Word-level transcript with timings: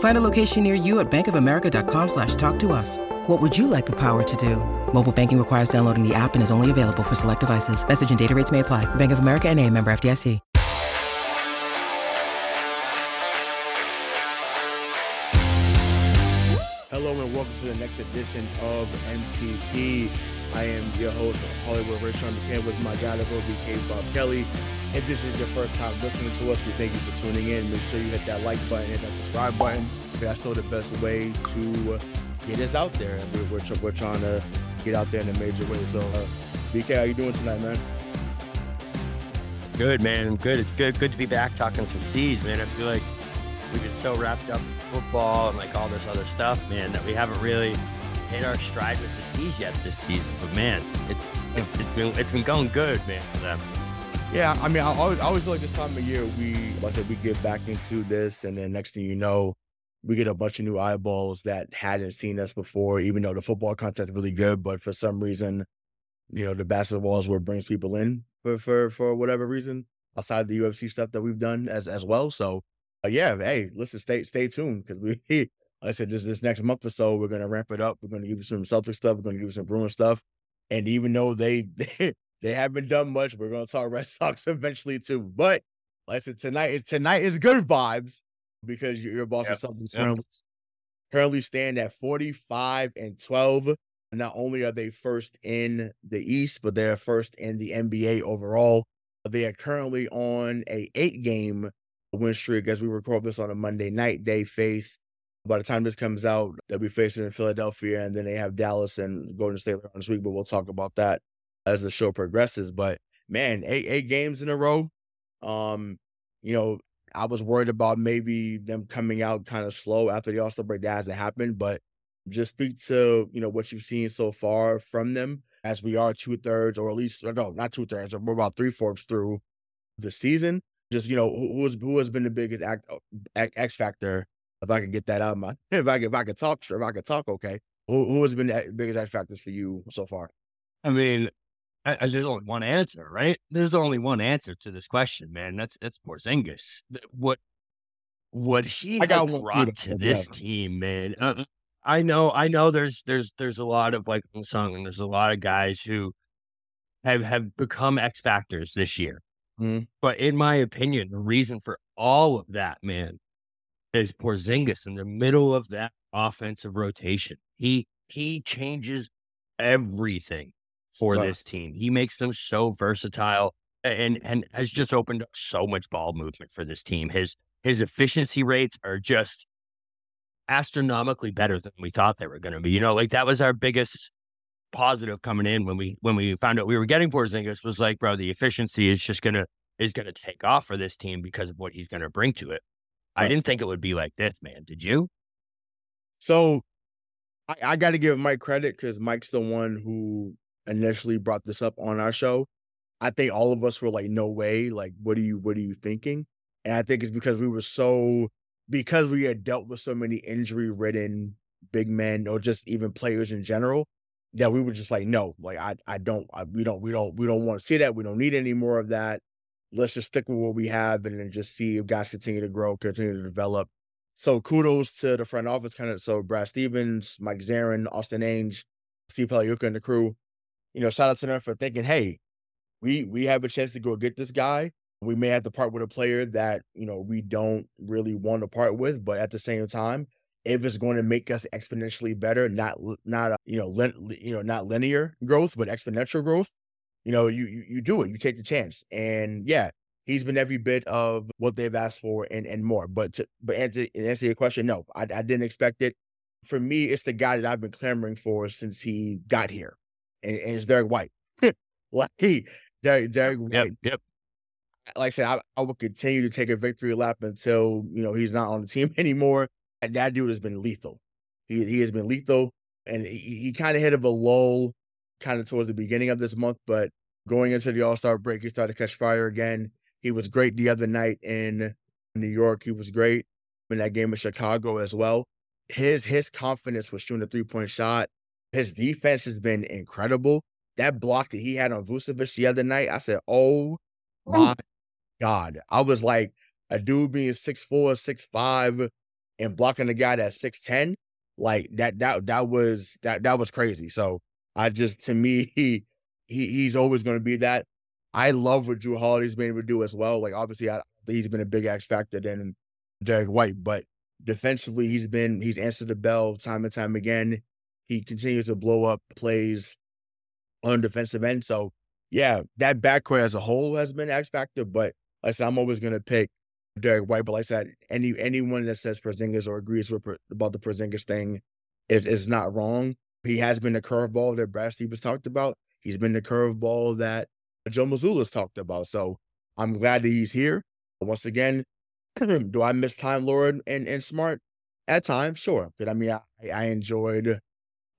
Find 0.00 0.16
a 0.16 0.22
location 0.22 0.62
near 0.62 0.74
you 0.74 0.98
at 1.00 1.10
bankofamerica.com 1.10 2.08
slash 2.08 2.34
talk 2.34 2.58
to 2.60 2.72
us. 2.72 2.98
What 3.26 3.40
would 3.40 3.56
you 3.56 3.66
like 3.66 3.86
the 3.86 3.96
power 3.96 4.22
to 4.22 4.36
do? 4.36 4.56
Mobile 4.92 5.12
banking 5.12 5.38
requires 5.38 5.68
downloading 5.68 6.06
the 6.06 6.14
app 6.14 6.34
and 6.34 6.42
is 6.42 6.50
only 6.50 6.70
available 6.70 7.02
for 7.02 7.14
select 7.14 7.40
devices. 7.40 7.86
Message 7.86 8.10
and 8.10 8.18
data 8.18 8.34
rates 8.34 8.50
may 8.50 8.60
apply. 8.60 8.86
Bank 8.96 9.12
of 9.12 9.20
America 9.20 9.48
and 9.48 9.58
a 9.58 9.70
member 9.70 9.90
FDIC. 9.90 10.40
Hello 16.90 17.12
and 17.22 17.34
welcome 17.34 17.52
to 17.60 17.66
the 17.66 17.74
next 17.76 17.98
edition 17.98 18.46
of 18.62 18.88
MTP. 19.08 20.10
I 20.54 20.64
am 20.64 20.84
your 20.98 21.12
host, 21.12 21.38
Hollywood 21.64 21.98
Rayshon 22.00 22.32
McCann, 22.32 22.64
with 22.66 22.82
my 22.82 22.96
guy, 22.96 23.16
the 23.16 23.24
BK 23.24 23.88
Bob 23.88 24.04
Kelly. 24.12 24.44
If 24.92 25.06
this 25.06 25.22
is 25.22 25.38
your 25.38 25.46
first 25.48 25.72
time 25.76 25.94
listening 26.02 26.34
to 26.38 26.50
us, 26.50 26.58
we 26.66 26.72
thank 26.72 26.92
you 26.92 26.98
for 26.98 27.22
tuning 27.22 27.48
in. 27.48 27.70
Make 27.70 27.80
sure 27.90 28.00
you 28.00 28.06
hit 28.06 28.26
that 28.26 28.42
like 28.42 28.58
button, 28.68 28.90
hit 28.90 29.00
that 29.02 29.12
subscribe 29.12 29.56
button. 29.56 29.86
That's 30.14 30.40
still 30.40 30.52
the 30.52 30.62
best 30.62 30.94
way 31.00 31.32
to 31.32 32.00
get 32.48 32.58
us 32.58 32.74
out 32.74 32.92
there. 32.94 33.20
We're, 33.34 33.44
we're, 33.44 33.76
we're 33.80 33.92
trying 33.92 34.20
to 34.20 34.42
get 34.84 34.96
out 34.96 35.08
there 35.12 35.20
in 35.20 35.28
a 35.28 35.38
major 35.38 35.64
way. 35.66 35.78
So, 35.84 36.00
uh, 36.00 36.26
BK, 36.72 36.96
how 36.96 37.02
you 37.04 37.14
doing 37.14 37.32
tonight, 37.34 37.60
man? 37.60 37.78
Good, 39.78 40.00
man. 40.00 40.34
Good. 40.34 40.58
It's 40.58 40.72
good. 40.72 40.98
Good 40.98 41.12
to 41.12 41.18
be 41.18 41.26
back 41.26 41.54
talking 41.54 41.86
some 41.86 42.00
C's, 42.00 42.42
man. 42.42 42.60
I 42.60 42.64
feel 42.64 42.86
like 42.86 43.02
we've 43.72 43.82
been 43.84 43.92
so 43.92 44.16
wrapped 44.16 44.50
up 44.50 44.58
in 44.58 45.00
football 45.00 45.50
and 45.50 45.56
like 45.56 45.76
all 45.76 45.88
this 45.88 46.08
other 46.08 46.24
stuff, 46.24 46.68
man, 46.68 46.90
that 46.90 47.04
we 47.04 47.14
haven't 47.14 47.40
really 47.40 47.76
hit 48.28 48.44
our 48.44 48.58
stride 48.58 48.98
with 48.98 49.16
the 49.16 49.22
C's 49.22 49.60
yet 49.60 49.72
this 49.84 49.96
season. 49.96 50.34
But 50.40 50.52
man, 50.56 50.82
it's 51.08 51.28
it's, 51.54 51.72
it's 51.78 51.92
been 51.92 52.08
it's 52.18 52.32
been 52.32 52.42
going 52.42 52.68
good, 52.68 53.00
man, 53.06 53.22
for 53.34 53.40
them. 53.40 53.60
Yeah, 54.32 54.56
I 54.62 54.68
mean, 54.68 54.84
I 54.84 54.94
always, 54.94 55.18
I 55.18 55.24
always 55.24 55.42
feel 55.42 55.54
like 55.54 55.60
this 55.60 55.72
time 55.72 55.96
of 55.96 56.04
year, 56.04 56.24
we, 56.38 56.54
like 56.80 56.92
I 56.92 56.96
said, 56.96 57.08
we 57.08 57.16
get 57.16 57.42
back 57.42 57.60
into 57.66 58.04
this, 58.04 58.44
and 58.44 58.56
then 58.56 58.70
next 58.70 58.94
thing 58.94 59.04
you 59.04 59.16
know, 59.16 59.54
we 60.04 60.14
get 60.14 60.28
a 60.28 60.34
bunch 60.34 60.60
of 60.60 60.66
new 60.66 60.78
eyeballs 60.78 61.42
that 61.42 61.66
hadn't 61.74 62.12
seen 62.12 62.38
us 62.38 62.52
before, 62.52 63.00
even 63.00 63.24
though 63.24 63.34
the 63.34 63.42
football 63.42 63.74
content's 63.74 64.12
really 64.12 64.30
good. 64.30 64.62
But 64.62 64.80
for 64.80 64.92
some 64.92 65.18
reason, 65.20 65.64
you 66.30 66.44
know, 66.44 66.54
the 66.54 66.64
basketball 66.64 67.18
is 67.18 67.28
what 67.28 67.44
brings 67.44 67.64
people 67.64 67.96
in 67.96 68.22
for 68.44 68.56
for 68.56 68.88
for 68.90 69.16
whatever 69.16 69.48
reason, 69.48 69.84
outside 70.16 70.46
the 70.46 70.60
UFC 70.60 70.88
stuff 70.88 71.10
that 71.10 71.22
we've 71.22 71.38
done 71.38 71.68
as 71.68 71.88
as 71.88 72.04
well. 72.04 72.30
So, 72.30 72.62
uh, 73.04 73.08
yeah, 73.08 73.36
hey, 73.36 73.70
listen, 73.74 73.98
stay 73.98 74.22
stay 74.22 74.46
tuned 74.46 74.86
because 74.86 75.02
we, 75.02 75.20
like 75.82 75.88
I 75.88 75.90
said, 75.90 76.08
this 76.08 76.22
this 76.22 76.42
next 76.42 76.62
month 76.62 76.84
or 76.84 76.90
so, 76.90 77.16
we're 77.16 77.26
gonna 77.26 77.48
ramp 77.48 77.72
it 77.72 77.80
up. 77.80 77.98
We're 78.00 78.16
gonna 78.16 78.28
give 78.28 78.38
you 78.38 78.44
some 78.44 78.64
Celtic 78.64 78.94
stuff. 78.94 79.16
We're 79.16 79.24
gonna 79.24 79.38
give 79.38 79.46
you 79.46 79.50
some 79.50 79.66
Bruin 79.66 79.88
stuff. 79.88 80.22
And 80.70 80.86
even 80.86 81.12
though 81.12 81.34
they 81.34 81.62
they, 81.76 82.14
they 82.42 82.54
haven't 82.54 82.88
done 82.88 83.10
much, 83.10 83.36
we're 83.36 83.50
gonna 83.50 83.66
talk 83.66 83.90
Red 83.90 84.06
Sox 84.06 84.46
eventually 84.46 84.98
too. 84.98 85.20
But 85.20 85.62
like 86.06 86.16
I 86.16 86.20
said, 86.20 86.38
tonight 86.38 86.84
tonight 86.86 87.22
is 87.22 87.38
good 87.38 87.66
vibes 87.66 88.22
because 88.64 89.02
your, 89.02 89.14
your 89.14 89.26
Boston 89.26 89.56
Yep, 89.60 89.70
Celtics 89.70 89.94
yep. 89.94 90.02
currently, 90.02 90.24
currently 91.12 91.40
stand 91.40 91.78
at 91.78 91.92
45 91.92 92.92
and 92.96 93.18
12. 93.18 93.74
Not 94.12 94.32
only 94.34 94.64
are 94.64 94.72
they 94.72 94.90
first 94.90 95.38
in 95.44 95.92
the 96.08 96.20
East, 96.20 96.60
but 96.62 96.74
they're 96.74 96.96
first 96.96 97.36
in 97.36 97.58
the 97.58 97.70
NBA 97.70 98.22
overall. 98.22 98.84
They 99.28 99.44
are 99.44 99.52
currently 99.52 100.08
on 100.08 100.64
a 100.68 100.90
eight 100.94 101.22
game 101.22 101.70
win 102.12 102.34
streak 102.34 102.66
as 102.66 102.80
we 102.80 102.88
record 102.88 103.22
this 103.22 103.38
on 103.38 103.50
a 103.50 103.54
Monday 103.54 103.90
night. 103.90 104.24
They 104.24 104.42
face 104.44 104.98
by 105.46 105.58
the 105.58 105.64
time 105.64 105.82
this 105.84 105.94
comes 105.94 106.24
out, 106.24 106.58
they'll 106.68 106.78
be 106.78 106.88
facing 106.88 107.24
in 107.24 107.30
Philadelphia, 107.30 108.04
and 108.04 108.14
then 108.14 108.24
they 108.24 108.34
have 108.34 108.56
Dallas 108.56 108.98
and 108.98 109.36
Golden 109.38 109.58
State 109.58 109.76
later 109.76 109.90
on 109.94 110.00
this 110.00 110.08
week. 110.08 110.22
But 110.22 110.30
we'll 110.30 110.44
talk 110.44 110.68
about 110.68 110.94
that 110.96 111.22
as 111.66 111.82
the 111.82 111.90
show 111.90 112.12
progresses. 112.12 112.70
But 112.70 112.98
man, 113.28 113.62
eight 113.66 113.86
eight 113.88 114.08
games 114.08 114.42
in 114.42 114.48
a 114.48 114.56
row. 114.56 114.90
Um, 115.42 115.98
you 116.42 116.52
know, 116.52 116.78
I 117.14 117.26
was 117.26 117.42
worried 117.42 117.68
about 117.68 117.98
maybe 117.98 118.58
them 118.58 118.86
coming 118.86 119.22
out 119.22 119.46
kind 119.46 119.66
of 119.66 119.74
slow 119.74 120.10
after 120.10 120.32
the 120.32 120.38
All 120.40 120.50
Star 120.50 120.64
break. 120.64 120.82
That 120.82 120.96
hasn't 120.96 121.16
happened, 121.16 121.58
but 121.58 121.80
just 122.28 122.52
speak 122.52 122.78
to 122.78 123.28
you 123.32 123.40
know 123.40 123.48
what 123.48 123.72
you've 123.72 123.82
seen 123.82 124.08
so 124.08 124.32
far 124.32 124.78
from 124.78 125.14
them 125.14 125.42
as 125.64 125.82
we 125.82 125.96
are 125.96 126.12
two 126.12 126.36
thirds, 126.36 126.78
or 126.78 126.88
at 126.88 126.96
least 126.96 127.24
no, 127.24 127.50
not 127.50 127.72
two 127.72 127.86
thirds, 127.86 128.14
we're 128.14 128.32
about 128.32 128.56
three 128.56 128.70
fourths 128.70 129.02
through 129.02 129.40
the 129.98 130.10
season. 130.10 130.62
Just 130.92 131.08
you 131.08 131.16
know, 131.16 131.30
who, 131.30 131.64
has 131.64 131.76
who 131.80 131.98
has 131.98 132.10
been 132.10 132.24
the 132.24 132.30
biggest 132.30 132.62
act, 132.62 132.84
X 133.36 133.52
X 133.56 133.76
factor? 133.76 134.26
If 134.62 134.70
I 134.70 134.80
could 134.80 134.92
get 134.92 135.06
that 135.06 135.22
out, 135.22 135.32
of 135.32 135.38
my 135.38 135.54
if 135.70 135.86
I 135.86 135.98
could, 135.98 136.08
if 136.08 136.14
I 136.14 136.24
could 136.24 136.36
talk, 136.36 136.62
if 136.68 136.82
I 136.82 136.92
could 136.92 137.06
talk, 137.06 137.28
okay. 137.28 137.60
Who 137.88 138.06
who 138.06 138.22
has 138.22 138.34
been 138.34 138.48
the 138.48 138.72
biggest 138.74 138.98
X 138.98 139.10
factors 139.10 139.40
for 139.40 139.50
you 139.50 139.84
so 139.90 140.06
far? 140.06 140.30
I 140.84 140.90
mean, 140.90 141.28
I, 141.84 141.96
I- 142.00 142.06
there's 142.08 142.26
only 142.26 142.44
one 142.44 142.62
answer, 142.62 143.08
right? 143.10 143.38
There's 143.50 143.74
only 143.74 143.98
one 143.98 144.20
answer 144.20 144.54
to 144.56 144.70
this 144.70 144.86
question, 144.86 145.32
man. 145.32 145.56
That's 145.56 145.76
that's 145.80 145.98
Porzingis. 145.98 146.82
What 147.12 147.38
what 148.30 148.64
he 148.64 149.00
I 149.00 149.06
got 149.06 149.28
brought 149.28 149.76
to 149.78 149.94
this 149.96 150.28
yeah. 150.28 150.36
team, 150.38 150.78
man. 150.78 151.14
Uh, 151.20 151.44
I 151.84 152.02
know, 152.02 152.30
I 152.32 152.48
know. 152.48 152.70
There's 152.70 153.02
there's 153.06 153.32
there's 153.38 153.58
a 153.58 153.64
lot 153.64 153.94
of 153.94 154.06
like 154.08 154.22
and 154.34 154.44
there's 154.86 155.00
a 155.00 155.06
lot 155.06 155.32
of 155.32 155.40
guys 155.40 155.82
who 155.82 156.12
have 157.04 157.22
have 157.24 157.56
become 157.56 157.98
X 157.98 158.20
factors 158.20 158.74
this 158.74 158.98
year. 158.98 159.22
Mhm. 159.60 159.88
But 160.02 160.18
in 160.18 160.36
my 160.36 160.56
opinion, 160.56 161.10
the 161.10 161.18
reason 161.20 161.60
for 161.60 161.78
all 161.96 162.38
of 162.38 162.46
that, 162.52 162.78
man, 162.82 163.18
is 163.94 164.12
Porzingis 164.12 164.86
in 164.86 164.94
the 164.94 165.04
middle 165.04 165.54
of 165.54 165.68
that 165.70 165.92
offensive 166.12 166.76
rotation. 166.76 167.38
He 167.56 167.86
he 168.08 168.42
changes 168.42 169.10
everything 169.58 170.52
for 170.92 171.16
Right. 171.16 171.26
this 171.26 171.42
team. 171.42 171.74
He 171.74 171.90
makes 171.90 172.18
them 172.18 172.32
so 172.32 172.70
versatile 172.70 173.54
and 173.84 174.18
and 174.24 174.44
has 174.52 174.70
just 174.70 174.92
opened 174.92 175.22
up 175.22 175.30
so 175.34 175.66
much 175.66 175.88
ball 175.90 176.12
movement 176.12 176.50
for 176.50 176.64
this 176.64 176.82
team. 176.82 177.08
His 177.10 177.36
his 177.62 177.80
efficiency 177.80 178.42
rates 178.42 178.78
are 178.84 178.98
just 178.98 179.46
astronomically 180.48 181.30
better 181.30 181.60
than 181.60 181.72
we 181.78 181.90
thought 181.90 182.18
they 182.18 182.26
were 182.26 182.38
going 182.40 182.52
to 182.54 182.60
be. 182.60 182.70
You 182.70 182.80
know, 182.80 182.94
like 182.94 183.10
that 183.10 183.26
was 183.26 183.40
our 183.40 183.52
biggest 183.52 184.10
positive 184.72 185.20
coming 185.22 185.46
in 185.46 185.64
when 185.64 185.76
we 185.76 185.96
when 186.00 186.16
we 186.16 186.34
found 186.36 186.60
out 186.60 186.66
we 186.66 186.78
were 186.78 186.86
getting 186.86 187.10
Porzingis 187.10 187.64
was 187.64 187.78
like, 187.78 187.98
bro, 187.98 188.16
the 188.16 188.30
efficiency 188.30 188.88
is 188.88 189.02
just 189.02 189.22
gonna 189.22 189.46
is 189.78 189.92
gonna 189.92 190.12
take 190.12 190.44
off 190.44 190.66
for 190.66 190.76
this 190.76 190.96
team 190.96 191.22
because 191.22 191.50
of 191.50 191.58
what 191.58 191.72
he's 191.72 191.88
gonna 191.88 192.10
bring 192.10 192.32
to 192.34 192.50
it. 192.50 192.62
I 193.16 193.28
didn't 193.28 193.44
think 193.44 193.60
it 193.60 193.66
would 193.66 193.80
be 193.80 193.94
like 193.94 194.14
this, 194.16 194.34
man. 194.40 194.62
Did 194.64 194.82
you? 194.82 195.08
So 196.20 196.62
I, 197.48 197.56
I 197.62 197.76
got 197.76 197.90
to 197.90 197.98
give 197.98 198.18
Mike 198.18 198.40
credit 198.40 198.76
because 198.76 199.00
Mike's 199.00 199.30
the 199.30 199.40
one 199.40 199.76
who 199.76 200.34
initially 200.66 201.18
brought 201.18 201.44
this 201.44 201.62
up 201.62 201.74
on 201.78 202.00
our 202.00 202.12
show. 202.12 202.46
I 203.00 203.10
think 203.10 203.32
all 203.32 203.52
of 203.52 203.64
us 203.64 203.80
were 203.80 203.90
like, 203.90 204.10
"No 204.10 204.28
way! 204.28 204.70
Like, 204.70 204.92
what 205.02 205.16
are 205.18 205.22
you? 205.22 205.38
What 205.38 205.56
are 205.56 205.60
you 205.60 205.74
thinking?" 205.74 206.26
And 206.64 206.74
I 206.74 206.82
think 206.82 207.02
it's 207.02 207.10
because 207.10 207.40
we 207.40 207.48
were 207.48 207.62
so 207.62 208.28
because 208.68 209.08
we 209.08 209.24
had 209.24 209.44
dealt 209.44 209.66
with 209.66 209.80
so 209.80 209.94
many 209.94 210.16
injury-ridden 210.16 211.34
big 211.72 211.88
men 211.88 212.28
or 212.28 212.38
just 212.38 212.68
even 212.68 212.92
players 212.92 213.32
in 213.32 213.42
general 213.44 213.88
that 214.34 214.52
we 214.52 214.60
were 214.60 214.72
just 214.72 214.90
like, 214.90 215.06
"No, 215.06 215.34
like 215.40 215.58
I, 215.58 215.76
I 215.86 215.98
don't, 215.98 216.26
I, 216.32 216.44
we 216.44 216.62
don't, 216.64 216.80
we 216.80 216.92
don't, 216.92 217.16
we 217.16 217.26
don't 217.26 217.46
want 217.46 217.60
to 217.60 217.66
see 217.66 217.78
that. 217.78 217.94
We 217.94 218.04
don't 218.04 218.18
need 218.18 218.34
any 218.34 218.54
more 218.54 218.78
of 218.78 218.88
that. 218.88 219.20
Let's 219.72 219.94
just 219.94 220.08
stick 220.08 220.28
with 220.28 220.38
what 220.38 220.54
we 220.54 220.68
have 220.68 221.04
and 221.06 221.18
then 221.18 221.30
just 221.30 221.56
see 221.56 221.78
if 221.78 221.86
guys 221.86 222.10
continue 222.10 222.40
to 222.40 222.48
grow, 222.48 222.76
continue 222.76 223.14
to 223.14 223.22
develop." 223.22 223.68
So 224.14 224.40
kudos 224.40 224.92
to 225.00 225.16
the 225.16 225.24
front 225.24 225.48
office, 225.48 225.74
kind 225.74 225.90
of 225.90 226.00
so 226.02 226.22
Brad 226.22 226.48
Stevens, 226.48 227.16
Mike 227.20 227.38
Zarren, 227.38 227.86
Austin 227.90 228.20
Ainge, 228.20 228.64
Steve 229.08 229.28
Peliuka, 229.28 229.62
and 229.62 229.76
the 229.76 229.80
crew. 229.80 230.14
You 230.74 230.80
know, 230.82 230.90
shout 230.90 231.10
out 231.10 231.18
to 231.18 231.26
them 231.26 231.40
for 231.40 231.54
thinking, 231.54 231.84
hey, 231.84 232.18
we 232.82 233.04
we 233.04 233.26
have 233.26 233.44
a 233.44 233.48
chance 233.48 233.72
to 233.74 233.80
go 233.80 233.96
get 233.96 234.16
this 234.16 234.30
guy. 234.32 234.72
We 235.02 235.14
may 235.14 235.28
have 235.28 235.44
to 235.44 235.50
part 235.50 235.72
with 235.72 235.82
a 235.82 235.88
player 235.88 236.24
that 236.26 236.62
you 236.74 236.86
know 236.86 237.00
we 237.00 237.22
don't 237.22 237.66
really 237.78 238.16
want 238.16 238.42
to 238.42 238.48
part 238.48 238.78
with, 238.78 239.04
but 239.04 239.18
at 239.18 239.30
the 239.30 239.38
same 239.38 239.66
time, 239.66 240.06
if 240.44 240.64
it's 240.64 240.78
going 240.78 240.96
to 240.96 241.02
make 241.02 241.30
us 241.30 241.46
exponentially 241.54 242.18
better, 242.18 242.48
not 242.48 242.78
not 243.04 243.38
you 243.46 243.58
know 243.58 243.68
lin- 243.68 244.16
you 244.20 244.32
know 244.34 244.42
not 244.42 244.66
linear 244.66 245.16
growth, 245.24 245.56
but 245.56 245.68
exponential 245.68 246.22
growth, 246.24 246.52
you 247.04 247.12
know, 247.12 247.28
you, 247.28 247.46
you 247.46 247.64
you 247.68 247.80
do 247.80 248.02
it. 248.02 248.10
You 248.10 248.18
take 248.18 248.36
the 248.36 248.42
chance. 248.42 248.84
And 248.92 249.46
yeah, 249.48 249.70
he's 250.06 250.24
been 250.24 250.38
every 250.38 250.58
bit 250.58 250.84
of 250.86 251.30
what 251.38 251.56
they've 251.56 251.74
asked 251.74 252.00
for 252.00 252.26
and 252.30 252.46
and 252.46 252.64
more. 252.64 252.86
But 252.88 253.14
to 253.14 253.26
but 253.42 253.56
answer 253.56 253.86
answer 253.94 254.26
your 254.26 254.34
question, 254.34 254.66
no, 254.66 254.84
I, 254.94 255.02
I 255.02 255.22
didn't 255.22 255.42
expect 255.44 255.82
it. 255.82 255.94
For 256.46 256.60
me, 256.60 256.84
it's 256.84 257.02
the 257.04 257.12
guy 257.12 257.36
that 257.38 257.50
I've 257.50 257.60
been 257.60 257.70
clamoring 257.70 258.16
for 258.16 258.48
since 258.48 258.80
he 258.82 259.20
got 259.28 259.50
here, 259.50 259.76
and, 260.22 260.36
and 260.36 260.56
it's 260.56 260.66
Derrick 260.66 260.90
White. 260.90 261.10
like 261.92 262.10
he 262.18 262.46
Derrick 262.82 263.10
Derrick 263.10 263.38
White. 263.38 263.52
Yep, 263.52 263.68
yep. 263.82 264.00
Like 264.96 265.06
I 265.06 265.10
said, 265.10 265.26
I, 265.26 265.40
I 265.56 265.62
will 265.62 265.74
continue 265.74 266.22
to 266.22 266.30
take 266.30 266.50
a 266.50 266.56
victory 266.56 266.94
lap 266.94 267.18
until 267.22 267.84
you 267.90 268.02
know 268.02 268.12
he's 268.12 268.32
not 268.32 268.48
on 268.48 268.62
the 268.62 268.66
team 268.66 268.92
anymore. 268.98 269.48
And 269.82 269.94
that 269.94 270.12
dude 270.12 270.28
has 270.28 270.40
been 270.40 270.62
lethal. 270.62 271.00
He 271.46 271.64
he 271.64 271.80
has 271.80 271.90
been 271.90 272.08
lethal, 272.08 272.52
and 272.86 273.06
he, 273.06 273.18
he 273.18 273.52
kind 273.52 273.76
of 273.76 273.82
hit 273.82 273.92
of 273.92 274.04
a 274.04 274.08
lull, 274.08 274.72
kind 275.20 275.40
of 275.40 275.48
towards 275.48 275.68
the 275.68 275.74
beginning 275.74 276.10
of 276.10 276.18
this 276.18 276.36
month, 276.36 276.58
but 276.66 276.90
going 277.28 277.52
into 277.52 277.72
the 277.72 277.82
All 277.82 277.96
Star 277.96 278.18
break, 278.18 278.42
he 278.42 278.48
started 278.48 278.74
to 278.74 278.78
catch 278.78 278.96
fire 278.96 279.26
again. 279.26 279.70
He 280.00 280.10
was 280.10 280.28
great 280.28 280.56
the 280.56 280.68
other 280.68 280.86
night 280.86 281.18
in 281.22 281.74
New 282.14 282.26
York. 282.26 282.64
He 282.64 282.70
was 282.70 282.90
great 282.90 283.26
in 283.70 283.78
that 283.78 283.92
game 283.92 284.12
in 284.12 284.16
Chicago 284.16 284.78
as 284.78 284.94
well. 284.94 285.26
His 285.68 286.04
his 286.04 286.30
confidence 286.30 286.90
was 286.90 287.02
shooting 287.02 287.22
a 287.22 287.26
three 287.26 287.44
point 287.44 287.70
shot. 287.70 288.08
His 288.52 288.72
defense 288.72 289.24
has 289.24 289.40
been 289.40 289.64
incredible. 289.64 290.42
That 290.76 290.98
block 291.00 291.30
that 291.30 291.38
he 291.38 291.54
had 291.54 291.72
on 291.72 291.84
Vucevic 291.84 292.34
the 292.34 292.46
other 292.46 292.62
night, 292.64 292.88
I 292.88 292.98
said, 292.98 293.20
oh, 293.28 293.78
"Oh 294.26 294.32
my 294.32 294.54
god!" 295.20 295.60
I 295.68 295.82
was 295.82 296.02
like, 296.02 296.32
a 296.70 296.78
dude 296.78 297.12
being 297.12 297.34
six 297.34 297.62
four, 297.64 297.96
six 297.96 298.26
five, 298.32 298.88
and 299.38 299.56
blocking 299.56 299.88
a 299.88 299.94
guy 299.94 300.16
that's 300.16 300.40
six 300.40 300.60
ten, 300.60 300.94
like 301.36 301.68
that. 301.74 301.98
That 301.98 302.26
that 302.26 302.48
was 302.48 302.96
that 303.02 303.22
that 303.24 303.38
was 303.38 303.50
crazy. 303.50 303.88
So 303.88 304.20
I 304.56 304.70
just 304.70 305.00
to 305.06 305.14
me, 305.14 305.52
he 305.54 305.84
he 306.26 306.46
he's 306.46 306.76
always 306.76 307.02
going 307.02 307.16
to 307.16 307.24
be 307.24 307.36
that. 307.36 307.66
I 308.14 308.30
love 308.32 308.66
what 308.66 308.80
Jrue 308.80 308.98
Holiday's 308.98 309.34
been 309.34 309.48
able 309.48 309.60
to 309.60 309.66
do 309.66 309.82
as 309.82 309.94
well. 309.94 310.20
Like 310.20 310.34
obviously, 310.34 310.70
I, 310.70 310.80
he's 311.06 311.28
been 311.28 311.40
a 311.40 311.46
big 311.46 311.66
X 311.66 311.86
factor 311.86 312.20
than 312.20 312.54
Derrick 313.02 313.28
White, 313.28 313.62
but 313.62 313.84
defensively, 314.22 314.88
he's 314.88 315.08
been 315.08 315.40
he's 315.40 315.58
answered 315.58 315.88
the 315.88 315.96
bell 315.96 316.36
time 316.36 316.64
and 316.64 316.72
time 316.72 316.96
again. 316.96 317.42
He 317.90 318.02
continues 318.02 318.46
to 318.46 318.54
blow 318.54 318.84
up 318.84 319.02
plays 319.16 319.76
on 320.62 320.80
defensive 320.80 321.24
end. 321.24 321.44
So 321.44 321.72
yeah, 322.12 322.42
that 322.58 322.80
backcourt 322.80 323.20
as 323.20 323.34
a 323.34 323.40
whole 323.40 323.74
has 323.74 323.92
been 323.92 324.08
X 324.08 324.28
factor. 324.28 324.64
But 324.64 324.92
like 325.24 325.30
I 325.30 325.32
said, 325.32 325.48
I'm 325.48 325.58
always 325.58 325.80
going 325.80 325.94
to 325.94 326.00
pick 326.00 326.30
Derrick 326.78 327.08
White. 327.08 327.24
But 327.24 327.32
like 327.32 327.40
I 327.40 327.42
said, 327.42 327.72
any 327.90 328.14
anyone 328.16 328.64
that 328.66 328.78
says 328.78 329.00
Porzingis 329.00 329.48
or 329.48 329.56
agrees 329.56 329.90
with 329.90 330.06
about 330.30 330.52
the 330.52 330.60
Porzingis 330.60 331.04
thing 331.04 331.40
is 331.88 332.06
is 332.06 332.28
not 332.28 332.54
wrong. 332.54 332.94
He 333.24 333.38
has 333.38 333.58
been 333.58 333.72
the 333.72 333.82
curveball 333.82 334.36
that 334.36 334.52
Brad 334.52 334.72
Stevens 334.72 335.00
talked 335.00 335.26
about. 335.26 335.56
He's 335.80 335.98
been 335.98 336.12
the 336.12 336.22
curveball 336.22 336.98
that 336.98 337.26
Joe 337.70 337.86
Mazzulla's 337.86 338.30
talked 338.30 338.56
about. 338.56 338.86
So 338.86 339.18
I'm 339.58 339.76
glad 339.78 340.04
that 340.04 340.10
he's 340.10 340.30
here. 340.30 340.62
Once 341.00 341.24
again, 341.24 341.64
do 342.20 342.62
I 342.62 342.70
miss 342.70 342.96
Time 342.96 343.26
Lord 343.26 343.60
and, 343.66 343.88
and 343.88 344.00
Smart? 344.00 344.40
At 344.86 345.04
times, 345.04 345.40
sure. 345.40 345.70
But 345.76 345.88
I 345.88 345.94
mean, 345.94 346.10
I, 346.12 346.50
I 346.50 346.64
enjoyed 346.66 347.40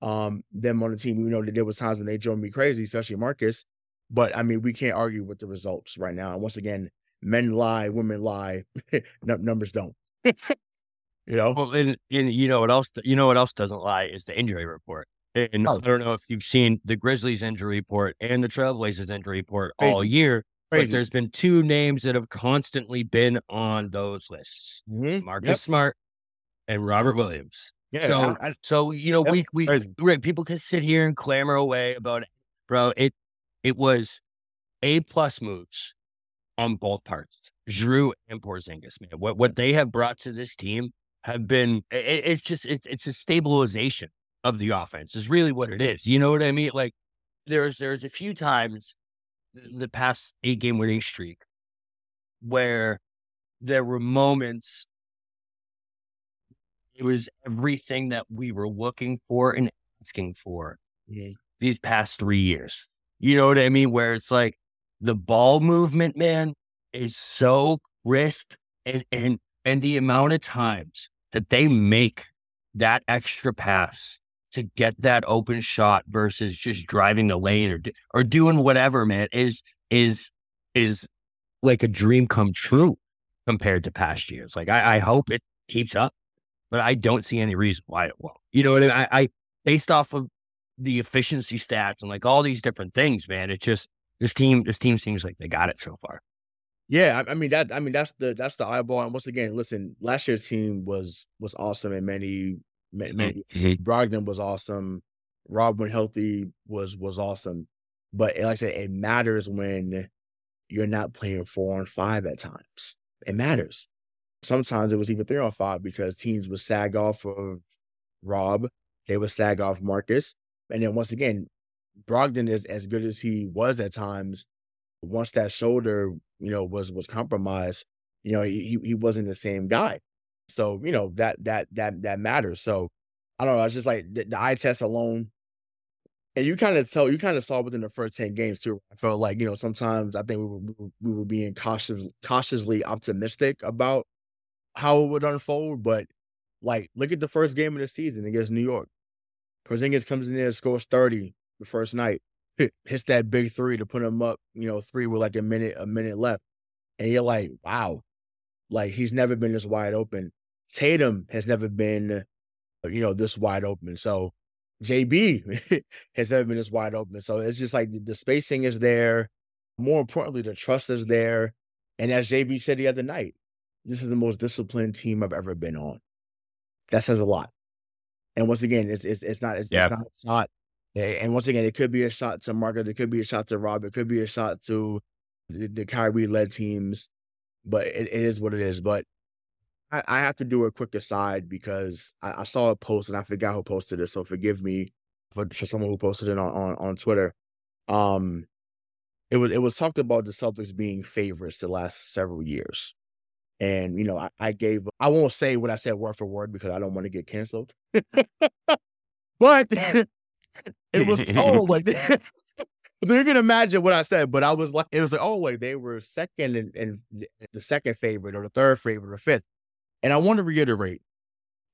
um, 0.02 0.42
them 0.52 0.82
on 0.82 0.90
the 0.90 0.96
team. 0.96 1.22
We 1.22 1.30
know 1.30 1.42
that 1.42 1.54
there 1.54 1.64
was 1.64 1.78
times 1.78 1.98
when 1.98 2.06
they 2.06 2.18
drove 2.18 2.38
me 2.38 2.50
crazy, 2.50 2.82
especially 2.82 3.16
Marcus. 3.16 3.64
But 4.10 4.36
I 4.36 4.42
mean, 4.42 4.60
we 4.60 4.72
can't 4.72 4.94
argue 4.94 5.24
with 5.24 5.38
the 5.38 5.46
results 5.46 5.96
right 5.96 6.14
now. 6.14 6.32
And 6.32 6.42
once 6.42 6.56
again, 6.56 6.90
men 7.22 7.52
lie, 7.52 7.88
women 7.88 8.20
lie, 8.20 8.64
numbers 9.22 9.72
don't. 9.72 9.94
you 10.24 10.34
know. 11.28 11.52
Well, 11.52 11.72
and, 11.72 11.96
and 12.10 12.32
you 12.32 12.48
know 12.48 12.60
what 12.60 12.70
else? 12.70 12.92
You 13.04 13.16
know 13.16 13.28
what 13.28 13.38
else 13.38 13.52
doesn't 13.52 13.80
lie 13.80 14.04
is 14.04 14.24
the 14.24 14.38
injury 14.38 14.66
report. 14.66 15.08
And 15.34 15.66
oh. 15.66 15.76
I 15.76 15.80
don't 15.80 16.00
know 16.00 16.12
if 16.12 16.24
you've 16.28 16.42
seen 16.42 16.80
the 16.84 16.96
Grizzlies 16.96 17.42
injury 17.42 17.76
report 17.76 18.16
and 18.20 18.44
the 18.44 18.48
Trailblazers 18.48 19.10
injury 19.10 19.38
report 19.38 19.72
Crazy. 19.78 19.94
all 19.94 20.04
year, 20.04 20.44
Crazy. 20.70 20.84
but 20.84 20.92
there's 20.92 21.08
been 21.08 21.30
two 21.30 21.62
names 21.62 22.02
that 22.02 22.14
have 22.14 22.28
constantly 22.28 23.02
been 23.02 23.40
on 23.48 23.90
those 23.90 24.28
lists: 24.30 24.82
mm-hmm. 24.90 25.24
Marcus 25.24 25.48
yep. 25.48 25.56
Smart 25.56 25.96
and 26.68 26.84
Robert 26.84 27.16
Williams. 27.16 27.72
Yeah, 27.92 28.00
so, 28.00 28.36
I, 28.40 28.48
I, 28.48 28.54
so 28.62 28.90
you 28.90 29.12
know, 29.12 29.20
we 29.22 29.44
we 29.52 29.66
Crazy. 29.66 30.18
people 30.22 30.44
can 30.44 30.56
sit 30.56 30.82
here 30.82 31.06
and 31.06 31.14
clamor 31.14 31.54
away 31.54 31.94
about 31.94 32.22
it, 32.22 32.28
bro. 32.66 32.92
It 32.96 33.12
it 33.62 33.76
was 33.76 34.20
a 34.82 35.00
plus 35.00 35.42
moves 35.42 35.94
on 36.56 36.76
both 36.76 37.04
parts, 37.04 37.52
Jrue 37.68 38.12
and 38.28 38.40
Porzingis. 38.40 39.00
Man, 39.00 39.10
what 39.18 39.36
what 39.36 39.56
they 39.56 39.74
have 39.74 39.92
brought 39.92 40.18
to 40.20 40.32
this 40.32 40.56
team 40.56 40.92
have 41.24 41.46
been 41.46 41.82
it, 41.90 42.24
it's 42.24 42.42
just 42.42 42.64
it's, 42.64 42.86
it's 42.86 43.06
a 43.06 43.12
stabilization 43.12 44.08
of 44.42 44.58
the 44.58 44.70
offense 44.70 45.14
is 45.14 45.28
really 45.28 45.52
what 45.52 45.70
it 45.70 45.82
is. 45.82 46.06
You 46.06 46.18
know 46.18 46.30
what 46.30 46.42
I 46.42 46.50
mean? 46.50 46.70
Like 46.72 46.94
there's 47.46 47.76
there's 47.76 48.04
a 48.04 48.10
few 48.10 48.32
times 48.32 48.96
the 49.54 49.88
past 49.88 50.34
eight 50.42 50.60
game 50.60 50.78
winning 50.78 51.02
streak 51.02 51.42
where 52.40 52.98
there 53.60 53.84
were 53.84 54.00
moments 54.00 54.86
it 56.94 57.04
was 57.04 57.28
everything 57.46 58.10
that 58.10 58.26
we 58.30 58.52
were 58.52 58.68
looking 58.68 59.20
for 59.26 59.52
and 59.52 59.70
asking 60.02 60.34
for 60.34 60.78
yeah. 61.06 61.30
these 61.60 61.78
past 61.78 62.18
three 62.18 62.40
years. 62.40 62.88
You 63.18 63.36
know 63.36 63.46
what 63.46 63.58
I 63.58 63.68
mean? 63.68 63.90
Where 63.90 64.14
it's 64.14 64.30
like 64.30 64.56
the 65.00 65.14
ball 65.14 65.60
movement, 65.60 66.16
man, 66.16 66.54
is 66.92 67.16
so 67.16 67.78
crisp 68.06 68.54
and 68.84 69.04
and 69.12 69.38
and 69.64 69.80
the 69.80 69.96
amount 69.96 70.32
of 70.32 70.40
times 70.40 71.08
that 71.32 71.50
they 71.50 71.68
make 71.68 72.26
that 72.74 73.02
extra 73.08 73.52
pass 73.52 74.20
to 74.52 74.64
get 74.76 75.00
that 75.00 75.24
open 75.26 75.60
shot 75.60 76.04
versus 76.08 76.56
just 76.56 76.86
driving 76.86 77.28
the 77.28 77.38
lane 77.38 77.70
or 77.70 77.80
or 78.12 78.24
doing 78.24 78.58
whatever, 78.58 79.06
man, 79.06 79.28
is 79.32 79.62
is 79.90 80.30
is 80.74 81.06
like 81.62 81.82
a 81.82 81.88
dream 81.88 82.26
come 82.26 82.52
true 82.52 82.96
compared 83.46 83.84
to 83.84 83.90
past 83.90 84.30
years. 84.30 84.56
Like 84.56 84.68
I, 84.68 84.96
I 84.96 84.98
hope 84.98 85.30
it 85.30 85.42
keeps 85.68 85.94
up, 85.94 86.12
but 86.72 86.80
I 86.80 86.94
don't 86.94 87.24
see 87.24 87.38
any 87.38 87.54
reason 87.54 87.84
why 87.86 88.06
it 88.06 88.14
won't. 88.18 88.36
You 88.50 88.64
know 88.64 88.72
what 88.72 88.82
I 88.82 88.86
mean? 88.86 88.90
I, 88.90 89.08
I 89.12 89.28
based 89.64 89.92
off 89.92 90.12
of 90.12 90.26
the 90.76 90.98
efficiency 90.98 91.56
stats 91.56 92.00
and 92.00 92.10
like 92.10 92.26
all 92.26 92.42
these 92.42 92.60
different 92.60 92.92
things, 92.92 93.28
man. 93.28 93.50
It's 93.50 93.64
just 93.64 93.88
this 94.18 94.34
team. 94.34 94.64
This 94.64 94.80
team 94.80 94.98
seems 94.98 95.22
like 95.22 95.38
they 95.38 95.46
got 95.46 95.68
it 95.68 95.78
so 95.78 95.96
far. 96.04 96.20
Yeah, 96.88 97.22
I, 97.24 97.30
I 97.30 97.34
mean 97.34 97.50
that. 97.50 97.72
I 97.72 97.78
mean 97.78 97.92
that's 97.92 98.12
the 98.18 98.34
that's 98.34 98.56
the 98.56 98.66
eyeball. 98.66 99.02
And 99.02 99.12
once 99.12 99.28
again, 99.28 99.54
listen, 99.54 99.94
last 100.00 100.26
year's 100.26 100.48
team 100.48 100.84
was 100.84 101.28
was 101.38 101.54
awesome 101.54 101.92
and 101.92 102.04
many 102.04 102.56
Maybe 102.92 103.42
mm-hmm. 103.54 103.82
Brogdon 103.82 104.24
was 104.24 104.38
awesome. 104.38 105.02
Rob 105.48 105.80
when 105.80 105.90
healthy 105.90 106.46
was 106.66 106.96
was 106.96 107.18
awesome. 107.18 107.66
But 108.12 108.36
like 108.36 108.44
I 108.44 108.54
said, 108.54 108.74
it 108.74 108.90
matters 108.90 109.48
when 109.48 110.08
you're 110.68 110.86
not 110.86 111.14
playing 111.14 111.46
four 111.46 111.78
on 111.78 111.86
five 111.86 112.26
at 112.26 112.38
times. 112.38 112.96
It 113.26 113.34
matters. 113.34 113.88
Sometimes 114.42 114.92
it 114.92 114.96
was 114.96 115.10
even 115.10 115.24
three 115.24 115.38
on 115.38 115.50
five 115.52 115.82
because 115.82 116.16
teams 116.16 116.48
would 116.48 116.60
sag 116.60 116.96
off 116.96 117.24
of 117.24 117.60
Rob. 118.22 118.68
They 119.06 119.16
would 119.16 119.30
sag 119.30 119.60
off 119.60 119.82
Marcus. 119.82 120.34
And 120.70 120.82
then 120.82 120.94
once 120.94 121.12
again, 121.12 121.46
Brogdon 122.06 122.48
is 122.48 122.64
as 122.66 122.86
good 122.86 123.04
as 123.04 123.20
he 123.20 123.46
was 123.46 123.80
at 123.80 123.92
times. 123.92 124.46
Once 125.02 125.32
that 125.32 125.52
shoulder, 125.52 126.12
you 126.38 126.50
know, 126.50 126.64
was 126.64 126.92
was 126.92 127.06
compromised, 127.06 127.84
you 128.24 128.32
know, 128.32 128.42
he 128.42 128.78
he 128.82 128.94
wasn't 128.94 129.28
the 129.28 129.34
same 129.34 129.68
guy. 129.68 130.00
So, 130.48 130.80
you 130.84 130.92
know, 130.92 131.12
that 131.16 131.36
that 131.44 131.68
that 131.72 132.02
that 132.02 132.20
matters. 132.20 132.60
So 132.60 132.88
I 133.38 133.44
don't 133.44 133.56
know. 133.56 133.64
It's 133.64 133.74
just 133.74 133.86
like 133.86 134.06
the, 134.12 134.24
the 134.24 134.40
eye 134.42 134.54
test 134.56 134.80
alone. 134.82 135.30
And 136.34 136.46
you 136.46 136.56
kind 136.56 136.76
of 136.78 136.90
tell 136.90 137.10
you 137.10 137.18
kind 137.18 137.36
of 137.36 137.44
saw 137.44 137.60
within 137.60 137.82
the 137.82 137.90
first 137.90 138.16
10 138.16 138.34
games 138.34 138.60
too. 138.60 138.80
I 138.90 138.96
felt 138.96 139.20
like, 139.20 139.38
you 139.38 139.46
know, 139.46 139.54
sometimes 139.54 140.16
I 140.16 140.22
think 140.22 140.38
we 140.40 140.46
were 140.46 140.90
we 141.02 141.12
were 141.12 141.24
being 141.26 141.54
cautious 141.54 142.08
cautiously 142.24 142.84
optimistic 142.84 143.62
about 143.62 144.06
how 144.74 145.00
it 145.02 145.08
would 145.08 145.24
unfold. 145.24 145.82
But 145.82 146.06
like 146.62 146.90
look 146.94 147.12
at 147.12 147.20
the 147.20 147.28
first 147.28 147.56
game 147.56 147.74
of 147.74 147.80
the 147.80 147.88
season 147.88 148.24
against 148.24 148.50
New 148.50 148.62
York. 148.62 148.88
Porzingis 149.68 150.06
comes 150.06 150.28
in 150.28 150.36
there, 150.36 150.46
and 150.46 150.54
scores 150.54 150.86
30 150.86 151.34
the 151.60 151.66
first 151.66 151.94
night, 151.94 152.20
hits 152.84 153.04
that 153.04 153.30
big 153.30 153.52
three 153.52 153.76
to 153.76 153.86
put 153.86 154.02
him 154.02 154.22
up, 154.22 154.40
you 154.54 154.66
know, 154.66 154.80
three 154.80 155.06
with 155.06 155.20
like 155.20 155.36
a 155.36 155.42
minute, 155.42 155.76
a 155.78 155.86
minute 155.86 156.18
left. 156.18 156.42
And 156.98 157.10
you're 157.10 157.22
like, 157.22 157.50
wow, 157.64 158.02
like 158.70 158.92
he's 158.92 159.12
never 159.12 159.36
been 159.36 159.52
this 159.52 159.64
wide 159.64 159.94
open. 159.94 160.32
Tatum 160.72 161.26
has 161.30 161.46
never 161.46 161.68
been, 161.68 162.24
you 162.84 163.00
know, 163.00 163.14
this 163.14 163.38
wide 163.38 163.64
open. 163.64 163.96
So 163.96 164.32
JB 164.82 165.82
has 166.14 166.30
never 166.30 166.44
been 166.44 166.56
this 166.56 166.70
wide 166.70 166.94
open. 166.94 167.20
So 167.20 167.38
it's 167.38 167.58
just 167.58 167.74
like 167.74 167.90
the, 167.90 168.00
the 168.00 168.14
spacing 168.14 168.64
is 168.64 168.80
there. 168.80 169.28
More 169.78 170.00
importantly, 170.00 170.42
the 170.42 170.54
trust 170.54 170.90
is 170.90 171.06
there. 171.06 171.54
And 171.98 172.10
as 172.10 172.28
JB 172.28 172.60
said 172.60 172.78
the 172.78 172.88
other 172.88 173.02
night, 173.02 173.34
this 173.84 174.02
is 174.02 174.08
the 174.08 174.16
most 174.16 174.40
disciplined 174.40 174.94
team 174.94 175.22
I've 175.22 175.32
ever 175.32 175.54
been 175.54 175.76
on. 175.76 176.00
That 176.90 177.04
says 177.04 177.20
a 177.20 177.24
lot. 177.24 177.50
And 178.36 178.48
once 178.48 178.62
again, 178.62 178.88
it's 178.90 179.04
it's, 179.04 179.22
it's 179.22 179.42
not 179.42 179.58
it's, 179.58 179.70
yeah. 179.70 179.88
it's 180.00 180.24
not. 180.24 180.48
And 180.94 181.32
once 181.32 181.46
again, 181.46 181.64
it 181.64 181.74
could 181.74 181.90
be 181.90 182.04
a 182.04 182.10
shot 182.10 182.42
to 182.42 182.54
Margaret. 182.54 182.88
It 182.88 182.94
could 182.94 183.10
be 183.10 183.20
a 183.20 183.24
shot 183.24 183.48
to 183.48 183.58
Rob. 183.58 183.84
It 183.84 183.94
could 183.94 184.08
be 184.08 184.20
a 184.20 184.26
shot 184.26 184.60
to 184.62 185.00
the, 185.48 185.66
the 185.66 185.86
Kyrie 185.86 186.26
led 186.26 186.52
teams 186.52 187.08
but 187.64 187.86
it, 187.86 188.08
it 188.12 188.22
is 188.22 188.40
what 188.40 188.54
it 188.54 188.60
is. 188.60 188.80
But 188.80 189.04
I, 189.90 190.02
I, 190.06 190.20
have 190.20 190.36
to 190.36 190.44
do 190.44 190.64
a 190.64 190.72
quick 190.72 190.94
aside 190.94 191.48
because 191.48 192.14
I, 192.22 192.40
I, 192.40 192.44
saw 192.44 192.70
a 192.70 192.76
post 192.76 193.08
and 193.08 193.18
I 193.18 193.22
forgot 193.22 193.54
who 193.54 193.62
posted 193.62 194.00
it. 194.00 194.08
So 194.08 194.24
forgive 194.24 194.62
me 194.62 194.92
for, 195.32 195.46
for 195.52 195.66
someone 195.66 195.90
who 195.90 195.98
posted 195.98 196.28
it 196.28 196.38
on, 196.38 196.52
on, 196.52 196.76
on 196.76 196.96
Twitter. 196.96 197.34
Um, 197.88 198.46
it 199.30 199.36
was 199.38 199.52
it 199.52 199.62
was 199.62 199.76
talked 199.76 199.98
about 199.98 200.26
the 200.26 200.32
Celtics 200.32 200.76
being 200.76 201.02
favorites 201.02 201.58
the 201.58 201.68
last 201.68 202.12
several 202.12 202.42
years. 202.42 202.94
And 203.60 203.96
you 203.98 204.04
know, 204.04 204.18
I, 204.18 204.30
I 204.40 204.52
gave 204.52 204.88
I 204.98 205.08
won't 205.08 205.32
say 205.32 205.56
what 205.56 205.70
I 205.70 205.76
said 205.76 205.94
word 205.94 206.16
for 206.16 206.26
word 206.26 206.52
because 206.52 206.70
I 206.70 206.78
don't 206.78 206.94
want 206.94 207.04
to 207.04 207.10
get 207.10 207.26
canceled. 207.26 207.72
but 209.38 209.66
it 210.92 211.06
was 211.06 211.24
oh 211.36 211.62
like 211.68 211.86
you 211.86 213.24
can 213.24 213.36
imagine 213.36 213.82
what 213.82 213.92
I 213.92 214.02
said, 214.02 214.30
but 214.30 214.44
I 214.44 214.52
was 214.52 214.72
like 214.72 214.86
it 214.92 215.00
was 215.00 215.12
like, 215.12 215.20
oh 215.20 215.36
like 215.36 215.60
they 215.60 215.76
were 215.76 216.00
second 216.00 216.56
and, 216.56 216.74
and 216.76 217.00
the 217.52 217.60
second 217.60 217.96
favorite 217.98 218.34
or 218.34 218.42
the 218.42 218.48
third 218.48 218.80
favorite 218.80 219.14
or 219.14 219.18
fifth. 219.18 219.44
And 220.02 220.12
I 220.12 220.16
want 220.16 220.38
to 220.38 220.42
reiterate, 220.42 221.00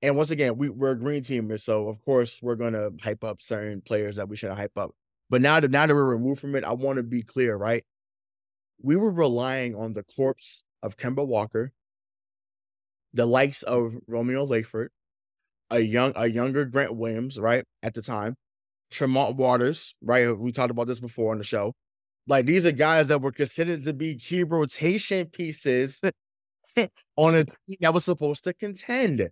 and 0.03 0.17
once 0.17 0.31
again, 0.31 0.59
we, 0.59 0.69
we're 0.69 0.91
a 0.93 0.99
green 0.99 1.23
teamer, 1.23 1.59
so 1.61 1.89
of 1.89 2.05
course 2.05 2.41
we're 2.43 2.57
gonna 2.57 2.91
hype 3.01 3.25
up 3.25 3.43
certain 3.43 3.81
players 3.81 4.17
that 4.17 4.29
we 4.29 4.37
should 4.37 4.53
hype 4.53 4.77
up. 4.77 4.95
But 5.31 5.43
now 5.43 5.61
that 5.61 5.71
now 5.71 5.87
that 5.87 5.95
we're 5.95 6.05
removed 6.05 6.41
from 6.41 6.55
it, 6.57 6.65
I 6.65 6.73
want 6.73 6.97
to 6.99 7.03
be 7.03 7.23
clear, 7.23 7.57
right? 7.57 7.85
We 8.83 8.97
were 8.97 9.11
relying 9.11 9.75
on 9.75 9.93
the 9.93 10.05
corpse 10.05 10.63
of 10.83 10.97
Kemba 10.97 11.27
Walker, 11.27 11.73
the 13.13 13.27
likes 13.27 13.63
of 13.63 13.97
Romeo 14.07 14.45
Langford, 14.45 14.91
a 15.71 15.81
young 15.81 16.13
a 16.17 16.27
younger 16.27 16.65
Grant 16.65 16.97
Williams, 16.97 17.39
right, 17.39 17.65
at 17.83 17.95
the 17.95 18.03
time, 18.03 18.35
Tremont 18.91 19.37
Waters, 19.37 19.95
right? 20.03 20.31
We 20.37 20.53
talked 20.53 20.71
about 20.71 20.87
this 20.87 21.01
before 21.01 21.33
on 21.33 21.39
the 21.39 21.45
show. 21.45 21.75
Like 22.27 22.47
these 22.47 22.67
are 22.67 22.73
guys 22.73 23.09
that 23.09 23.23
were 23.23 23.33
considered 23.33 23.85
to 23.85 23.93
be 23.93 24.17
key 24.17 24.45
rotation 24.45 25.27
pieces 25.27 26.01
on 27.17 27.35
a 27.35 27.45
team 27.45 27.77
that 27.81 27.95
was 27.95 28.05
supposed 28.05 28.45
to 28.45 28.53
contend. 28.53 29.29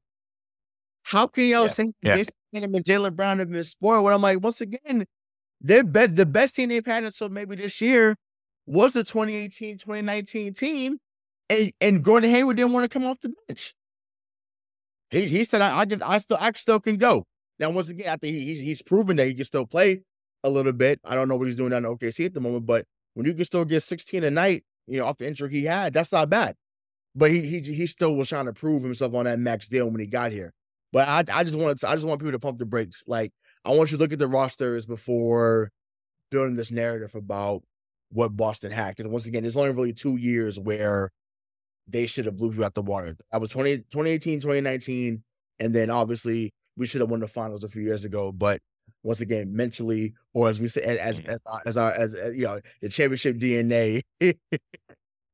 How 1.03 1.27
can 1.27 1.45
y'all 1.45 1.65
yeah. 1.65 1.69
think 1.69 1.95
yeah. 2.03 2.23
Tatum 2.53 2.75
and 2.75 2.85
Jaylen 2.85 3.15
Brown 3.15 3.39
have 3.39 3.51
been 3.51 3.63
spoiled? 3.65 4.05
When 4.05 4.13
I'm 4.13 4.23
like, 4.23 4.43
once 4.43 4.61
again, 4.61 5.07
their 5.61 5.85
be- 5.85 6.07
the 6.07 6.27
best 6.27 6.57
team 6.57 6.71
they've 6.71 6.85
had 6.85 7.05
until 7.05 7.29
maybe 7.29 7.55
this 7.55 7.81
year 7.81 8.17
was 8.67 8.95
the 8.95 9.05
2018 9.05 9.79
2019 9.79 10.55
team. 10.55 10.99
And, 11.49 11.73
and 11.81 12.03
Gordon 12.03 12.31
Hayward 12.31 12.57
didn't 12.57 12.73
want 12.73 12.85
to 12.85 12.89
come 12.89 13.07
off 13.07 13.21
the 13.21 13.33
bench. 13.47 13.75
He, 15.11 15.27
he 15.27 15.45
said, 15.45 15.61
I, 15.61 15.81
I, 15.81 15.87
can, 15.87 16.03
I, 16.03 16.19
still, 16.19 16.39
I 16.41 16.51
still 16.53 16.81
can 16.81 16.97
go. 16.97 17.25
Now, 17.59 17.71
once 17.71 17.89
again, 17.89 18.09
I 18.09 18.17
think 18.17 18.35
he, 18.35 18.45
he's, 18.45 18.61
he's 18.61 18.83
proven 18.83 19.17
that 19.17 19.27
he 19.27 19.35
can 19.35 19.45
still 19.45 19.67
play 19.67 20.03
a 20.45 20.51
little 20.51 20.73
bit. 20.73 21.01
I 21.05 21.15
don't 21.15 21.29
know 21.29 21.37
what 21.37 21.47
he's 21.47 21.57
doing 21.57 21.71
down 21.71 21.85
in 21.85 21.97
OKC 21.97 22.27
at 22.27 22.35
the 22.35 22.41
moment, 22.41 22.67
but 22.67 22.85
when 23.15 23.27
you 23.27 23.35
can 23.35 23.45
still 23.45 23.65
get 23.65 23.83
16 23.83 24.25
a 24.25 24.31
night, 24.31 24.65
you 24.87 24.99
know, 24.99 25.07
off 25.07 25.19
the 25.19 25.27
injury 25.27 25.51
he 25.51 25.65
had, 25.65 25.93
that's 25.93 26.13
not 26.13 26.29
bad. 26.29 26.55
But 27.15 27.31
he 27.31 27.41
he 27.41 27.61
he 27.61 27.87
still 27.87 28.15
was 28.15 28.29
trying 28.29 28.45
to 28.45 28.53
prove 28.53 28.83
himself 28.83 29.15
on 29.15 29.25
that 29.25 29.39
max 29.39 29.69
deal 29.69 29.89
when 29.89 30.01
he 30.01 30.07
got 30.07 30.33
here. 30.33 30.53
But 30.93 31.09
I 31.09 31.25
I 31.33 31.45
just 31.45 31.57
want 31.57 31.83
I 31.83 31.95
just 31.95 32.07
want 32.07 32.21
people 32.21 32.33
to 32.33 32.39
pump 32.39 32.59
the 32.59 32.67
brakes. 32.67 33.05
Like 33.07 33.33
I 33.65 33.71
want 33.71 33.91
you 33.91 33.97
to 33.97 34.03
look 34.03 34.13
at 34.13 34.19
the 34.19 34.29
rosters 34.29 34.85
before 34.85 35.71
building 36.31 36.57
this 36.57 36.71
narrative 36.71 37.15
about 37.15 37.63
what 38.11 38.37
Boston 38.37 38.71
had. 38.71 38.95
Because 38.95 39.11
once 39.11 39.27
again, 39.27 39.43
there's 39.43 39.57
only 39.57 39.71
really 39.71 39.95
two 39.95 40.17
years 40.17 40.61
where 40.61 41.11
they 41.89 42.07
should 42.07 42.27
have 42.27 42.37
blew 42.37 42.53
you 42.53 42.65
out 42.65 42.75
the 42.75 42.83
water. 42.83 43.17
That 43.33 43.41
was 43.41 43.51
20, 43.51 43.79
2018, 43.79 44.41
2019. 44.41 45.23
And 45.59 45.75
then 45.75 45.91
obviously 45.91 46.53
we 46.77 46.87
should 46.87 47.01
have 47.01 47.11
won 47.11 47.21
the 47.21 47.29
finals 47.29 47.65
a 47.65 47.69
few 47.69 47.83
years 47.83 48.05
ago. 48.05 48.33
But 48.33 48.61
once 49.03 49.21
again, 49.21 49.55
mentally, 49.55 50.15
or 50.35 50.49
as 50.49 50.61
we 50.61 50.69
say, 50.69 50.83
as 50.83 51.19
mm-hmm. 51.19 51.31
as 51.31 51.39
uh, 51.47 51.59
as 51.65 51.77
our 51.77 51.93
as, 51.93 52.15
as 52.15 52.35
you 52.35 52.43
know, 52.43 52.61
the 52.81 52.89
championship 52.89 53.37
DNA, 53.37 54.03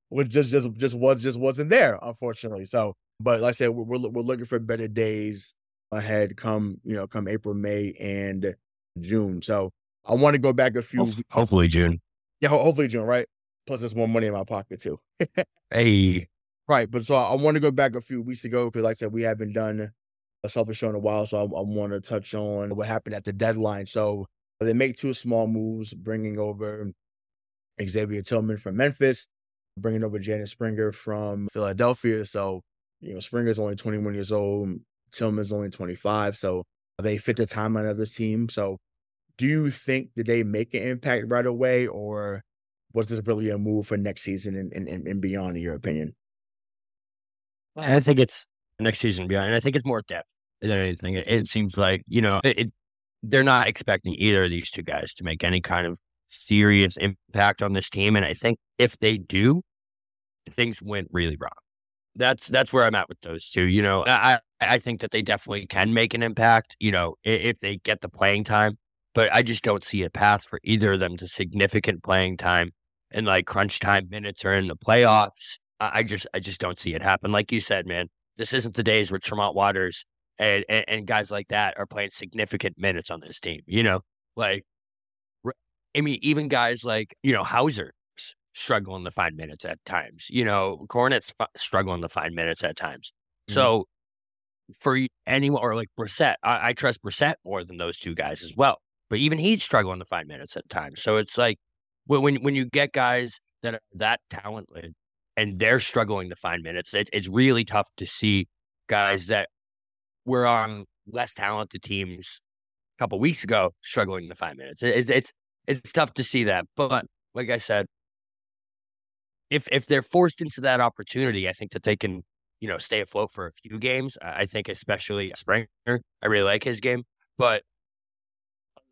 which 0.09 0.28
just 0.28 0.50
just 0.50 0.73
just 0.75 0.94
was 0.94 1.23
just 1.23 1.38
wasn't 1.38 1.71
there, 1.71 1.99
unfortunately. 2.02 2.66
So, 2.66 2.94
but 3.18 3.40
like 3.40 3.50
I 3.50 3.52
said, 3.52 3.71
we're 3.71 3.99
we're 3.99 4.23
looking 4.23 4.47
for 4.47 4.59
better 4.59 4.88
days 4.88 5.54
ahead 5.90 6.37
come 6.37 6.80
you 6.85 6.94
know 6.94 7.06
come 7.06 7.28
April, 7.28 7.54
May, 7.54 7.94
and 7.99 8.54
June. 9.00 9.42
So 9.42 9.71
I 10.06 10.14
want 10.14 10.35
to 10.35 10.38
go 10.38 10.52
back 10.52 10.76
a 10.76 10.82
few. 10.82 11.06
Hopefully 11.30 11.68
June. 11.68 12.00
Yeah, 12.40 12.50
hopefully 12.50 12.88
June. 12.88 13.04
Right. 13.04 13.26
Plus, 13.66 13.80
there's 13.80 13.94
more 13.94 14.09
money 14.09 14.26
in 14.26 14.32
my 14.32 14.44
pocket 14.44 14.80
too. 14.80 14.99
hey. 15.71 16.28
Right, 16.69 16.90
but 16.90 17.04
so 17.04 17.16
I 17.16 17.35
want 17.35 17.57
to 17.57 17.61
go 17.61 17.71
back 17.71 17.95
a 17.95 18.00
few 18.00 18.23
weeks 18.23 18.45
ago 18.45 18.71
because, 18.71 18.85
like 18.85 18.92
I 18.92 19.00
said, 19.00 19.12
we 19.12 19.23
haven't 19.23 19.52
done 19.52 19.92
a 20.45 20.49
selfish 20.49 20.78
show 20.78 20.88
in 20.88 20.95
a 20.95 20.99
while, 20.99 21.26
so 21.26 21.38
I, 21.38 21.42
I 21.42 21.62
want 21.62 21.92
to 21.92 22.00
touch 22.00 22.35
on 22.35 22.75
what 22.76 22.87
happened 22.87 23.14
at 23.14 23.25
the 23.25 23.33
deadline. 23.33 23.87
So 23.87 24.26
they 24.61 24.73
make 24.73 24.97
two 24.97 25.14
small 25.14 25.47
moves, 25.47 25.92
bringing 25.92 26.38
over 26.38 26.90
Xavier 27.83 28.23
Tillman 28.23 28.59
from 28.59 28.76
Memphis, 28.76 29.26
bringing 29.76 30.04
over 30.04 30.19
Jaden 30.19 30.49
Springer 30.49 30.92
from 30.92 31.49
Philadelphia. 31.52 32.25
So 32.25 32.62
you 33.00 33.14
know, 33.14 33.21
Springer's 33.21 33.59
only 33.59 33.76
21 33.76 34.14
years 34.14 34.33
old. 34.33 34.78
Tillman's 35.12 35.52
only 35.52 35.69
25. 35.69 36.37
So 36.38 36.62
they 36.99 37.19
fit 37.19 37.37
the 37.37 37.47
timeline 37.47 37.90
of 37.90 37.97
this 37.97 38.14
team. 38.14 38.49
So 38.49 38.78
do 39.37 39.47
you 39.47 39.71
think 39.71 40.11
did 40.14 40.26
they 40.26 40.42
make 40.42 40.73
an 40.75 40.85
impact 40.85 41.25
right 41.28 41.45
away 41.45 41.87
or 41.87 42.42
was 42.95 43.09
this 43.09 43.21
really 43.26 43.50
a 43.50 43.59
move 43.59 43.88
for 43.88 43.97
next 43.97 44.23
season 44.23 44.54
and, 44.54 44.73
and, 44.73 45.07
and 45.07 45.21
beyond, 45.21 45.57
in 45.57 45.62
your 45.62 45.75
opinion? 45.75 46.14
I 47.76 48.00
think 48.00 48.19
it's 48.19 48.47
next 48.79 48.99
season 48.99 49.26
beyond. 49.26 49.47
And 49.47 49.55
I 49.55 49.61
think 49.61 49.76
it's 49.76 49.87
more 49.87 50.02
depth 50.02 50.35
than 50.61 50.73
anything. 50.73 51.14
It, 51.14 51.29
it 51.29 51.47
seems 51.47 51.76
like, 51.76 52.02
you 52.07 52.21
know, 52.21 52.41
it, 52.45 52.59
it, 52.59 52.73
they're 53.23 53.45
not 53.45 53.69
expecting 53.69 54.14
either 54.14 54.45
of 54.45 54.50
these 54.50 54.71
two 54.71 54.83
guys 54.83 55.14
to 55.14 55.25
make 55.25 55.45
any 55.45 55.61
kind 55.61 55.87
of 55.87 55.99
serious 56.29 56.97
impact 56.97 57.62
on 57.62 57.73
this 57.73 57.88
team. 57.88 58.17
And 58.17 58.25
I 58.25 58.35
think 58.35 58.59
if 58.79 58.99
they 58.99 59.19
do, 59.19 59.62
things 60.57 60.83
went 60.83 61.09
really 61.12 61.37
wrong 61.41 61.50
that's 62.14 62.49
that's 62.49 62.73
where 62.73 62.85
I'm 62.85 62.95
at 62.95 63.09
with 63.09 63.21
those 63.23 63.49
two. 63.49 63.62
You 63.64 63.83
know, 63.83 64.05
I 64.07 64.41
I 64.61 64.79
think 64.79 65.00
that 65.00 65.11
they 65.11 65.23
definitely 65.23 65.67
can 65.67 65.95
make 65.95 66.14
an 66.14 66.23
impact. 66.23 66.76
You 66.79 66.93
know, 66.93 67.14
if 67.25 67.59
they 67.61 67.79
get 67.79 68.00
the 68.00 68.09
playing 68.09 68.45
time, 68.45 68.79
but 69.14 69.33
I 69.33 69.43
just 69.43 69.64
don't 69.64 69.85
see 69.85 70.02
a 70.02 70.11
path 70.11 70.45
for 70.45 70.61
either 70.62 70.95
of 70.95 71.00
them 71.00 71.17
to 71.19 71.29
significant 71.29 72.02
playing 72.02 72.37
time 72.37 72.73
and 73.11 73.26
like 73.26 73.47
crunch 73.47 73.81
time 73.81 74.09
minutes 74.11 74.45
or 74.45 74.55
in 74.55 74.69
the 74.69 74.76
playoffs. 74.76 75.59
I 75.93 76.03
just 76.03 76.27
I 76.35 76.41
just 76.41 76.61
don't 76.61 76.79
see 76.79 76.95
it 76.95 77.03
happen. 77.03 77.33
Like 77.33 77.53
you 77.53 77.61
said, 77.61 77.87
man, 77.87 78.09
this 78.37 78.53
isn't 78.53 78.75
the 78.75 78.83
days 78.83 79.11
where 79.11 79.19
Tremont 79.19 79.55
Waters 79.55 80.05
and, 80.39 80.65
and, 80.69 80.85
and 80.89 81.07
guys 81.07 81.31
like 81.31 81.49
that 81.49 81.75
are 81.79 81.87
playing 81.87 82.11
significant 82.11 82.79
minutes 82.79 83.11
on 83.11 83.21
this 83.21 83.41
team. 83.41 83.61
You 83.67 83.83
know, 83.83 84.01
like 84.37 84.65
I 85.97 86.01
mean, 86.01 86.19
even 86.23 86.49
guys 86.49 86.85
like 86.85 87.17
you 87.23 87.33
know 87.33 87.45
Hauser 87.45 87.93
struggling 88.55 89.05
to 89.05 89.11
find 89.11 89.37
minutes 89.37 89.65
at 89.65 89.83
times. 89.85 90.27
You 90.31 90.45
know, 90.45 90.85
Kornet's 90.89 91.33
struggling 91.57 92.03
to 92.03 92.09
find 92.09 92.35
minutes 92.35 92.62
at 92.65 92.77
times. 92.77 93.12
Mm-hmm. 93.49 93.55
So 93.55 93.85
for 94.79 94.99
anyone 95.27 95.62
or 95.62 95.75
like 95.75 95.89
Brissett, 95.99 96.35
I, 96.43 96.69
I 96.69 96.73
trust 96.73 97.03
Brissett 97.03 97.35
more 97.45 97.65
than 97.65 97.79
those 97.79 97.99
two 97.99 98.15
guys 98.15 98.43
as 98.43 98.53
well. 98.57 98.79
But 99.11 99.19
even 99.19 99.39
he's 99.39 99.62
struggling 99.62 99.99
to 99.99 100.05
find 100.05 100.27
minutes 100.29 100.57
at 100.57 100.69
times. 100.69 101.03
So 101.03 101.17
it's 101.19 101.37
like 101.37 101.59
when 102.07 102.37
when 102.37 102.55
you 102.55 102.65
get 102.67 102.93
guys 102.93 103.41
that 103.62 103.75
are 103.75 103.81
that 103.95 104.21
talented 104.31 104.95
and 105.37 105.59
they're 105.59 105.81
struggling 105.81 106.29
to 106.31 106.37
find 106.37 106.62
minutes, 106.62 106.95
it, 106.95 107.09
it's 107.12 107.29
really 107.29 107.65
tough 107.65 107.89
to 107.97 108.07
see 108.07 108.49
guys 108.89 109.27
that 109.29 109.49
were 110.25 110.47
on 110.47 110.85
less 111.07 111.35
talented 111.35 111.83
teams 111.83 112.41
a 112.97 113.03
couple 113.03 113.19
weeks 113.19 113.45
ago 113.45 113.73
struggling 113.83 114.29
to 114.29 114.35
find 114.35 114.57
minutes. 114.57 114.83
It's 114.83 115.11
it's 115.11 115.33
it's 115.67 115.93
tough 115.93 116.15
to 116.15 116.25
see 116.25 116.45
that. 116.45 116.67
But 116.77 117.07
like 117.35 117.51
I 117.51 117.59
said, 117.59 117.87
if 119.51 119.69
if 119.73 119.87
they're 119.87 120.03
forced 120.03 120.41
into 120.41 120.61
that 120.62 120.81
opportunity, 120.81 121.49
I 121.49 121.53
think 121.53 121.73
that 121.73 121.83
they 121.83 121.97
can, 121.97 122.23
you 122.61 122.69
know, 122.69 122.79
stay 122.79 123.01
afloat 123.01 123.31
for 123.33 123.47
a 123.47 123.53
few 123.53 123.79
games. 123.79 124.17
I 124.23 124.47
think 124.47 124.69
especially 124.69 125.33
Springer, 125.37 125.69
I 125.87 126.27
really 126.27 126.45
like 126.45 126.65
his 126.65 126.81
game, 126.81 127.05
but 127.39 127.62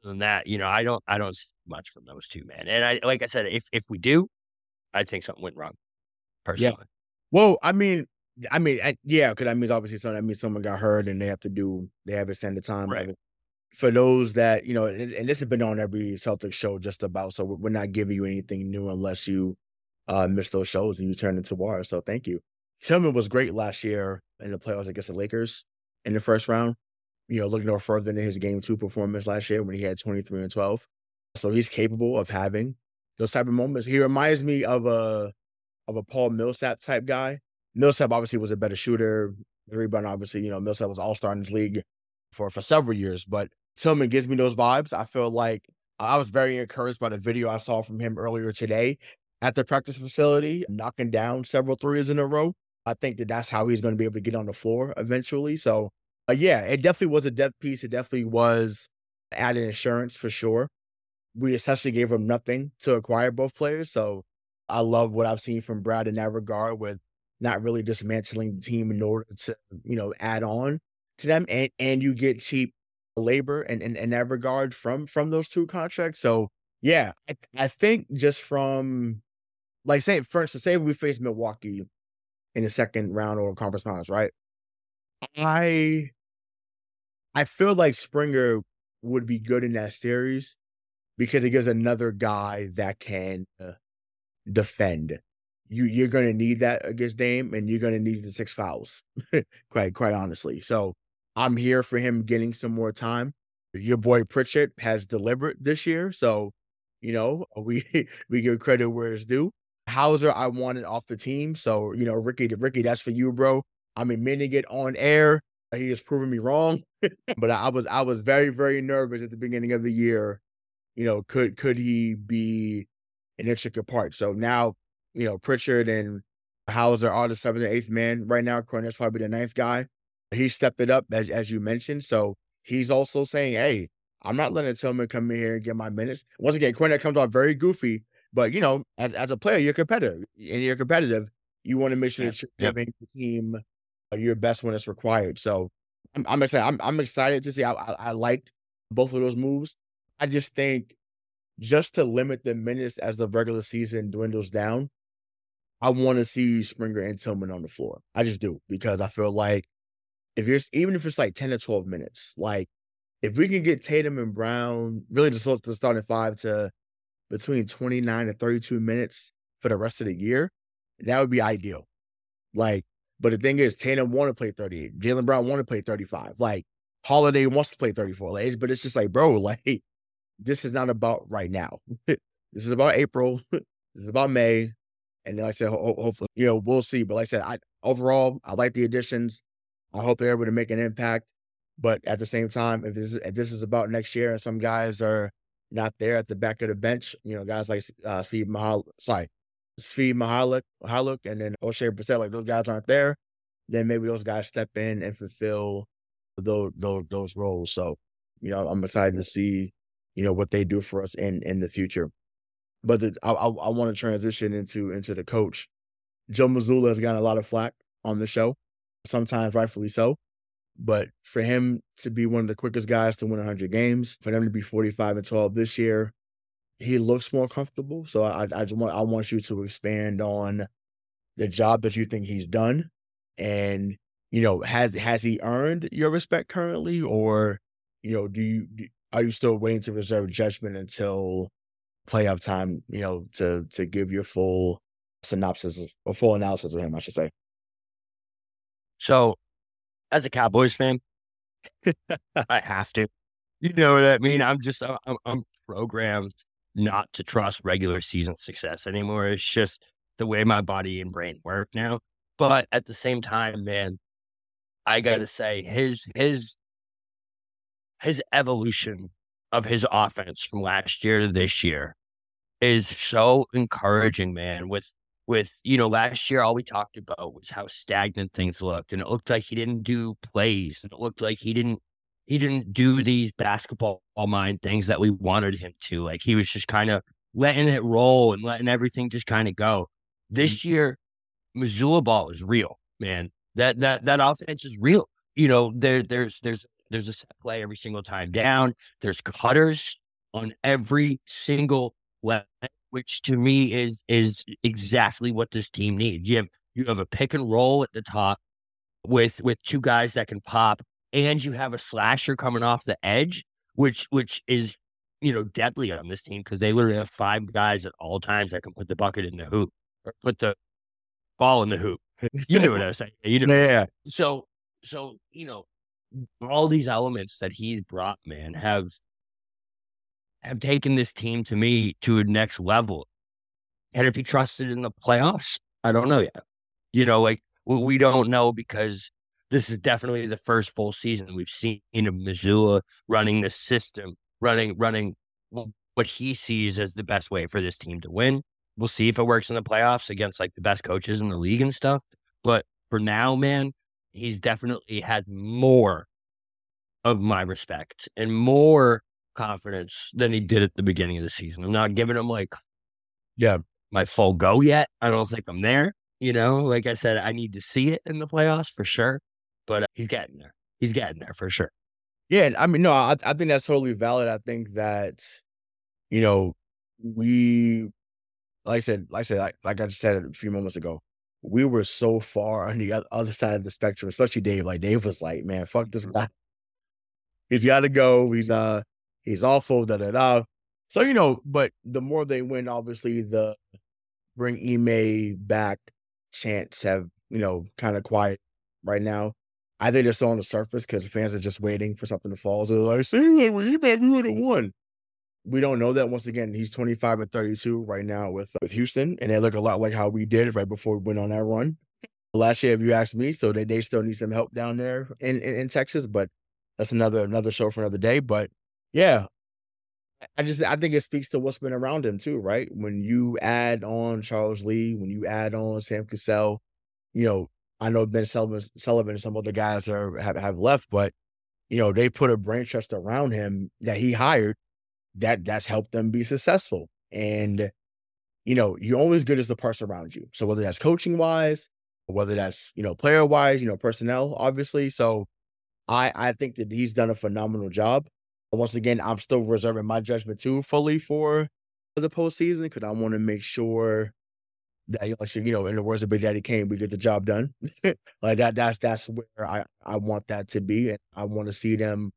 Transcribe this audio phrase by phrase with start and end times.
[0.02, 2.68] other than that, you know, I don't I don't see much from those two, man.
[2.68, 4.28] And I like I said, if if we do,
[4.94, 5.74] I think something went wrong.
[6.44, 6.76] Personally.
[6.78, 6.84] Yeah.
[7.32, 8.06] Well, I mean,
[8.50, 10.16] I mean, I, yeah, because that means obviously something.
[10.16, 12.90] That means someone got hurt and they have to do they have extended time.
[12.90, 13.14] Right.
[13.72, 17.02] For those that you know, and, and, this has been on every Celtics show just
[17.02, 19.56] about, so we're not giving you anything new unless you
[20.08, 21.84] uh, missed those shows and you turned into wire.
[21.84, 22.40] So thank you.
[22.80, 25.64] Tillman was great last year in the playoffs against the Lakers
[26.04, 26.74] in the first round.
[27.28, 29.98] You know, looking no further than his game two performance last year when he had
[29.98, 30.84] 23 and 12.
[31.36, 32.74] So he's capable of having
[33.18, 33.86] those type of moments.
[33.86, 35.32] He reminds me of a
[35.90, 37.40] of a Paul Millsap type guy.
[37.74, 39.34] Millsap obviously was a better shooter.
[39.68, 41.82] The rebound, obviously, you know, Millsap was all star in this league
[42.32, 43.24] for for several years.
[43.24, 44.92] But Tillman gives me those vibes.
[44.92, 45.64] I feel like
[45.98, 48.98] I was very encouraged by the video I saw from him earlier today
[49.42, 52.54] at the practice facility, knocking down several threes in a row.
[52.86, 54.94] I think that that's how he's going to be able to get on the floor
[54.96, 55.56] eventually.
[55.56, 55.90] So,
[56.28, 57.84] uh, yeah, it definitely was a depth piece.
[57.84, 58.88] It definitely was
[59.32, 60.68] added insurance for sure.
[61.34, 63.90] we essentially gave him nothing to acquire both players.
[63.90, 64.22] So
[64.70, 66.98] I love what I've seen from Brad in that regard with
[67.40, 70.80] not really dismantling the team in order to, you know, add on
[71.18, 71.46] to them.
[71.48, 72.74] And and you get cheap
[73.16, 76.20] labor and in, in, that regard from from those two contracts.
[76.20, 76.48] So
[76.82, 79.22] yeah, I, I think just from
[79.84, 81.84] like say for instance, say we face Milwaukee
[82.54, 84.30] in the second round or conference finals, right?
[85.36, 86.10] I
[87.34, 88.60] I feel like Springer
[89.02, 90.56] would be good in that series
[91.16, 93.72] because it gives another guy that can uh,
[94.52, 95.18] defend.
[95.68, 99.02] You you're gonna need that against Dame, and you're gonna need the six fouls.
[99.70, 100.60] quite quite honestly.
[100.60, 100.94] So
[101.36, 103.32] I'm here for him getting some more time.
[103.72, 106.50] Your boy Pritchard has delivered this year, so
[107.00, 107.84] you know we
[108.28, 109.50] we give credit where it's due.
[109.88, 113.62] Hauser, I wanted off the team, so you know Ricky, Ricky, that's for you, bro.
[113.96, 115.40] I'm admitting it on air.
[115.74, 116.82] He has proven me wrong,
[117.38, 120.40] but I was I was very very nervous at the beginning of the year.
[120.96, 122.88] You know, could could he be
[123.40, 124.14] an intricate part?
[124.14, 124.74] So now,
[125.14, 126.22] you know, Pritchard and
[126.68, 128.60] Hauser are the seventh and eighth man right now.
[128.60, 129.86] Kornet's probably the ninth guy.
[130.30, 132.04] He stepped it up as as you mentioned.
[132.04, 133.88] So he's also saying, "Hey,
[134.22, 137.16] I'm not letting Tillman come in here and get my minutes." Once again, Kornet comes
[137.16, 141.28] off very goofy, but you know, as as a player, you're competitive, and you're competitive.
[141.64, 142.74] You want to make sure that you're yep.
[142.74, 143.56] giving the team
[144.12, 145.38] uh, your best when it's required.
[145.38, 145.70] So
[146.14, 146.64] I'm, I'm excited.
[146.64, 147.64] I'm, I'm excited to see.
[147.64, 148.52] I, I, I liked
[148.90, 149.76] both of those moves.
[150.18, 150.94] I just think
[151.60, 154.90] just to limit the minutes as the regular season dwindles down,
[155.80, 158.00] I want to see Springer and Tillman on the floor.
[158.14, 159.64] I just do because I feel like
[160.36, 162.68] if you're even if it's like 10 to 12 minutes, like
[163.22, 166.70] if we can get Tatum and Brown really just the starting five to
[167.30, 170.50] between 29 to 32 minutes for the rest of the year,
[171.00, 171.86] that would be ideal.
[172.54, 172.84] Like
[173.20, 174.98] but the thing is, Tatum want to play 38.
[174.98, 176.40] Jaylen Brown want to play 35.
[176.40, 176.64] Like
[177.04, 179.82] Holiday wants to play 34 legs, but it's just like, bro, like
[180.42, 181.78] this is not about right now.
[182.06, 182.18] this
[182.52, 183.40] is about April.
[183.52, 183.62] this
[183.94, 184.72] is about May.
[185.26, 187.02] And like I said, ho- hopefully, you know, we'll see.
[187.02, 189.42] But like I said, I overall, I like the additions.
[189.94, 191.32] I hope they're able to make an impact.
[191.78, 194.40] But at the same time, if this is if this is about next year and
[194.40, 195.30] some guys are
[195.70, 198.84] not there at the back of the bench, you know, guys like uh, Steve Mahal,
[198.98, 199.28] sorry,
[199.80, 203.16] Svi Mykhailiuk, Mykhailiuk and then Oshae Brissett, like those guys aren't there,
[203.68, 205.86] then maybe those guys step in and fulfill
[206.36, 207.72] those those those roles.
[207.72, 207.96] So,
[208.40, 209.72] you know, I'm excited to see,
[210.14, 212.10] you know, what they do for us in in the future.
[212.84, 215.68] But the, I I, I want to transition into into the coach.
[216.30, 218.54] Joe Mazzulla has gotten a lot of flack on the show,
[219.06, 220.16] sometimes rightfully so.
[220.78, 224.30] But for him to be one of the quickest guys to win 100 games, for
[224.30, 226.12] them to be 45 and 12 this year,
[226.78, 228.06] he looks more comfortable.
[228.06, 230.66] So I, I just want I want you to expand on
[231.36, 232.90] the job that you think he's done,
[233.36, 233.96] and
[234.30, 237.60] you know has has he earned your respect currently, or
[238.02, 238.68] you know do you
[239.12, 241.50] are you still waiting to reserve judgment until
[242.06, 242.82] playoff time?
[242.88, 244.80] You know to to give your full
[245.22, 247.30] synopsis or full analysis of him, I should say.
[248.98, 249.36] So,
[250.12, 251.00] as a Cowboys fan,
[252.48, 253.06] I have to.
[253.60, 254.40] You know what I mean?
[254.40, 256.32] I'm just I'm, I'm programmed
[256.74, 259.28] not to trust regular season success anymore.
[259.28, 259.82] It's just
[260.18, 261.98] the way my body and brain work now.
[262.38, 263.98] But at the same time, man,
[264.86, 266.56] I gotta say his his
[268.02, 269.10] his evolution
[269.52, 271.96] of his offense from last year to this year
[272.60, 274.68] is so encouraging, man.
[274.68, 274.92] With
[275.26, 279.00] with you know, last year all we talked about was how stagnant things looked, and
[279.00, 281.80] it looked like he didn't do plays, and it looked like he didn't
[282.26, 286.02] he didn't do these basketball mind things that we wanted him to.
[286.04, 287.02] Like he was just kind of
[287.34, 289.88] letting it roll and letting everything just kind of go.
[290.28, 290.68] This mm-hmm.
[290.68, 290.98] year,
[291.56, 293.30] Mazzulla ball is real, man.
[293.56, 295.08] That that that offense is real.
[295.34, 298.74] You know, there there's there's there's a set play every single time down.
[299.00, 299.98] There's cutters
[300.32, 302.46] on every single left,
[302.90, 306.28] which to me is is exactly what this team needs.
[306.28, 308.38] You have you have a pick and roll at the top
[309.06, 312.96] with with two guys that can pop and you have a slasher coming off the
[313.02, 314.76] edge, which which is
[315.20, 318.52] you know deadly on this team because they literally have five guys at all times
[318.52, 319.70] that can put the bucket in the hoop
[320.04, 320.54] or put the
[321.38, 322.00] ball in the hoop.
[322.48, 323.12] You know what I was saying?
[323.24, 323.86] You know, yeah.
[324.06, 324.46] So
[324.82, 325.64] so you know
[326.42, 328.88] all these elements that he's brought, man, have
[330.42, 333.06] have taken this team to me to a next level.
[333.92, 336.42] And if he trusted in the playoffs, I don't know yet.
[336.92, 339.10] You know, like we don't know because
[339.50, 344.76] this is definitely the first full season we've seen of Mazzulla running the system, running
[344.78, 345.16] running
[345.50, 348.42] what he sees as the best way for this team to win.
[348.76, 351.36] We'll see if it works in the playoffs against like the best coaches in the
[351.36, 352.02] league and stuff.
[352.42, 353.72] But for now, man,
[354.12, 356.06] he's definitely had more
[357.04, 359.02] of my respect and more
[359.34, 361.64] confidence than he did at the beginning of the season.
[361.64, 362.54] I'm not giving him like,
[363.36, 363.58] yeah,
[363.90, 364.88] my full go yet.
[365.00, 365.94] I don't think I'm there.
[366.20, 369.20] You know, like I said, I need to see it in the playoffs for sure,
[369.66, 370.52] but uh, he's getting there.
[370.78, 371.70] He's getting there for sure.
[372.28, 374.28] Yeah, I mean, no, I, I think that's totally valid.
[374.28, 375.20] I think that,
[376.10, 376.52] you know,
[377.02, 377.88] we,
[378.64, 381.00] like I said, like I said, like, like I just said a few moments ago,
[381.42, 384.64] we were so far on the other side of the spectrum, especially Dave.
[384.66, 386.28] Like Dave was like, man, fuck this guy.
[387.48, 388.30] He's got to go.
[388.32, 388.82] He's uh,
[389.22, 389.86] he's awful.
[389.86, 390.42] Da da da.
[390.88, 393.56] So you know, but the more they win, obviously the
[394.36, 395.78] bring Ime back
[396.32, 398.40] chants have you know kind of quiet
[398.84, 399.32] right now.
[399.80, 402.36] I think they're still on the surface because fans are just waiting for something to
[402.36, 402.66] fall.
[402.66, 404.72] So they're like, see, Ime would have won.
[405.44, 406.10] We don't know that.
[406.10, 409.60] Once again, he's 25 and 32 right now with with Houston, and they look a
[409.60, 411.78] lot like how we did right before we went on that run
[412.34, 412.74] last year.
[412.74, 415.54] If you ask me, so they they still need some help down there in, in,
[415.56, 416.28] in Texas, but
[416.78, 418.20] that's another another show for another day.
[418.20, 418.50] But
[418.92, 419.26] yeah,
[420.36, 422.68] I just I think it speaks to what's been around him too, right?
[422.70, 426.60] When you add on Charles Lee, when you add on Sam Cassell,
[427.14, 427.48] you know,
[427.80, 431.12] I know Ben Sullinger, Sullinger and some other guys are have, have left, but
[431.68, 434.56] you know, they put a brain trust around him that he hired
[435.16, 436.88] that that's helped them be successful.
[437.12, 437.70] And
[438.44, 440.26] you know, you're only as good as the person around you.
[440.32, 441.68] So whether that's coaching wise,
[442.06, 444.90] whether that's, you know, player wise, you know, personnel, obviously.
[444.90, 445.26] So
[445.88, 448.08] I I think that he's done a phenomenal job.
[448.52, 451.48] Once again, I'm still reserving my judgment too fully for
[451.96, 454.12] the postseason because I want to make sure
[454.88, 457.54] that, you know, in the words of Big Daddy Kane, we get the job done.
[458.22, 461.52] like that, that's that's where I I want that to be, and I want to
[461.52, 462.10] see them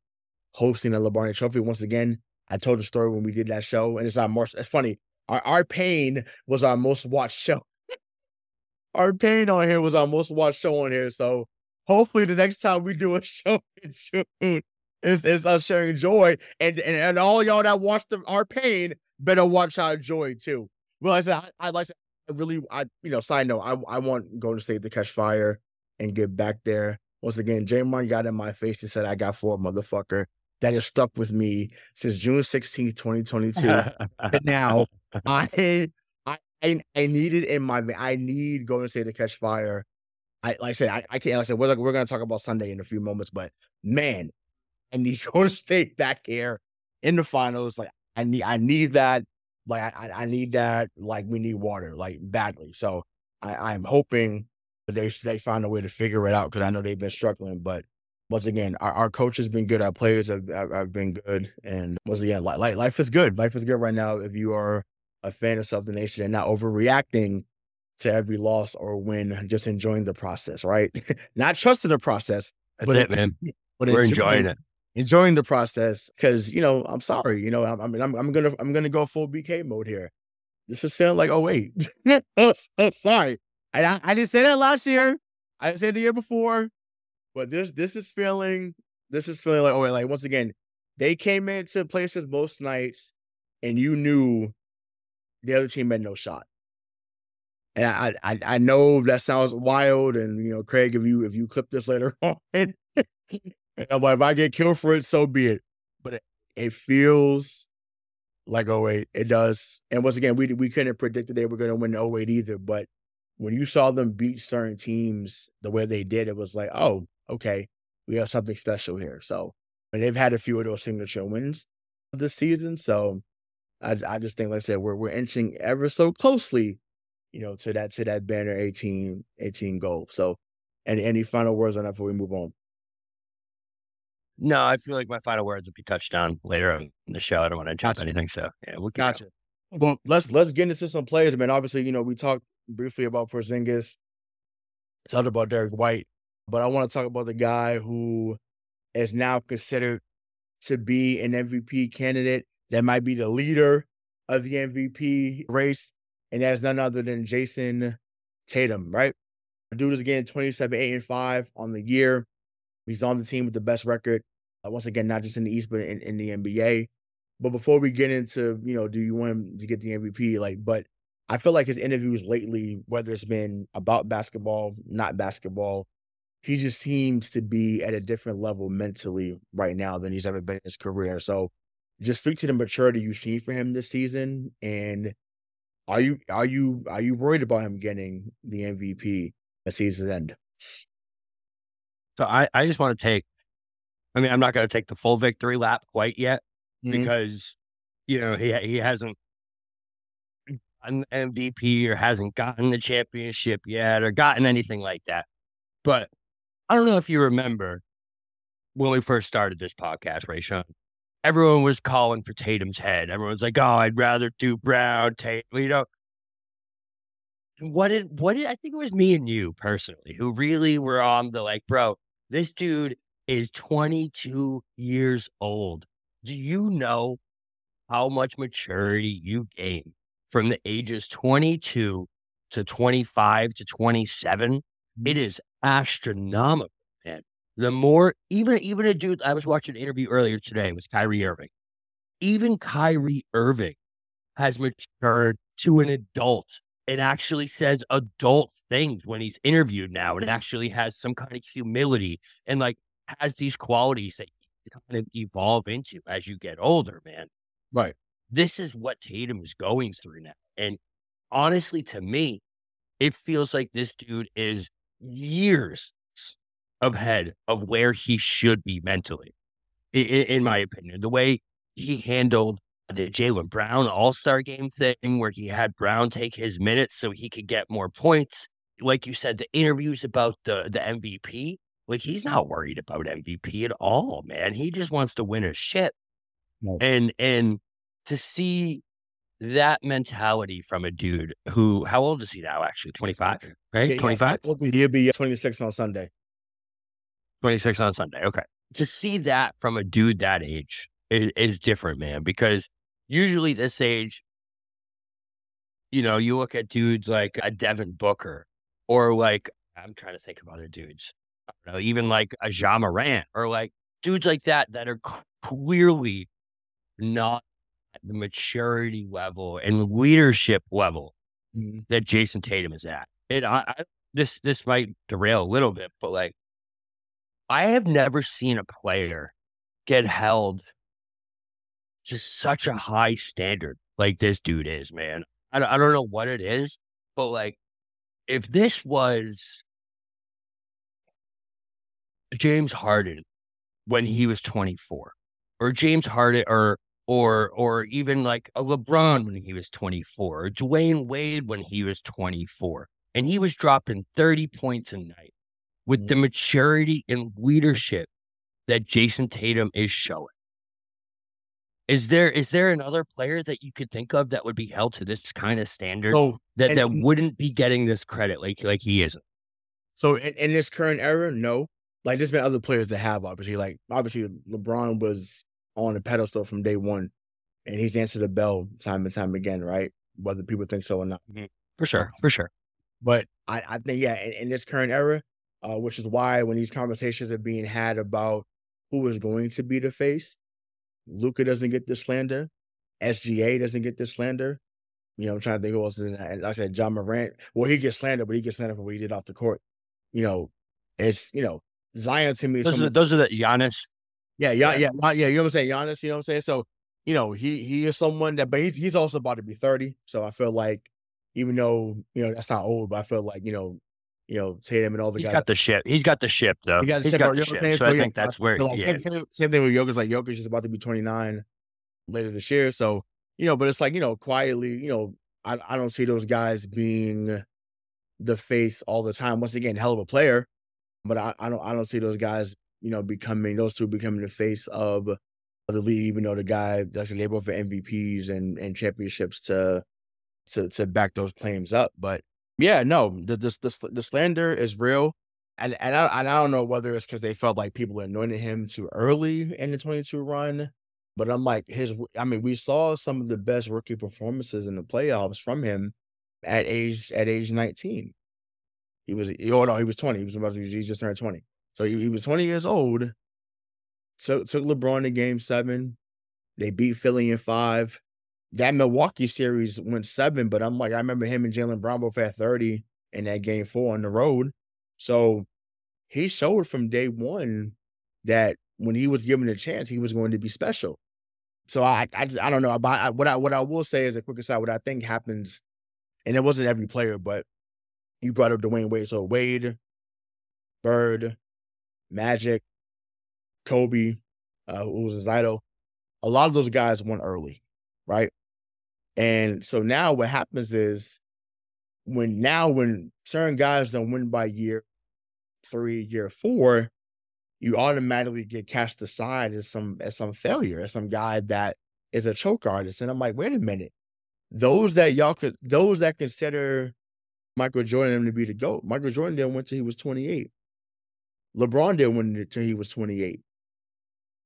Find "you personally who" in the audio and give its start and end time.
219.28-220.32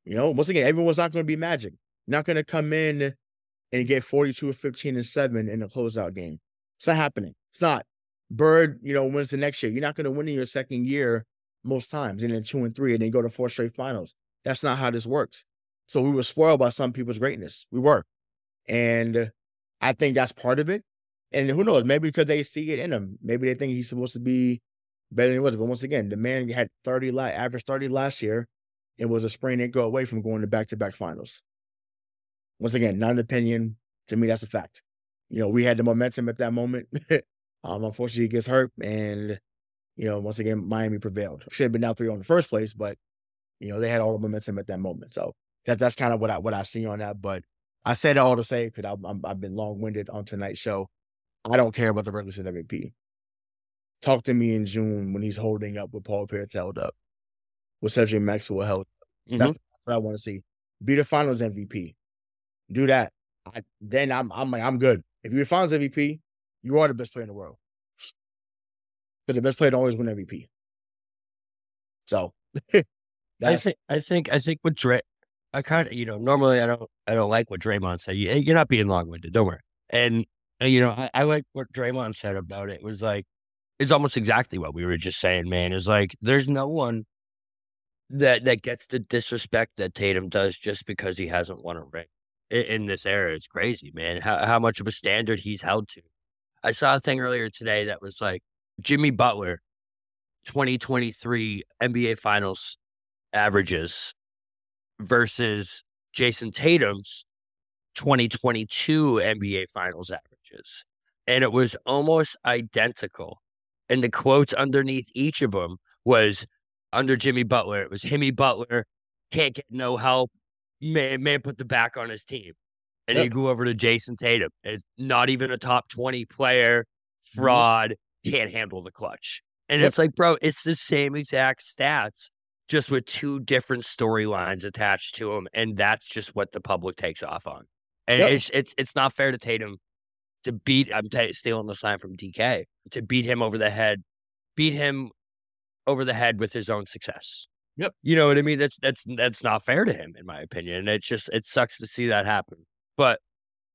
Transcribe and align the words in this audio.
You 0.05 0.14
know, 0.14 0.31
once 0.31 0.49
again, 0.49 0.66
everyone's 0.66 0.99
not 0.99 1.12
going 1.12 1.25
to 1.25 1.27
be 1.27 1.37
magic. 1.37 1.75
Not 2.07 2.25
going 2.25 2.37
to 2.37 2.44
come 2.44 2.73
in 2.73 3.14
and 3.73 3.87
get 3.87 4.05
42 4.05 4.49
or 4.49 4.53
15 4.53 4.97
and 4.97 5.05
7 5.05 5.49
in 5.49 5.62
a 5.62 5.68
closeout 5.68 6.14
game. 6.14 6.40
It's 6.79 6.87
not 6.87 6.97
happening. 6.97 7.35
It's 7.53 7.61
not. 7.61 7.85
Bird, 8.31 8.79
you 8.83 8.94
know, 8.94 9.07
wins 9.07 9.31
the 9.31 9.37
next 9.37 9.62
year. 9.62 9.73
You're 9.73 9.83
not 9.83 9.94
going 9.94 10.05
to 10.05 10.11
win 10.11 10.29
in 10.29 10.35
your 10.35 10.47
second 10.47 10.87
year 10.87 11.25
most 11.64 11.90
times, 11.90 12.23
and 12.23 12.33
then 12.33 12.42
two 12.42 12.64
and 12.64 12.75
three, 12.75 12.94
and 12.94 13.03
then 13.03 13.11
go 13.11 13.23
to 13.23 13.31
four 13.31 13.49
straight 13.49 13.75
finals. 13.75 14.14
That's 14.44 14.62
not 14.62 14.79
how 14.79 14.90
this 14.90 15.07
works. 15.07 15.44
So 15.87 16.03
we 16.03 16.11
were 16.11 16.23
spoiled 16.23 16.61
by 16.61 16.68
some 16.68 16.92
people's 16.92 17.18
greatness. 17.18 17.66
We 17.71 17.81
were. 17.81 18.05
And 18.68 19.33
I 19.81 19.92
think 19.92 20.14
that's 20.14 20.33
part 20.33 20.61
of 20.61 20.68
it. 20.68 20.85
And 21.33 21.49
who 21.51 21.64
knows, 21.64 21.85
maybe 21.85 22.09
because 22.09 22.27
they 22.27 22.42
see 22.42 22.71
it 22.71 22.79
in 22.79 22.92
him. 22.92 23.18
Maybe 23.23 23.49
they 23.49 23.55
think 23.55 23.73
he's 23.73 23.88
supposed 23.88 24.14
to 24.14 24.21
be 24.21 24.61
better 25.11 25.29
than 25.29 25.37
he 25.37 25.40
was. 25.40 25.57
But 25.57 25.66
once 25.66 25.83
again, 25.83 26.09
the 26.09 26.16
man 26.16 26.49
had 26.49 26.68
30 26.85 27.11
la- 27.12 27.27
average 27.27 27.64
30 27.64 27.88
last 27.88 28.23
year. 28.23 28.47
It 28.99 29.07
was 29.07 29.25
a 29.25 29.31
sprain 29.31 29.61
and 29.61 29.73
go 29.73 29.83
away 29.83 30.05
from 30.05 30.23
going 30.23 30.40
to 30.40 30.47
back 30.47 30.68
to 30.68 30.77
back 30.77 30.94
finals. 30.94 31.42
Once 32.59 32.75
again, 32.75 32.99
not 32.99 33.12
an 33.12 33.18
opinion. 33.18 33.77
To 34.09 34.16
me, 34.16 34.27
that's 34.27 34.42
a 34.42 34.49
fact. 34.49 34.83
You 35.31 35.40
know, 35.40 35.49
we 35.49 35.64
had 35.64 35.77
the 35.77 35.85
momentum 35.85 36.29
at 36.29 36.38
that 36.38 36.53
moment. 36.53 36.88
um, 37.64 37.85
unfortunately, 37.85 38.25
he 38.25 38.29
gets 38.29 38.47
hurt, 38.47 38.73
and 38.83 39.38
you 39.97 40.07
know, 40.07 40.18
once 40.18 40.38
again, 40.38 40.66
Miami 40.66 40.99
prevailed. 40.99 41.44
Should 41.51 41.64
have 41.64 41.73
been 41.73 41.83
down 41.83 41.94
three 41.94 42.09
on 42.09 42.18
the 42.18 42.25
first 42.25 42.49
place, 42.49 42.73
but 42.73 42.97
you 43.61 43.68
know, 43.68 43.81
they 43.81 43.90
had 43.90 44.01
all 44.01 44.12
the 44.12 44.18
momentum 44.18 44.59
at 44.59 44.66
that 44.68 44.81
moment. 44.81 45.14
So 45.14 45.35
that 45.66 45.79
that's 45.79 45.94
kind 45.94 46.12
of 46.12 46.21
what 46.21 46.31
I 46.31 46.38
what 46.38 46.55
I 46.55 46.62
see 46.62 46.87
on 46.87 47.01
that. 47.01 47.21
But 47.21 47.44
I 47.85 47.94
said 47.94 48.16
it 48.16 48.21
all 48.21 48.37
to 48.37 48.44
say 48.44 48.71
because 48.71 48.97
I've 49.25 49.40
been 49.40 49.55
long 49.55 49.81
winded 49.81 50.09
on 50.11 50.25
tonight's 50.25 50.59
show. 50.59 50.88
I 51.44 51.57
don't 51.57 51.75
care 51.75 51.90
about 51.90 52.05
the 52.05 52.12
regular 52.12 52.33
season 52.33 52.55
MVP. 52.55 52.92
Talk 54.01 54.23
to 54.25 54.35
me 54.35 54.55
in 54.55 54.65
June 54.65 55.13
when 55.13 55.23
he's 55.23 55.37
holding 55.37 55.77
up 55.77 55.93
with 55.93 56.05
Paul 56.05 56.27
Pierce 56.27 56.53
held 56.53 56.79
up, 56.79 56.95
with 57.81 57.93
Cedric 57.93 58.23
Maxwell 58.23 58.67
held. 58.67 58.87
Mm-hmm. 59.29 59.39
That's 59.39 59.59
what 59.85 59.95
I 59.95 59.99
want 59.99 60.17
to 60.17 60.23
see. 60.23 60.43
Be 60.85 60.95
the 60.95 61.05
Finals 61.05 61.43
MVP. 61.43 61.95
Do 62.71 62.87
that. 62.87 63.13
I, 63.47 63.63
then 63.81 64.13
I'm 64.13 64.31
I'm 64.33 64.51
like 64.51 64.63
I'm 64.63 64.79
good. 64.79 65.03
If 65.25 65.33
you're 65.33 65.41
the 65.41 65.47
Finals 65.47 65.73
MVP, 65.73 66.21
you 66.63 66.79
are 66.79 66.89
the 66.89 66.95
best 66.95 67.13
player 67.13 67.23
in 67.23 67.29
the 67.29 67.35
world. 67.35 67.57
Because 69.27 69.37
the 69.37 69.43
best 69.43 69.59
player 69.59 69.71
don't 69.71 69.81
always 69.81 69.97
win 69.97 70.07
MVP. 70.07 70.49
So 72.07 72.33
I 73.45 73.57
think 73.57 73.77
I 73.89 74.01
think 74.01 74.33
I 74.33 74.39
think 74.39 74.61
with 74.65 74.75
Dre, 74.75 75.01
I 75.53 75.63
kind 75.63 75.89
of 75.89 75.93
you 75.93 76.07
know 76.07 76.19
normally 76.19 76.61
I 76.61 76.67
don't 76.67 76.91
I 77.07 77.15
don't 77.15 77.31
like 77.31 77.51
what 77.51 77.61
Draymond 77.61 78.01
said. 78.01 78.17
You, 78.17 78.33
you're 78.33 78.55
not 78.55 78.69
being 78.69 78.89
long 78.89 79.09
winded. 79.09 79.33
Don't 79.33 79.47
worry. 79.47 79.61
And 79.91 80.25
uh, 80.63 80.67
you 80.67 80.81
know 80.81 80.91
I, 80.91 81.11
I 81.13 81.23
like 81.25 81.45
what 81.53 81.73
Draymond 81.73 82.17
said 82.17 82.37
about 82.37 82.71
it. 82.71 82.77
it. 82.77 82.83
Was 82.83 83.03
like 83.03 83.27
it's 83.79 83.93
almost 83.93 84.17
exactly 84.17 84.59
what 84.59 84.75
we 84.75 84.85
were 84.85 84.97
just 84.97 85.21
saying. 85.21 85.49
Man, 85.49 85.73
is 85.73 85.88
like 85.88 86.17
there's 86.21 86.49
no 86.49 86.67
one 86.69 87.05
that 88.11 88.45
that 88.45 88.62
gets 88.62 88.87
the 88.87 88.99
disrespect 88.99 89.73
that 89.77 89.95
Tatum 89.95 90.29
does 90.29 90.59
just 90.59 90.87
because 90.87 91.19
he 91.19 91.29
hasn't 91.29 91.62
won 91.62 91.77
a 91.77 91.85
ring 91.85 92.07
in, 92.51 92.62
in 92.62 92.87
this 92.87 93.07
era. 93.07 93.33
It's 93.35 93.47
crazy, 93.47 93.93
man. 93.95 94.21
How 94.21 94.45
how 94.47 94.59
much 94.59 94.81
of 94.81 94.87
a 94.87 94.93
standard 94.93 95.41
he's 95.41 95.62
held 95.62 95.88
to. 95.91 96.03
I 96.62 96.73
saw 96.73 96.97
a 96.97 97.01
thing 97.01 97.21
earlier 97.21 97.49
today 97.49 97.85
that 97.85 98.03
was 98.03 98.21
like 98.21 98.43
Jimmy 98.81 99.11
Butler, 99.11 99.62
2023 100.47 101.62
NBA 101.83 102.19
Finals 102.19 102.77
averages 103.33 104.14
versus 105.01 105.85
Jayson 106.12 106.51
Tatum's 106.51 107.25
2022 107.95 109.14
NBA 109.14 109.71
Finals 109.71 110.11
averages. 110.11 110.85
And 111.27 111.45
it 111.45 111.53
was 111.53 111.77
almost 111.85 112.37
identical. 112.45 113.41
And 113.88 114.03
the 114.03 114.11
quotes 114.11 114.53
underneath 114.53 115.09
each 115.14 115.42
of 115.42 115.53
them 115.53 115.77
was 116.05 116.46
under 116.92 117.16
Jimmy 117.16 117.42
Butler, 117.42 117.83
it 117.83 117.90
was 117.90 118.03
Jimmy 118.03 118.31
Butler 118.31 118.85
can't 119.31 119.55
get 119.55 119.66
no 119.70 119.96
help, 119.96 120.31
may, 120.81 121.16
may 121.16 121.38
put 121.38 121.59
the 121.59 121.64
back 121.64 121.96
on 121.96 122.09
his 122.09 122.24
team. 122.24 122.53
And 123.07 123.16
yep. 123.16 123.24
you 123.24 123.31
go 123.31 123.48
over 123.48 123.64
to 123.64 123.74
Jayson 123.74 124.16
Tatum, 124.16 124.51
is 124.64 124.85
not 124.98 125.31
even 125.31 125.51
a 125.51 125.57
top 125.57 125.88
20 125.88 126.27
player, 126.27 126.85
fraud, 127.22 127.94
can't 128.24 128.53
handle 128.53 128.83
the 128.83 128.90
clutch. 128.90 129.40
And 129.68 129.81
yep. 129.81 129.88
it's 129.88 129.98
like, 129.98 130.14
bro, 130.14 130.37
it's 130.42 130.62
the 130.62 130.74
same 130.74 131.14
exact 131.14 131.62
stats 131.62 132.29
just 132.68 132.90
with 132.90 133.07
two 133.07 133.40
different 133.40 133.85
storylines 133.85 134.64
attached 134.64 135.14
to 135.16 135.33
them, 135.33 135.48
and 135.55 135.77
that's 135.77 136.07
just 136.07 136.37
what 136.37 136.53
the 136.53 136.61
public 136.61 136.96
takes 136.96 137.22
off 137.22 137.46
on. 137.46 137.64
And 138.07 138.18
yep. 138.18 138.31
it's 138.31 138.51
it's 138.53 138.74
it's 138.77 138.94
not 138.94 139.14
fair 139.14 139.33
to 139.33 139.38
Tatum 139.38 139.79
to 140.44 140.53
beat. 140.53 140.90
I'm 140.94 141.09
t- 141.09 141.33
stealing 141.33 141.66
the 141.66 141.74
sign 141.74 141.98
from 141.98 142.16
DK 142.16 142.64
to 142.90 143.03
beat 143.03 143.24
him 143.24 143.42
over 143.42 143.59
the 143.59 143.70
head, 143.70 144.03
beat 144.57 144.74
him 144.74 145.11
over 145.87 146.05
the 146.05 146.14
head 146.14 146.38
with 146.38 146.53
his 146.53 146.68
own 146.68 146.87
success. 146.87 147.46
Yep. 147.77 147.94
You 148.03 148.16
know 148.16 148.29
what 148.29 148.38
I 148.38 148.42
mean? 148.42 148.59
That's 148.59 148.79
that's 148.79 149.05
that's 149.16 149.44
not 149.44 149.64
fair 149.64 149.85
to 149.85 149.92
him, 149.92 150.14
in 150.18 150.27
my 150.27 150.40
opinion. 150.40 150.77
And 150.79 150.88
it 150.88 151.03
just 151.03 151.29
it 151.33 151.46
sucks 151.46 151.79
to 151.79 151.87
see 151.87 152.09
that 152.09 152.27
happen. 152.27 152.66
But 152.96 153.20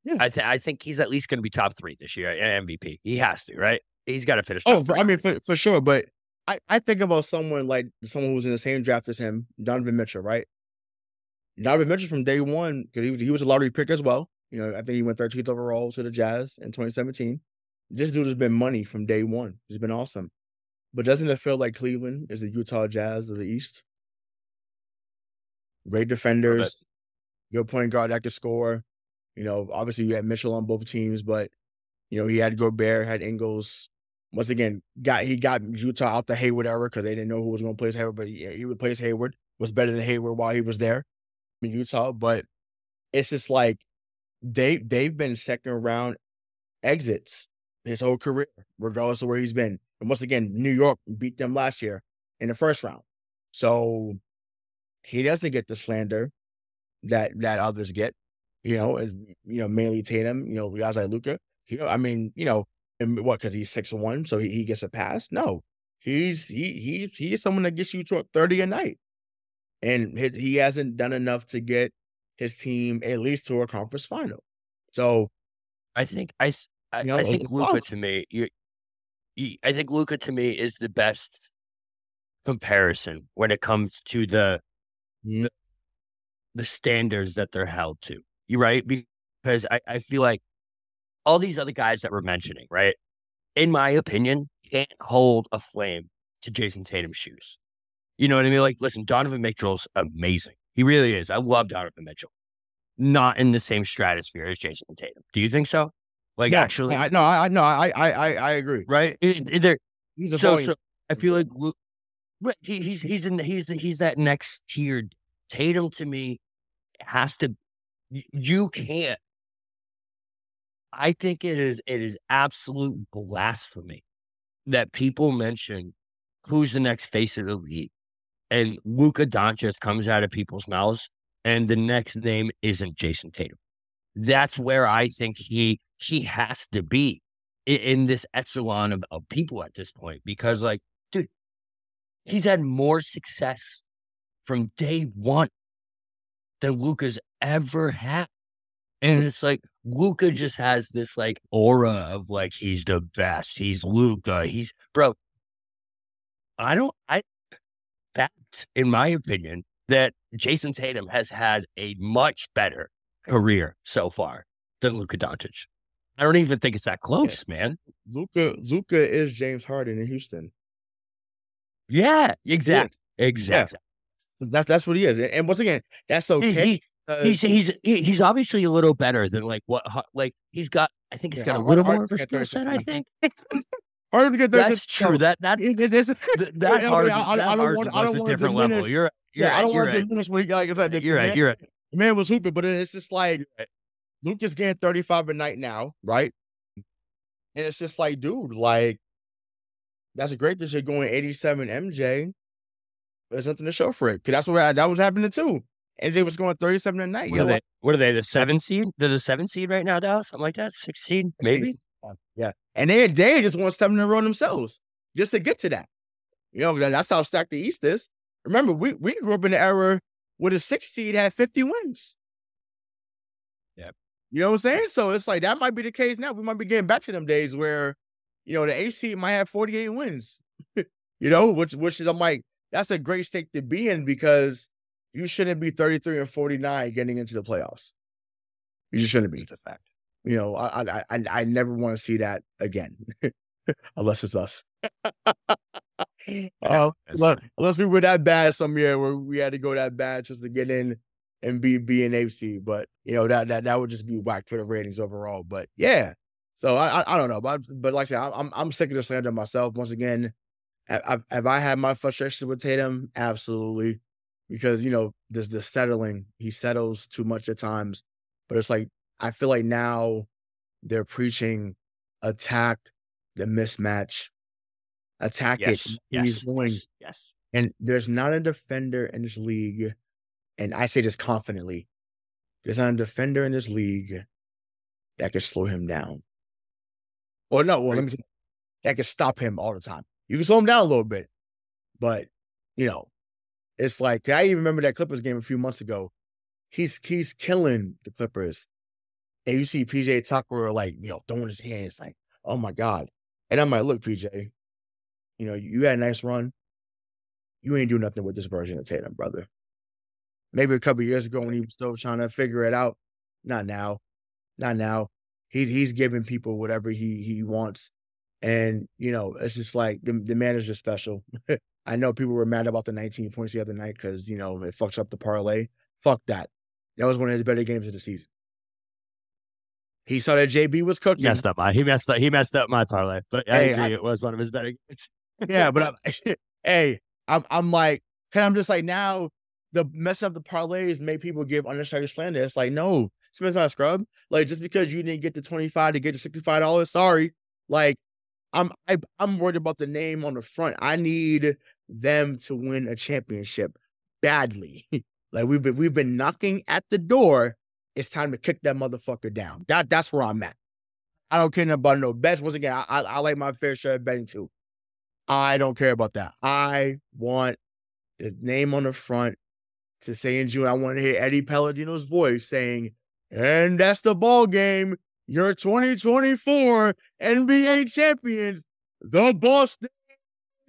yeah. 0.04 0.17
I 0.19 0.30
th- 0.30 0.45
I 0.45 0.58
think 0.58 0.84
he's 0.84 0.99
at 0.99 1.10
least 1.10 1.30
going 1.30 1.38
to 1.38 1.43
be 1.43 1.49
top 1.49 1.73
three 1.78 1.95
this 1.99 2.17
year 2.17 2.34
MVP. 2.34 2.99
He 3.04 3.17
has 3.17 3.45
to, 3.45 3.56
right? 3.56 3.82
He's 4.06 4.26
got 4.26 4.36
to 4.36 4.43
finish. 4.43 4.63
Oh, 4.65 4.86
I 4.93 5.04
mean, 5.04 5.17
for, 5.17 5.39
for 5.45 5.56
sure. 5.56 5.80
But 5.80 6.06
I, 6.47 6.60
I 6.67 6.80
think 6.80 6.99
about 6.99 7.23
someone 7.23 7.67
like 7.67 7.88
someone 8.04 8.34
who's 8.34 8.45
in 8.45 8.52
the 8.52 8.58
same 8.58 8.84
draft 8.84 9.08
as 9.08 9.17
him, 9.17 9.47
Donovan 9.62 9.95
Mitchell, 9.95 10.21
right? 10.21 10.45
Donovan 11.62 11.88
Mitchell 11.88 12.10
from 12.10 12.26
day 12.26 12.41
one, 12.41 12.84
because 12.84 13.19
he 13.19 13.26
he 13.26 13.32
was 13.32 13.41
a 13.41 13.45
lottery 13.45 13.69
pick 13.69 13.89
as 13.89 14.02
well. 14.02 14.30
You 14.54 14.60
know, 14.60 14.70
I 14.70 14.84
think 14.84 14.89
he 14.89 15.02
went 15.02 15.18
13th 15.18 15.50
overall 15.50 15.92
to 15.94 16.04
the 16.04 16.12
Jazz 16.12 16.60
in 16.62 16.68
2017. 16.68 17.42
This 17.89 18.12
dude 18.12 18.28
has 18.28 18.36
been 18.36 18.54
money 18.54 18.84
from 18.84 19.08
day 19.08 19.24
one. 19.24 19.56
He's 19.68 19.80
been 19.80 19.89
awesome. 19.89 20.30
But 20.94 21.06
doesn't 21.06 21.28
it 21.28 21.39
feel 21.39 21.58
like 21.58 21.74
Cleveland 21.74 22.28
is 22.30 22.42
the 22.42 22.50
Utah 22.50 22.86
Jazz 22.88 23.32
of 23.32 23.38
the 23.38 23.46
East? 23.46 23.82
Great 25.89 26.08
defenders, 26.08 26.78
good 27.52 27.68
point 27.68 27.92
guard 27.92 28.12
that 28.12 28.22
could 28.22 28.32
score. 28.32 28.84
You 29.36 29.44
know, 29.44 29.68
obviously 29.74 30.06
you 30.06 30.13
had 30.13 30.24
Mitchell 30.24 30.54
on 30.54 30.68
both 30.68 30.86
teams, 30.86 31.24
but 31.24 31.50
you 32.12 32.22
know 32.22 32.28
he 32.28 32.38
had 32.38 32.56
Gobert, 32.56 33.08
had 33.08 33.24
Ingles, 33.24 33.89
once 34.34 34.50
again, 34.50 34.84
got 35.02 35.24
he 35.24 35.36
got 35.36 35.63
Utah 35.63 36.18
out 36.18 36.28
the 36.28 36.36
Hayward 36.36 36.68
era 36.68 36.88
because 36.89 37.04
they 37.04 37.16
didn't 37.16 37.28
know 37.28 37.42
who 37.42 37.50
was 37.50 37.63
going 37.63 37.76
to 37.76 37.82
play 37.82 37.92
Hayward, 37.92 38.16
but 38.16 38.28
he, 38.28 38.48
he 38.56 38.66
replaced 38.66 39.02
Hayward. 39.02 39.36
Was 39.60 39.72
better 39.72 39.92
than 39.92 40.02
Hayward 40.02 40.38
while 40.38 40.54
he 40.54 40.62
was 40.62 40.78
there 40.78 41.06
in 41.62 41.72
Utah. 41.72 42.12
But 42.12 42.46
it's 43.13 43.30
just 43.30 43.50
like 43.50 43.78
they 44.43 44.77
they've 44.77 45.15
been 45.15 45.36
second 45.36 45.82
round 45.82 46.17
exits 46.84 47.47
his 47.86 48.01
whole 48.01 48.17
career, 48.17 48.47
regardless 48.77 49.21
of 49.21 49.29
where 49.29 49.39
he's 49.39 49.53
been. 49.53 49.79
And 49.99 50.10
once 50.10 50.21
again, 50.21 50.51
New 50.53 50.71
York 50.71 50.99
beat 51.17 51.38
them 51.38 51.53
last 51.53 51.82
year 51.82 52.03
in 52.39 52.49
the 52.49 52.56
first 52.56 52.84
round. 52.84 53.01
So 53.51 54.13
he 55.03 55.23
doesn't 55.23 55.51
get 55.51 55.67
the 55.67 55.75
slander 55.75 56.32
that 57.03 57.32
that 57.39 57.60
others 57.60 57.91
get. 57.91 58.13
You 58.63 58.77
know, 58.77 58.97
and, 58.97 59.36
you 59.45 59.58
know, 59.58 59.67
mainly 59.67 60.03
Tatum, 60.03 60.47
you 60.47 60.53
know, 60.53 60.69
guys 60.69 60.95
like 60.95 61.10
Luka. 61.10 61.38
You 61.67 61.79
know, 61.79 61.88
I 61.88 61.97
mean, 61.97 62.32
you 62.36 62.45
know, 62.45 62.65
and 62.99 63.19
what? 63.19 63.39
Because 63.39 63.53
he's 63.53 63.69
six 63.69 63.91
one, 63.91 64.25
so 64.25 64.38
he, 64.38 64.49
he 64.49 64.63
gets 64.63 64.84
a 64.84 64.89
pass? 64.89 65.29
No, 65.32 65.63
he's 65.99 66.47
he 66.47 66.73
he's 66.73 67.15
he's 67.15 67.41
someone 67.41 67.63
that 67.63 67.75
gets 67.75 67.93
you 67.93 68.03
to 68.06 68.25
thirty 68.34 68.62
a 68.62 68.65
night, 68.65 68.99
and 69.82 70.17
he, 70.17 70.29
he 70.29 70.56
hasn't 70.56 70.96
done 70.98 71.12
enough 71.12 71.46
to 71.48 71.60
get 71.60 71.91
his 72.38 72.58
team 72.58 73.02
at 73.04 73.19
least 73.19 73.48
to 73.48 73.62
a 73.62 73.67
conference 73.67 74.06
final. 74.06 74.44
So, 74.92 75.29
I 75.96 76.06
think 76.06 76.31
I 76.40 76.54
I, 76.92 77.00
you 77.00 77.06
know, 77.06 77.17
I 77.17 77.23
think 77.23 77.50
Luka 77.50 77.81
to 77.81 77.96
me, 77.96 78.25
you, 78.29 78.48
you, 79.36 79.56
I 79.63 79.73
think 79.73 79.90
Luka 79.90 80.17
to 80.19 80.31
me 80.31 80.52
is 80.52 80.75
the 80.75 80.90
best 80.90 81.50
comparison 82.46 83.29
when 83.34 83.50
it 83.52 83.62
comes 83.62 84.02
to 84.06 84.27
the, 84.27 84.60
mm-hmm. 85.25 85.44
the 85.44 85.50
the 86.56 86.65
standards 86.65 87.34
that 87.34 87.52
they're 87.52 87.65
held 87.65 88.00
to. 88.02 88.21
You 88.48 88.60
right 88.60 88.86
because 89.42 89.65
I, 89.71 89.79
I 89.88 90.00
feel 90.00 90.21
like 90.21 90.42
all 91.25 91.40
these 91.40 91.58
other 91.58 91.71
guys 91.71 92.02
that 92.02 92.12
we're 92.12 92.21
mentioning, 92.21 92.67
right? 92.69 92.96
In 93.56 93.71
my 93.71 93.90
opinion, 93.90 94.50
can't 94.69 94.92
hold 95.02 95.48
a 95.52 95.60
flame 95.60 96.10
to 96.42 96.52
Jayson 96.52 96.84
Tatum's 96.84 97.17
shoes. 97.17 97.58
You 98.17 98.27
know 98.27 98.36
what 98.36 98.46
I 98.46 98.50
mean? 98.50 98.62
Like, 98.62 98.77
listen, 98.79 99.06
Donovan 99.06 99.42
Mitchell's 99.42 99.88
amazing. 99.96 100.56
He 100.74 100.84
really 100.84 101.15
is. 101.15 101.30
I 101.30 101.38
love 101.38 101.69
Donovan 101.69 102.04
Mitchell. 102.04 102.32
Not 102.98 103.38
in 103.38 103.52
the 103.52 103.60
same 103.60 103.86
stratosphere 103.86 104.46
as 104.46 104.60
Jayson 104.60 104.96
Tatum. 104.96 105.24
Do 105.34 105.40
you 105.40 105.50
think 105.50 105.67
so? 105.67 105.92
Like, 106.38 106.52
yeah, 106.52 106.62
actually, 106.62 106.96
I, 106.96 107.10
no, 107.10 107.21
I 107.21 107.48
no, 107.48 107.63
I, 107.63 107.92
I, 107.96 108.34
I, 108.34 108.52
agree. 108.54 108.86
Right? 108.88 109.17
It, 109.21 109.80
he's 110.15 110.32
a 110.32 110.40
so, 110.40 110.58
so 110.58 110.76
I 111.10 111.15
feel 111.15 111.36
like 111.36 111.48
he, 112.62 112.82
he's 112.82 113.02
he's 113.02 113.26
in 113.26 113.38
he's 113.38 113.69
he's 113.69 114.00
that 114.00 114.17
next 114.17 114.63
tiered 114.67 115.13
Tatum 115.50 115.92
to 115.92 116.06
me 116.06 116.40
has 117.02 117.38
to 117.38 117.56
you 118.10 118.69
can't. 118.69 119.19
I 120.92 121.13
think 121.13 121.44
it 121.44 121.58
is 121.58 121.82
it 121.86 122.02
is 122.02 122.17
absolute 122.30 123.08
blasphemy 123.12 124.04
that 124.65 124.92
people 124.92 125.32
mention 125.32 125.94
who's 126.48 126.74
the 126.74 126.80
next 126.80 127.08
face 127.08 127.38
of 127.38 127.46
the 127.46 127.56
league, 127.56 127.92
and 128.54 128.77
Luka 128.85 129.25
Doncic 129.25 129.79
comes 129.79 130.08
out 130.08 130.23
of 130.23 130.29
people's 130.29 130.67
mouths, 130.67 131.10
and 131.43 131.67
the 131.67 131.75
next 131.75 132.15
name 132.17 132.51
isn't 132.62 132.95
Jayson 132.95 133.31
Tatum. 133.31 133.58
That's 134.15 134.60
where 134.60 134.85
I 134.85 135.08
think 135.08 135.37
he 135.39 135.79
he 135.97 136.21
has 136.21 136.67
to 136.71 136.83
be 136.83 137.23
in, 137.65 137.77
in 137.77 138.06
this 138.06 138.27
echelon 138.31 138.93
of, 138.93 139.04
of 139.10 139.27
people 139.27 139.63
at 139.63 139.73
this 139.73 139.91
point 139.91 140.21
because, 140.23 140.62
like, 140.62 140.81
dude, 141.12 141.29
he's 142.25 142.43
had 142.43 142.62
more 142.62 143.01
success 143.01 143.81
from 144.43 144.71
day 144.77 145.04
one 145.15 145.49
than 146.62 146.73
Luka's 146.73 147.19
ever 147.41 147.89
had. 147.89 148.27
And 149.01 149.23
it's 149.23 149.41
like 149.41 149.62
Luka 149.83 150.31
just 150.31 150.58
has 150.58 150.89
this 150.89 151.17
like 151.17 151.39
aura 151.51 152.10
of 152.12 152.29
like 152.29 152.54
he's 152.54 152.85
the 152.85 153.01
best. 153.01 153.58
He's 153.58 153.83
Luka. 153.83 154.45
He's 154.45 154.73
bro. 154.93 155.15
I 156.60 156.75
don't 156.75 156.93
I 157.10 157.23
fact, 158.16 158.68
in 158.76 158.90
my 158.90 159.08
opinion, 159.08 159.64
that 159.88 160.14
Jayson 160.36 160.74
Tatum 160.74 161.08
has 161.08 161.30
had 161.30 161.66
a 161.78 161.96
much 162.00 162.48
better 162.54 162.90
career 163.28 163.76
so 163.84 164.10
far 164.10 164.46
than 164.82 164.98
Luka 164.98 165.18
Doncic. 165.18 165.68
I 166.18 166.24
don't 166.24 166.38
even 166.38 166.60
think 166.60 166.76
it's 166.76 166.86
that 166.86 167.00
close, 167.00 167.46
yeah. 167.48 167.56
man. 167.56 167.78
Luka 168.12 168.56
Luca 168.60 168.98
is 168.98 169.34
James 169.34 169.66
Harden 169.66 170.00
in 170.00 170.08
Houston. 170.08 170.52
Yeah, 171.90 172.34
exactly. 172.46 173.00
Exactly. 173.18 173.80
Yeah. 174.40 174.48
That's 174.52 174.68
that's 174.68 174.88
what 174.88 174.98
he 174.98 175.06
is. 175.06 175.20
And 175.20 175.48
once 175.48 175.60
again, 175.60 175.82
that's 176.08 176.30
okay. 176.30 176.52
He, 176.52 176.82
he's 177.24 177.42
he's 177.42 177.72
he's 177.84 178.22
obviously 178.22 178.64
a 178.64 178.72
little 178.72 178.94
better 178.94 179.30
than 179.30 179.44
like 179.44 179.64
what 179.66 179.84
like 180.14 180.34
he's 180.52 180.70
got. 180.70 180.92
I 181.12 181.18
think 181.18 181.34
he's 181.34 181.46
yeah, 181.46 181.54
got 181.54 181.62
a 181.62 181.64
little 181.64 181.84
more 181.84 182.04
of 182.04 182.12
a 182.12 182.18
skill 182.18 182.46
set. 182.46 182.68
I 182.68 182.78
think. 182.78 183.06
Hard 184.14 184.32
to 184.32 184.38
get 184.38 184.52
That's 184.52 184.86
true. 184.86 185.18
That 185.18 185.42
that 185.42 185.58
that, 185.60 186.52
that 186.56 186.84
hard. 186.84 187.10
I, 187.10 187.20
I, 187.20 187.54
I 187.54 187.56
don't 187.56 187.76
want. 187.76 187.96
I 187.96 188.04
don't 188.04 188.20
want 188.20 188.30
a 188.30 188.34
different 188.34 188.56
level. 188.56 188.88
You're. 188.88 189.10
you're 189.34 189.48
yeah, 189.48 189.58
I 189.58 189.62
don't 189.62 189.74
want 189.74 189.92
to 189.92 190.02
diminish 190.02 190.30
what 190.30 190.46
he 190.46 190.52
like 190.52 190.70
I 190.70 190.74
said. 190.74 191.04
You're 191.04 191.18
right. 191.18 191.36
You're 191.36 191.48
right. 191.48 191.58
The 191.92 191.98
man 191.98 192.16
was 192.16 192.28
hooping, 192.28 192.54
but 192.54 192.64
it's 192.64 192.92
just 192.92 193.12
like 193.12 193.42
Luka's 194.24 194.56
getting 194.56 194.76
35 194.76 195.30
a 195.30 195.34
night 195.34 195.58
now, 195.58 195.94
right? 196.04 196.32
And 197.56 197.66
it's 197.66 197.78
just 197.78 198.00
like, 198.00 198.20
dude, 198.20 198.54
like 198.54 199.00
that's 200.16 200.34
great 200.36 200.60
that 200.60 200.72
you're 200.72 200.82
going 200.82 201.10
87 201.10 201.68
MJ. 201.68 202.32
There's 203.30 203.48
nothing 203.48 203.66
to 203.66 203.72
show 203.72 203.92
for 203.92 204.10
it. 204.10 204.24
Cause 204.24 204.32
that's 204.32 204.48
what 204.48 204.62
I, 204.62 204.74
that 204.74 204.90
was 204.90 205.00
happening 205.00 205.30
too. 205.32 205.62
MJ 206.02 206.24
was 206.24 206.38
going 206.38 206.56
37 206.58 207.02
a 207.02 207.08
night. 207.08 207.32
What 207.32 207.42
are, 207.42 207.46
they, 207.46 207.60
what 207.82 207.96
are 207.96 207.98
they? 207.98 208.12
The 208.12 208.24
seven 208.24 208.60
seed? 208.60 208.86
They're 208.98 209.10
the 209.10 209.20
seven 209.20 209.48
seed 209.48 209.70
right 209.70 209.86
now, 209.86 210.00
Dallas? 210.00 210.30
Something 210.30 210.44
like 210.44 210.56
that? 210.56 210.72
Six 210.74 211.04
seed, 211.04 211.28
maybe? 211.42 211.74
Yeah. 212.36 212.52
And 212.75 212.90
they 212.90 213.08
they 213.08 213.42
just 213.42 213.58
want 213.58 213.73
seven 213.73 213.98
in 213.98 214.04
a 214.04 214.08
row 214.08 214.21
themselves 214.21 214.79
just 215.15 215.31
to 215.31 215.40
get 215.40 215.60
to 215.60 215.69
that. 215.69 215.88
You 216.52 216.62
know, 216.62 216.77
that's 216.77 217.10
how 217.10 217.21
stacked 217.23 217.52
the 217.52 217.60
East 217.60 217.84
is. 217.84 218.10
Remember, 218.46 218.73
we, 218.73 218.94
we 218.94 219.19
grew 219.19 219.34
up 219.34 219.46
in 219.46 219.52
the 219.52 219.60
era 219.60 220.00
where 220.38 220.52
the 220.52 220.60
six 220.60 220.90
seed 220.90 221.15
had 221.15 221.34
50 221.34 221.63
wins. 221.63 222.15
Yep. 223.77 223.96
You 224.31 224.42
know 224.42 224.48
what 224.50 224.54
I'm 224.54 224.58
saying? 224.60 224.88
So 224.88 225.12
it's 225.12 225.27
like 225.27 225.42
that 225.44 225.60
might 225.60 225.75
be 225.75 225.81
the 225.81 225.92
case 225.92 226.17
now. 226.17 226.31
We 226.34 226.44
might 226.44 226.58
be 226.58 226.65
getting 226.65 226.88
back 226.88 227.04
to 227.04 227.12
them 227.12 227.25
days 227.25 227.56
where, 227.56 227.96
you 228.46 228.54
know, 228.54 228.65
the 228.65 228.73
eighth 228.73 228.96
seed 228.96 229.17
might 229.17 229.31
have 229.31 229.50
48 229.50 229.90
wins. 229.90 230.42
you 230.75 230.86
know, 231.21 231.52
which 231.52 231.73
which 231.73 232.00
is 232.00 232.08
I'm 232.08 232.19
like, 232.19 232.42
that's 232.71 232.92
a 232.92 232.98
great 232.98 233.25
stake 233.25 233.52
to 233.54 233.62
be 233.62 233.90
in 233.90 234.06
because 234.06 234.69
you 235.13 235.27
shouldn't 235.27 235.62
be 235.62 235.69
33 235.69 236.19
and 236.19 236.29
49 236.29 236.92
getting 236.94 237.17
into 237.17 237.36
the 237.36 237.44
playoffs. 237.44 237.94
You 238.92 239.00
just 239.00 239.12
shouldn't 239.12 239.31
be. 239.31 239.42
It's 239.42 239.52
a 239.52 239.58
fact. 239.58 239.92
You 240.24 240.38
know, 240.38 240.56
I 240.56 240.82
I 240.82 241.04
I, 241.10 241.24
I 241.30 241.44
never 241.44 241.74
want 241.74 241.98
to 241.98 242.04
see 242.04 242.17
that 242.17 242.44
again, 242.60 242.96
unless 243.98 244.24
it's 244.24 244.36
us. 244.36 244.63
uh, 246.62 246.92
unless, 247.08 247.38
unless 247.58 247.78
we 247.78 247.86
were 247.86 248.02
that 248.02 248.24
bad 248.24 248.56
some 248.56 248.78
year 248.78 248.98
where 248.98 249.15
we 249.15 249.38
had 249.38 249.52
to 249.52 249.58
go 249.58 249.76
that 249.76 249.98
bad 249.98 250.26
just 250.26 250.42
to 250.42 250.50
get 250.50 250.69
in 250.69 250.98
and 251.42 251.62
be 251.62 251.78
be 251.78 252.06
an 252.06 252.13
AFC, 252.13 252.63
but 252.63 252.88
you 253.04 253.13
know 253.15 253.28
that 253.28 253.50
that 253.50 253.65
that 253.65 253.80
would 253.80 253.90
just 253.90 254.08
be 254.08 254.17
whack 254.17 254.48
for 254.48 254.58
the 254.58 254.63
ratings 254.63 255.00
overall. 255.00 255.44
But 255.44 255.67
yeah, 255.76 256.13
so 256.56 256.78
I 256.78 257.02
I, 257.02 257.15
I 257.15 257.17
don't 257.17 257.30
know, 257.30 257.42
but 257.42 257.62
but 257.69 257.94
like 257.94 258.06
I 258.06 258.10
said, 258.10 258.19
I'm 258.19 258.52
I'm 258.56 258.71
sick 258.71 258.90
of 258.90 258.96
the 258.96 259.04
slander 259.04 259.32
myself. 259.32 259.76
Once 259.76 259.92
again, 259.92 260.34
have, 260.86 261.24
have 261.30 261.46
I 261.46 261.60
had 261.60 261.80
my 261.80 261.94
frustration 261.94 262.48
with 262.48 262.62
Tatum? 262.62 263.12
Absolutely, 263.15 264.00
because 264.50 264.84
you 264.84 264.92
know 264.92 265.13
there's 265.30 265.50
the 265.50 265.62
settling. 265.62 266.26
He 266.38 266.50
settles 266.52 267.08
too 267.08 267.26
much 267.26 267.50
at 267.50 267.60
times, 267.60 268.04
but 268.48 268.58
it's 268.58 268.69
like 268.69 268.88
I 269.24 269.32
feel 269.32 269.48
like 269.48 269.63
now 269.63 270.28
they're 270.84 271.06
preaching 271.06 271.78
attack 272.21 272.78
the 273.38 273.46
mismatch, 273.46 274.28
attack 275.21 275.62
yes, 275.62 275.86
it. 275.86 276.00
Yes, 276.12 276.26
he's 276.26 276.44
going, 276.44 276.71
yes. 277.00 277.34
And 277.54 277.74
there's 277.80 278.10
not 278.10 278.34
a 278.34 278.42
defender 278.42 279.06
in 279.06 279.21
this 279.21 279.38
league, 279.38 279.94
and 280.58 280.74
I 280.74 280.88
say 280.88 281.00
this 281.00 281.15
confidently. 281.15 281.88
There's 282.65 282.78
not 282.78 282.94
a 282.94 282.98
defender 282.98 283.46
in 283.46 283.54
this 283.54 283.69
league 283.69 284.26
that 285.19 285.32
could 285.32 285.44
slow 285.44 285.65
him 285.65 285.88
down. 285.88 286.21
Or 287.50 287.63
no, 287.63 287.80
well, 287.80 287.96
let 287.96 288.04
me 288.04 288.10
say 288.10 288.17
that 288.84 288.98
could 288.98 289.06
stop 289.06 289.40
him 289.40 289.58
all 289.58 289.74
the 289.74 289.80
time. 289.80 290.04
You 290.28 290.36
can 290.36 290.44
slow 290.44 290.58
him 290.58 290.65
down 290.65 290.82
a 290.82 290.90
little 290.90 291.06
bit, 291.06 291.30
but 291.98 292.26
you 292.76 292.88
know, 292.88 293.08
it's 293.78 294.02
like 294.02 294.28
I 294.28 294.44
even 294.46 294.58
remember 294.58 294.82
that 294.82 294.98
Clippers 294.98 295.21
game 295.21 295.38
a 295.38 295.42
few 295.42 295.58
months 295.58 295.80
ago. 295.80 296.12
He's 296.71 297.00
he's 297.06 297.34
killing 297.34 297.96
the 298.04 298.12
Clippers 298.12 298.67
and 299.46 299.60
you 299.60 299.65
see 299.65 299.85
PJ 299.85 300.27
Tucker 300.27 300.71
like, 300.71 300.96
you 301.00 301.10
know, 301.10 301.21
throwing 301.27 301.48
his 301.48 301.60
hands 301.60 302.00
like, 302.00 302.15
oh 302.46 302.58
my 302.58 302.71
God. 302.71 303.10
And 303.50 303.60
I'm 303.60 303.69
like, 303.69 303.83
look, 303.83 304.02
PJ, 304.02 304.52
you 305.37 305.46
know, 305.46 305.54
you 305.54 305.85
had 305.85 305.96
a 305.96 306.02
nice 306.02 306.23
run. 306.23 306.54
You 307.62 307.75
ain't 307.77 307.89
do 307.89 308.00
nothing 308.00 308.23
with 308.23 308.35
this 308.35 308.46
version 308.46 308.79
of 308.79 308.85
Tatum, 308.85 309.13
brother. 309.13 309.48
Maybe 310.52 310.75
a 310.75 310.79
couple 310.79 311.04
years 311.04 311.25
ago 311.25 311.41
when 311.41 311.54
he 311.54 311.62
was 311.62 311.73
still 311.73 311.96
trying 311.96 312.19
to 312.19 312.29
figure 312.29 312.63
it 312.63 312.73
out. 312.73 312.98
Not 313.44 313.65
now. 313.65 314.00
Not 314.58 314.75
now. 314.75 315.08
He's 315.48 315.69
he's 315.69 315.94
giving 315.94 316.23
people 316.23 316.58
whatever 316.58 316.89
he 316.89 317.23
he 317.23 317.44
wants. 317.44 317.91
And, 318.41 318.87
you 318.98 319.12
know, 319.12 319.35
it's 319.39 319.56
just 319.56 319.73
like 319.73 320.02
the, 320.04 320.13
the 320.13 320.60
just 320.60 320.79
special. 320.79 321.23
I 321.85 321.96
know 321.96 322.12
people 322.12 322.33
were 322.33 322.46
mad 322.46 322.67
about 322.67 322.85
the 322.85 322.91
19 322.91 323.31
points 323.31 323.54
the 323.54 323.62
other 323.62 323.73
night 323.73 323.96
because, 323.96 324.29
you 324.29 324.37
know, 324.37 324.62
it 324.63 324.75
fucks 324.75 325.00
up 325.00 325.10
the 325.10 325.17
parlay. 325.17 325.67
Fuck 326.04 326.21
that. 326.27 326.50
That 326.98 327.06
was 327.06 327.17
one 327.17 327.29
of 327.29 327.33
his 327.33 327.44
better 327.44 327.63
games 327.63 327.87
of 327.87 327.94
the 327.94 328.00
season. 328.00 328.27
He 330.06 330.19
saw 330.19 330.35
that 330.35 330.49
JB 330.49 330.83
was 330.83 330.99
cooking. 330.99 331.23
Messed 331.23 331.45
up 331.45 331.58
my 331.58 331.71
he 331.71 331.83
messed 331.83 332.10
up 332.10 332.17
he 332.17 332.29
messed 332.29 332.56
up 332.56 332.69
my 332.69 332.83
parlay, 332.83 333.21
but 333.31 333.49
I 333.49 333.62
agree 333.62 333.83
I, 333.83 333.89
it 333.89 334.04
was 334.04 334.21
one 334.21 334.33
of 334.33 334.39
his 334.39 334.51
better. 334.51 334.71
Games. 334.71 335.10
yeah, 335.47 335.71
but 335.71 335.83
I'm, 336.06 336.35
hey, 336.63 336.99
I'm 337.27 337.43
I'm 337.49 337.71
like, 337.71 338.04
and 338.33 338.43
I'm 338.43 338.56
just 338.56 338.69
like 338.69 338.83
now 338.83 339.29
the 339.71 339.85
mess 339.91 340.21
up 340.21 340.33
the 340.33 340.41
parlays 340.41 340.99
made 340.99 341.21
people 341.21 341.45
give 341.45 341.65
unnecessary 341.65 342.08
slander. 342.08 342.43
It's 342.43 342.58
like 342.58 342.73
no, 342.73 343.10
Smith's 343.31 343.56
not 343.56 343.67
a 343.67 343.69
scrub. 343.69 344.04
Like 344.29 344.47
just 344.47 344.62
because 344.62 344.91
you 344.91 345.01
didn't 345.04 345.21
get 345.21 345.33
the 345.33 345.41
twenty 345.41 345.69
five 345.69 345.93
to 345.93 345.99
get 345.99 346.13
the 346.13 346.19
sixty 346.19 346.41
five 346.41 346.62
dollars, 346.62 346.91
sorry. 346.91 347.33
Like 347.69 347.95
I'm 348.51 348.71
I, 348.87 348.93
am 348.93 349.01
i 349.19 349.23
am 349.23 349.39
worried 349.39 349.56
about 349.56 349.77
the 349.77 349.87
name 349.87 350.25
on 350.25 350.33
the 350.33 350.41
front. 350.41 350.75
I 350.79 350.97
need 350.97 351.58
them 351.87 352.37
to 352.39 352.56
win 352.56 352.87
a 352.87 352.95
championship 352.95 353.77
badly. 354.21 354.85
like 355.31 355.45
we've 355.45 355.62
been 355.62 355.75
we've 355.75 355.93
been 355.93 356.17
knocking 356.17 356.63
at 356.67 356.83
the 356.89 356.97
door 356.97 357.56
it's 357.96 358.10
time 358.10 358.31
to 358.31 358.37
kick 358.37 358.62
that 358.63 358.75
motherfucker 358.75 359.33
down. 359.33 359.65
That 359.67 359.89
that's 359.89 360.12
where 360.12 360.23
I'm 360.23 360.41
at. 360.44 360.56
I 361.31 361.39
don't 361.39 361.54
care 361.54 361.71
about 361.71 362.00
no 362.00 362.13
bets. 362.13 362.41
Once 362.41 362.56
again, 362.56 362.73
I, 362.73 362.85
I, 362.87 363.02
I 363.02 363.19
like 363.19 363.37
my 363.37 363.54
fair 363.54 363.75
share 363.75 363.96
of 363.96 364.06
betting 364.06 364.25
too. 364.25 364.50
I 365.27 365.58
don't 365.58 365.77
care 365.77 365.91
about 365.91 366.13
that. 366.13 366.33
I 366.41 366.98
want 367.17 367.58
the 368.19 368.35
name 368.41 368.73
on 368.73 368.83
the 368.83 368.94
front 368.94 369.37
to 370.02 370.15
say 370.15 370.39
in 370.39 370.48
June. 370.48 370.67
I 370.67 370.73
want 370.73 370.98
to 370.98 371.02
hear 371.02 371.19
Eddie 371.19 371.41
Palladino's 371.41 372.04
voice 372.04 372.48
saying, 372.48 372.91
"And 373.31 373.79
that's 373.79 374.02
the 374.02 374.15
ball 374.15 374.48
game. 374.48 374.98
Your 375.27 375.54
2024 375.54 376.94
NBA 377.21 377.85
champions, 377.91 378.63
the 379.02 379.33
Boston 379.33 379.89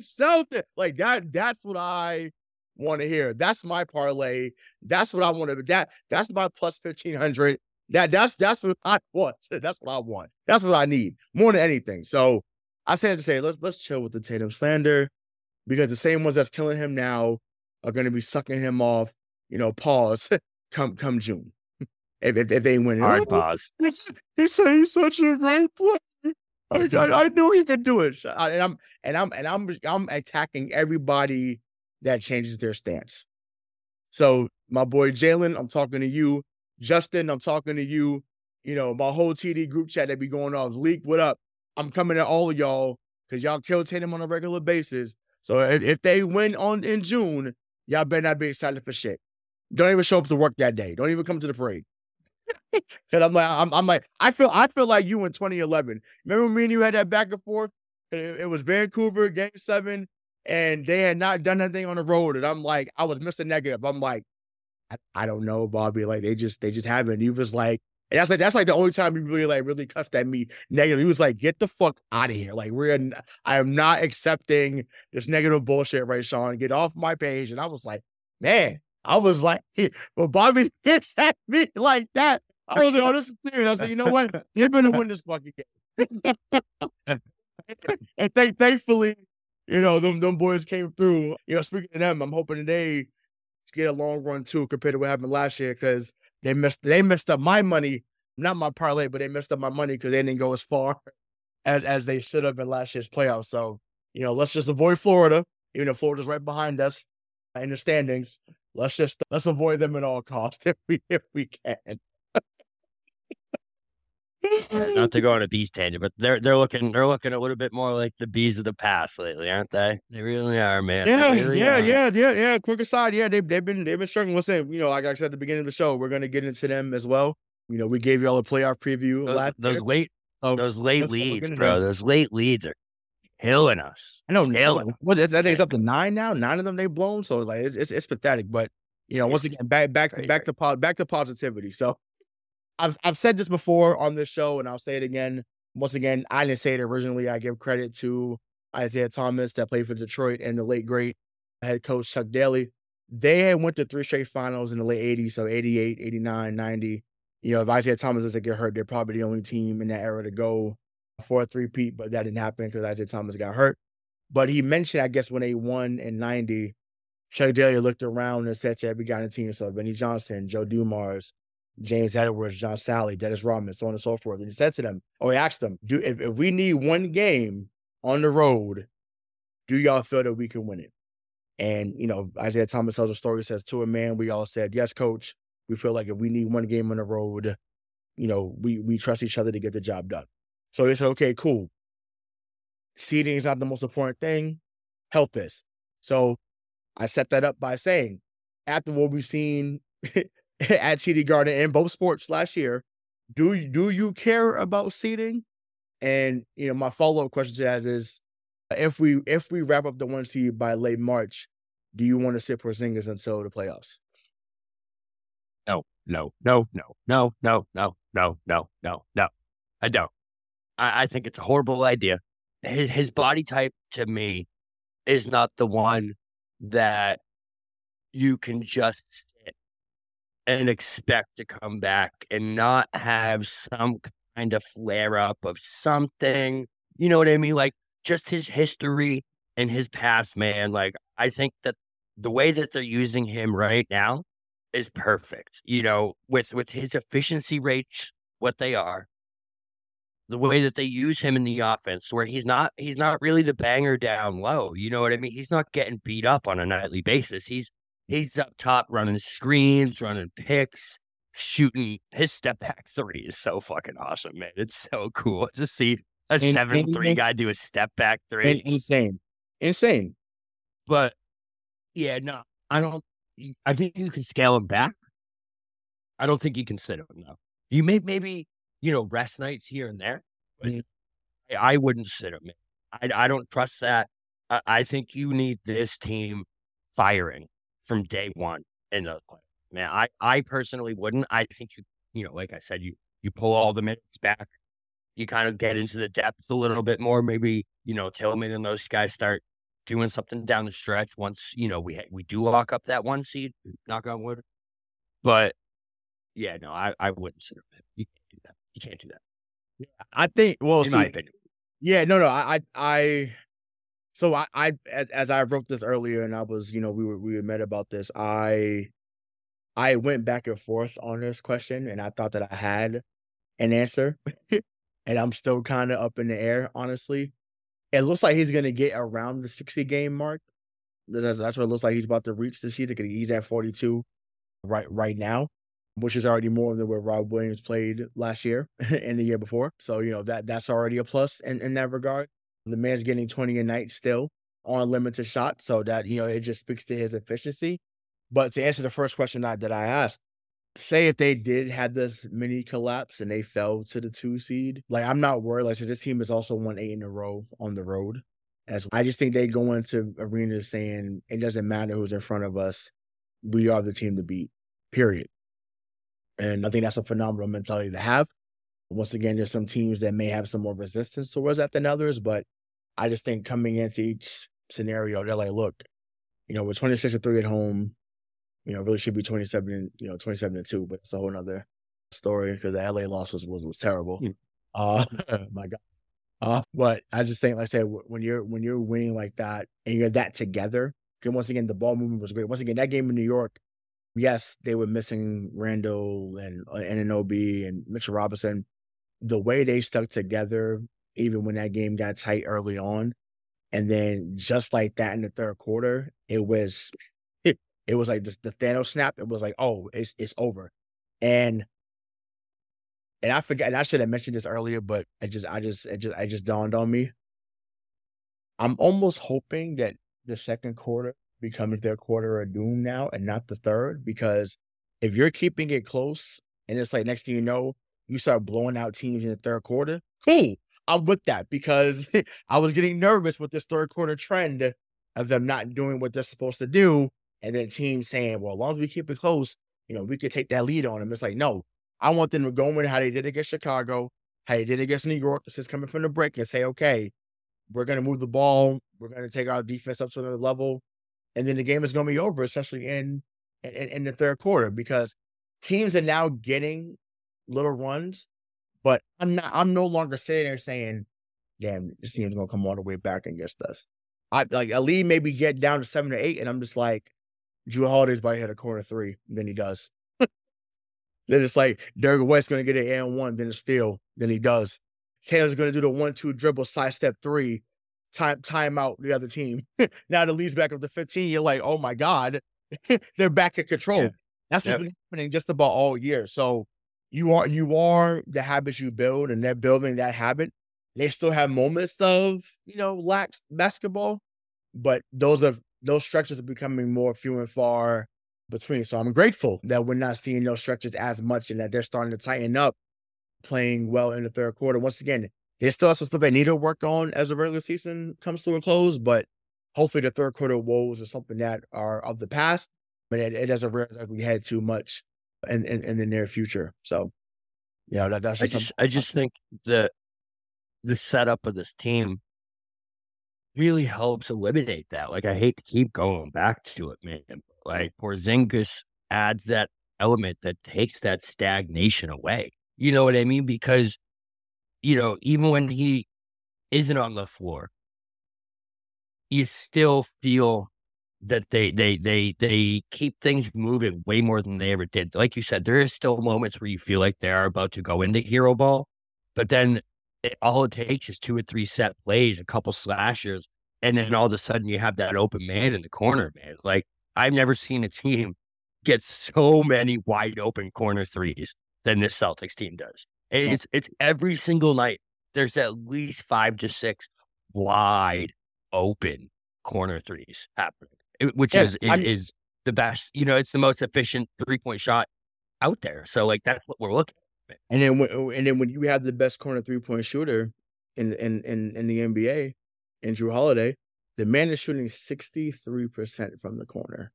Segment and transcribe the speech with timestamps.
[0.00, 1.32] Celtics." Like that.
[1.32, 2.30] That's what I
[2.76, 3.34] want to hear.
[3.34, 4.50] That's my parlay.
[4.82, 5.62] That's what I want to.
[5.62, 7.58] That that's my plus fifteen hundred.
[7.90, 9.36] That that's that's what I want.
[9.50, 10.30] That's what I want.
[10.46, 12.02] That's what I need more than anything.
[12.02, 12.42] So
[12.86, 15.10] I said to say let's let's chill with the Tatum slander
[15.66, 17.38] because the same ones that's killing him now
[17.82, 19.12] are going to be sucking him off.
[19.50, 20.30] You know, pause.
[20.72, 21.52] come come June.
[22.22, 23.70] If, if, if they win, hard oh, pause.
[24.34, 25.98] He said he's such a great player.
[26.70, 30.08] I, I, I, knew he could do it, and I'm and I'm and I'm I'm
[30.10, 31.60] attacking everybody
[32.04, 33.26] that changes their stance.
[34.10, 36.42] So, my boy Jalen, I'm talking to you.
[36.80, 38.22] Justin, I'm talking to you.
[38.62, 40.74] You know, my whole TD group chat that be going off.
[40.74, 41.38] Leak, what up?
[41.76, 42.98] I'm coming at all of y'all
[43.28, 45.16] because y'all kill Tatum on a regular basis.
[45.42, 47.54] So if, if they win on in June,
[47.86, 49.20] y'all better not be excited for shit.
[49.74, 50.94] Don't even show up to work that day.
[50.94, 51.84] Don't even come to the parade.
[53.12, 56.00] and I'm like, I'm, I'm, like, I feel, I feel like you in 2011.
[56.24, 57.72] Remember me and you had that back and forth.
[58.12, 60.06] It, it was Vancouver Game Seven,
[60.46, 63.48] and they had not done anything on the road, and I'm like, I was missing
[63.48, 63.84] negative.
[63.84, 64.24] I'm like,
[64.90, 66.04] I, I don't know, Bobby.
[66.04, 67.20] Like they just, they just haven't.
[67.20, 67.80] He was like,
[68.10, 70.46] and that's like that's like the only time he really like really cussed at me
[70.70, 71.00] negative.
[71.00, 73.14] He was like, "Get the fuck out of here!" Like we're, in,
[73.44, 76.56] I am not accepting this negative bullshit, right, Sean?
[76.58, 77.50] Get off my page.
[77.50, 78.02] And I was like,
[78.40, 79.62] man, I was like,
[80.16, 82.42] well, Bobby hits at me like that.
[82.68, 83.68] I was like, oh, this is serious.
[83.80, 84.46] I said, you know what?
[84.54, 86.06] You're to win this fucking game.
[87.06, 89.16] and th- thankfully,
[89.66, 91.36] you know, them, them boys came through.
[91.46, 94.94] You know, speaking to them, I'm hoping today to get a long run too compared
[94.94, 96.12] to what happened last year because
[96.42, 98.04] they missed they messed up my money,
[98.36, 100.98] not my parlay, but they messed up my money because they didn't go as far
[101.64, 103.46] as, as they should have in last year's playoffs.
[103.46, 103.80] So,
[104.12, 105.44] you know, let's just avoid Florida,
[105.74, 107.02] even though Florida's right behind us
[107.60, 108.40] in the standings.
[108.74, 111.98] Let's just let's avoid them at all costs if we if we can.
[114.72, 117.56] Not to go on a B's tangent, but they're they're looking they're looking a little
[117.56, 120.00] bit more like the B's of the past lately, aren't they?
[120.10, 121.06] They really are, man.
[121.06, 121.80] Yeah, really yeah, are.
[121.80, 122.58] yeah, yeah, yeah.
[122.58, 124.36] Quick aside, yeah, they've they've been they've been struggling.
[124.36, 126.44] Listen, you know, like I said at the beginning of the show, we're gonna get
[126.44, 127.36] into them as well.
[127.68, 130.10] You know, we gave you all a playoff preview Those, last those late
[130.42, 131.78] So those late that's what we're leads, bro.
[131.78, 131.86] do.
[131.86, 132.74] Those late leads are
[133.40, 134.22] killing us.
[134.28, 136.34] I know Killing what I think it's up to nine now.
[136.34, 138.46] Nine of them they've blown, so it's like it's it's, it's pathetic.
[138.50, 138.70] But
[139.08, 141.70] you know, once again, back back to back to back to positivity.
[141.70, 141.96] So
[142.78, 145.44] I've I've said this before on this show, and I'll say it again.
[145.74, 147.28] Once again, I didn't say it originally.
[147.28, 148.38] I give credit to
[148.78, 151.16] Isiah Thomas that played for Detroit and the late great
[151.62, 152.70] head coach Chuck Daly.
[153.10, 157.04] They had went to three straight finals in the late 80s, so 88, 89, 90.
[157.42, 160.00] You know, if Isiah Thomas doesn't get hurt, they're probably the only team in that
[160.00, 160.76] era to go
[161.22, 163.76] for a three-peat, but that didn't happen because Isiah Thomas got hurt.
[164.30, 166.74] But he mentioned, I guess, when they won in 90,
[167.30, 170.48] Chuck Daly looked around and said to every guy on the team, so Vinnie Johnson,
[170.48, 171.32] Joe Dumars,
[171.80, 174.38] James Edwards, John Salley, Dennis Rodman, so on and so forth.
[174.38, 177.10] And he said to them, or he asked them, do if, if we need one
[177.10, 177.68] game
[178.02, 178.86] on the road,
[179.66, 180.92] do y'all feel that we can win it?
[181.58, 184.74] And, you know, Isiah Thomas tells a story, says to a man, we all said,
[184.74, 185.34] yes, coach.
[185.68, 187.56] We feel like if we need one game on the road,
[188.16, 190.24] you know, we we trust each other to get the job done.
[190.72, 191.70] So they said, okay, cool.
[192.96, 194.60] Seating is not the most important thing.
[195.10, 195.64] Health is.
[196.00, 196.36] So
[196.96, 198.20] I set that up by saying,
[198.66, 199.80] after what we've seen
[200.60, 202.84] at TD Garden in both sports last year,
[203.34, 205.44] do do you care about seeding?
[206.00, 208.20] And you know, my follow up question to that is,
[208.70, 211.48] if we if we wrap up the one seed by late March,
[211.94, 213.98] do you want to sit Porzingis until the playoffs?
[215.66, 219.28] No, no, no, no, no, no, no, no, no, no, no.
[219.80, 220.10] I don't.
[220.76, 222.20] I, I think it's a horrible idea.
[222.62, 224.46] His, his body type to me
[225.06, 226.14] is not the one
[226.60, 227.20] that
[228.12, 229.53] you can just sit
[230.46, 233.98] and expect to come back and not have some
[234.36, 236.66] kind of flare up of something.
[236.96, 237.54] You know what I mean?
[237.54, 237.72] Like
[238.04, 239.22] just his history
[239.56, 240.72] and his past, man.
[240.72, 241.74] Like I think that
[242.16, 244.24] the way that they're using him right now
[244.72, 245.62] is perfect.
[245.64, 249.06] You know, with with his efficiency rates, what they are,
[250.28, 253.42] the way that they use him in the offense, where he's not he's not really
[253.42, 254.74] the banger down low.
[254.74, 255.32] You know what I mean?
[255.32, 257.46] He's not getting beat up on a nightly basis.
[257.46, 257.70] He's
[258.08, 260.98] he's up top running screens, running picks,
[261.32, 261.98] shooting.
[262.12, 264.50] His step back three is so fucking awesome, man.
[264.56, 265.98] It's so cool to see
[266.30, 268.62] a And- seven and- three guy do a step back three.
[268.64, 269.20] Insane,
[269.60, 270.16] insane.
[270.86, 271.14] But
[271.94, 273.02] yeah, no, I don't.
[273.66, 274.94] I think you can scale him back.
[276.18, 277.36] I don't think you can sit him though.
[277.70, 278.46] You may maybe
[278.80, 280.22] you know rest nights here and there,
[280.60, 280.82] but Mhm.
[281.50, 282.50] I, I wouldn't sit him.
[282.92, 284.08] I I don't trust that.
[284.50, 286.44] I, I think you need this team
[286.94, 287.48] firing
[287.84, 289.38] from day one in the play.
[289.72, 291.26] Man, I I personally wouldn't.
[291.30, 294.48] I think you you know, like I said, you you pull all the minutes back.
[295.16, 297.22] You kind of get into the depth a little bit more.
[297.22, 299.42] Maybe you know Tillman and those guys start
[299.86, 303.24] doing something down the stretch once you know we we do lock up that one
[303.24, 303.52] seed.
[303.88, 304.40] Knock on wood.
[305.22, 305.54] But
[306.34, 307.64] yeah, no, I I wouldn't sit him.
[307.96, 308.54] You can't do that.
[308.74, 309.20] You can't do that.
[309.78, 309.86] Yeah.
[310.12, 310.58] I think.
[310.60, 311.32] Well, in see, my opinion.
[311.80, 312.26] Yeah, no, no.
[312.26, 313.32] I, I, I
[314.14, 317.04] so I, I, as, as I wrote this earlier, and I was, you know, we
[317.04, 318.10] were we had met about this.
[318.14, 318.88] I,
[319.76, 323.02] I went back and forth on this question, and I thought that I had
[323.58, 324.18] an answer,
[325.06, 327.32] and I'm still kind of up in the air, honestly.
[327.92, 330.40] It looks like he's gonna get around the 60 game mark.
[331.08, 332.96] That's, that's what it looks like he's about to reach this season.
[332.98, 334.02] He's at 42
[334.64, 335.48] right right now.
[335.96, 339.72] which is already more than what Rob Williams played last year and the year before.
[339.80, 342.28] So, you know, that that's already a plus in, in that regard.
[342.66, 344.30] The man's getting 20 a night still
[344.64, 345.66] on limited shots.
[345.66, 347.80] So that, you know, it just speaks to his efficiency.
[348.30, 350.20] But to answer the first question that, that I asked,
[350.76, 354.82] say if they did have this mini collapse and they fell to the two seed,
[354.88, 355.64] like I'm not worried.
[355.64, 358.22] Like, so this team has also won eight in a row on the road.
[358.66, 362.44] As I just think they go into arenas saying it doesn't matter who's in front
[362.44, 362.90] of us,
[363.42, 364.50] we are the team to beat.
[364.90, 365.28] Period.
[366.38, 368.28] And I think that's a phenomenal mentality to have.
[368.90, 372.18] Once again, there's some teams that may have some more resistance towards that than others,
[372.18, 372.44] but
[372.96, 375.82] I just think coming into each scenario, they're like, look,
[376.48, 377.94] you know, we're 26 to 3 at home.
[378.64, 381.18] You know, really should be 27 and, you know, 27 and 2, but it's a
[381.18, 381.66] whole other
[382.10, 384.20] story because the LA loss was was, was terrible.
[384.20, 384.34] Mm.
[384.74, 385.04] Uh
[385.52, 385.80] my God.
[386.40, 389.66] Uh, but I just think, like I said, when you're when you're winning like that
[389.86, 392.48] and you're that together, because once again, the ball movement was great.
[392.48, 393.58] Once again, that game in New York,
[394.14, 398.66] yes, they were missing Randle and uh, Anunoby and Mitchell Robinson.
[399.22, 400.82] The way they stuck together,
[401.16, 403.14] even when that game got tight early on,
[403.72, 406.90] and then just like that in the third quarter, it was
[407.44, 409.14] it, it was like this, the Thanos snap.
[409.18, 410.70] It was like, oh, it's it's over,
[411.20, 411.64] and
[413.22, 413.68] and I forgot.
[413.68, 416.26] And I should have mentioned this earlier, but I just I just it just I
[416.26, 417.10] just dawned on me.
[418.58, 419.94] I'm almost hoping that
[420.26, 424.04] the second quarter becomes their quarter of doom now and not the third.
[424.04, 424.56] Because
[425.00, 427.74] if you're keeping it close and it's like next thing you know,
[428.08, 430.56] you start blowing out teams in the third quarter, cool.
[430.86, 432.10] I'm with that because
[432.48, 434.74] I was getting nervous with this third quarter trend
[435.16, 437.08] of them not doing what they're supposed to do.
[437.42, 439.56] And then teams saying, well, as long as we keep it close,
[439.88, 441.12] you know, we could take that lead on them.
[441.12, 441.62] It's like, no,
[442.00, 444.10] I want them to go in how they did against Chicago,
[444.46, 445.44] how they did against New York.
[445.44, 447.10] This is coming from the break and say, okay,
[447.70, 448.80] we're going to move the ball.
[448.98, 450.80] We're going to take our defense up to another level
[451.36, 453.22] and then the game is going to be over, especially in,
[453.62, 455.16] in in the third quarter, because
[455.62, 456.96] teams are now getting
[457.48, 458.26] little runs.
[458.84, 459.50] But I'm not.
[459.52, 461.06] I'm no longer sitting there saying,
[461.60, 463.86] "Damn, this team's going to come all the way back against us."
[464.30, 467.10] I like Ali maybe get down to seven or eight, and I'm just like,
[467.68, 469.90] Jrue Holiday's about to hit a corner three, then he does.
[470.20, 470.28] then
[471.28, 474.38] it's like Derrick West going to get an and one, then it's steal, then he
[474.38, 474.80] does.
[475.26, 477.62] Taylor's going to do the one two dribble sidestep three,
[478.14, 479.66] time time out the other team.
[480.08, 481.30] now the lead's back up to 15.
[481.30, 482.40] You're like, oh my God,
[483.16, 484.02] they're back in control.
[484.02, 484.08] Yeah.
[484.50, 484.78] That's what's yep.
[484.80, 486.26] been happening just about all year.
[486.26, 486.66] So
[487.14, 490.52] you are you are the habits you build, and they're building that habit.
[490.96, 494.18] They still have moments of, you know, lax basketball,
[494.74, 498.06] but those are those stretches are becoming more few and far
[498.50, 498.84] between.
[498.84, 502.10] So I'm grateful that we're not seeing those stretches as much and that they're starting
[502.10, 502.74] to tighten up
[503.44, 504.80] playing well in the third quarter.
[504.80, 505.28] Once again,
[505.60, 508.42] they still have some stuff they need to work on as the regular season comes
[508.42, 509.26] to a close, but
[509.76, 512.70] hopefully the third quarter woes are something that are of the past,
[513.08, 515.04] but it, it doesn't really head too much
[515.48, 516.72] in, in, in, the near future.
[516.82, 517.10] So,
[517.88, 519.32] yeah, that, that's just I just I just think
[519.64, 519.90] the
[520.82, 522.20] the setup of this team
[523.56, 525.10] really helps eliminate that.
[525.10, 527.42] Like I hate to keep going back to it, man.
[527.64, 529.70] Like Porzingis adds that
[530.00, 532.50] element that takes that stagnation away.
[532.76, 533.46] You know what I mean?
[533.46, 533.98] Because
[534.82, 536.06] you know, even when he
[536.70, 537.70] isn't on the floor,
[539.30, 540.68] you still feel
[541.26, 545.14] that they they they they keep things moving way more than they ever did.
[545.14, 547.82] Like you said, there is still moments where you feel like they are about to
[547.82, 548.88] go into hero ball,
[549.34, 549.80] but then
[550.22, 553.48] it, all it takes is two or three set plays, a couple slashers,
[553.82, 556.56] and then all of a sudden you have that open man in the corner, man.
[556.64, 558.34] Like I've never seen a team
[558.84, 561.54] get so many wide open corner threes
[561.84, 563.06] than this Celtics team does.
[563.30, 565.00] It's it's every single night.
[565.34, 567.08] There's at least five to six
[567.52, 568.32] wide
[568.72, 569.30] open
[569.64, 570.90] corner threes happening,
[571.34, 572.32] which yeah, is is, is
[572.64, 573.10] the best.
[573.14, 575.08] You know, it's the most efficient three point shot
[575.60, 576.04] out there.
[576.06, 577.14] So like that's what we're looking.
[577.50, 577.58] At.
[577.70, 580.52] And then when oh, and then when you have the best corner three point shooter
[580.96, 582.52] in in in, in the NBA,
[583.02, 583.76] in Jrue Holiday,
[584.16, 587.12] the man is shooting sixty three percent from the corner.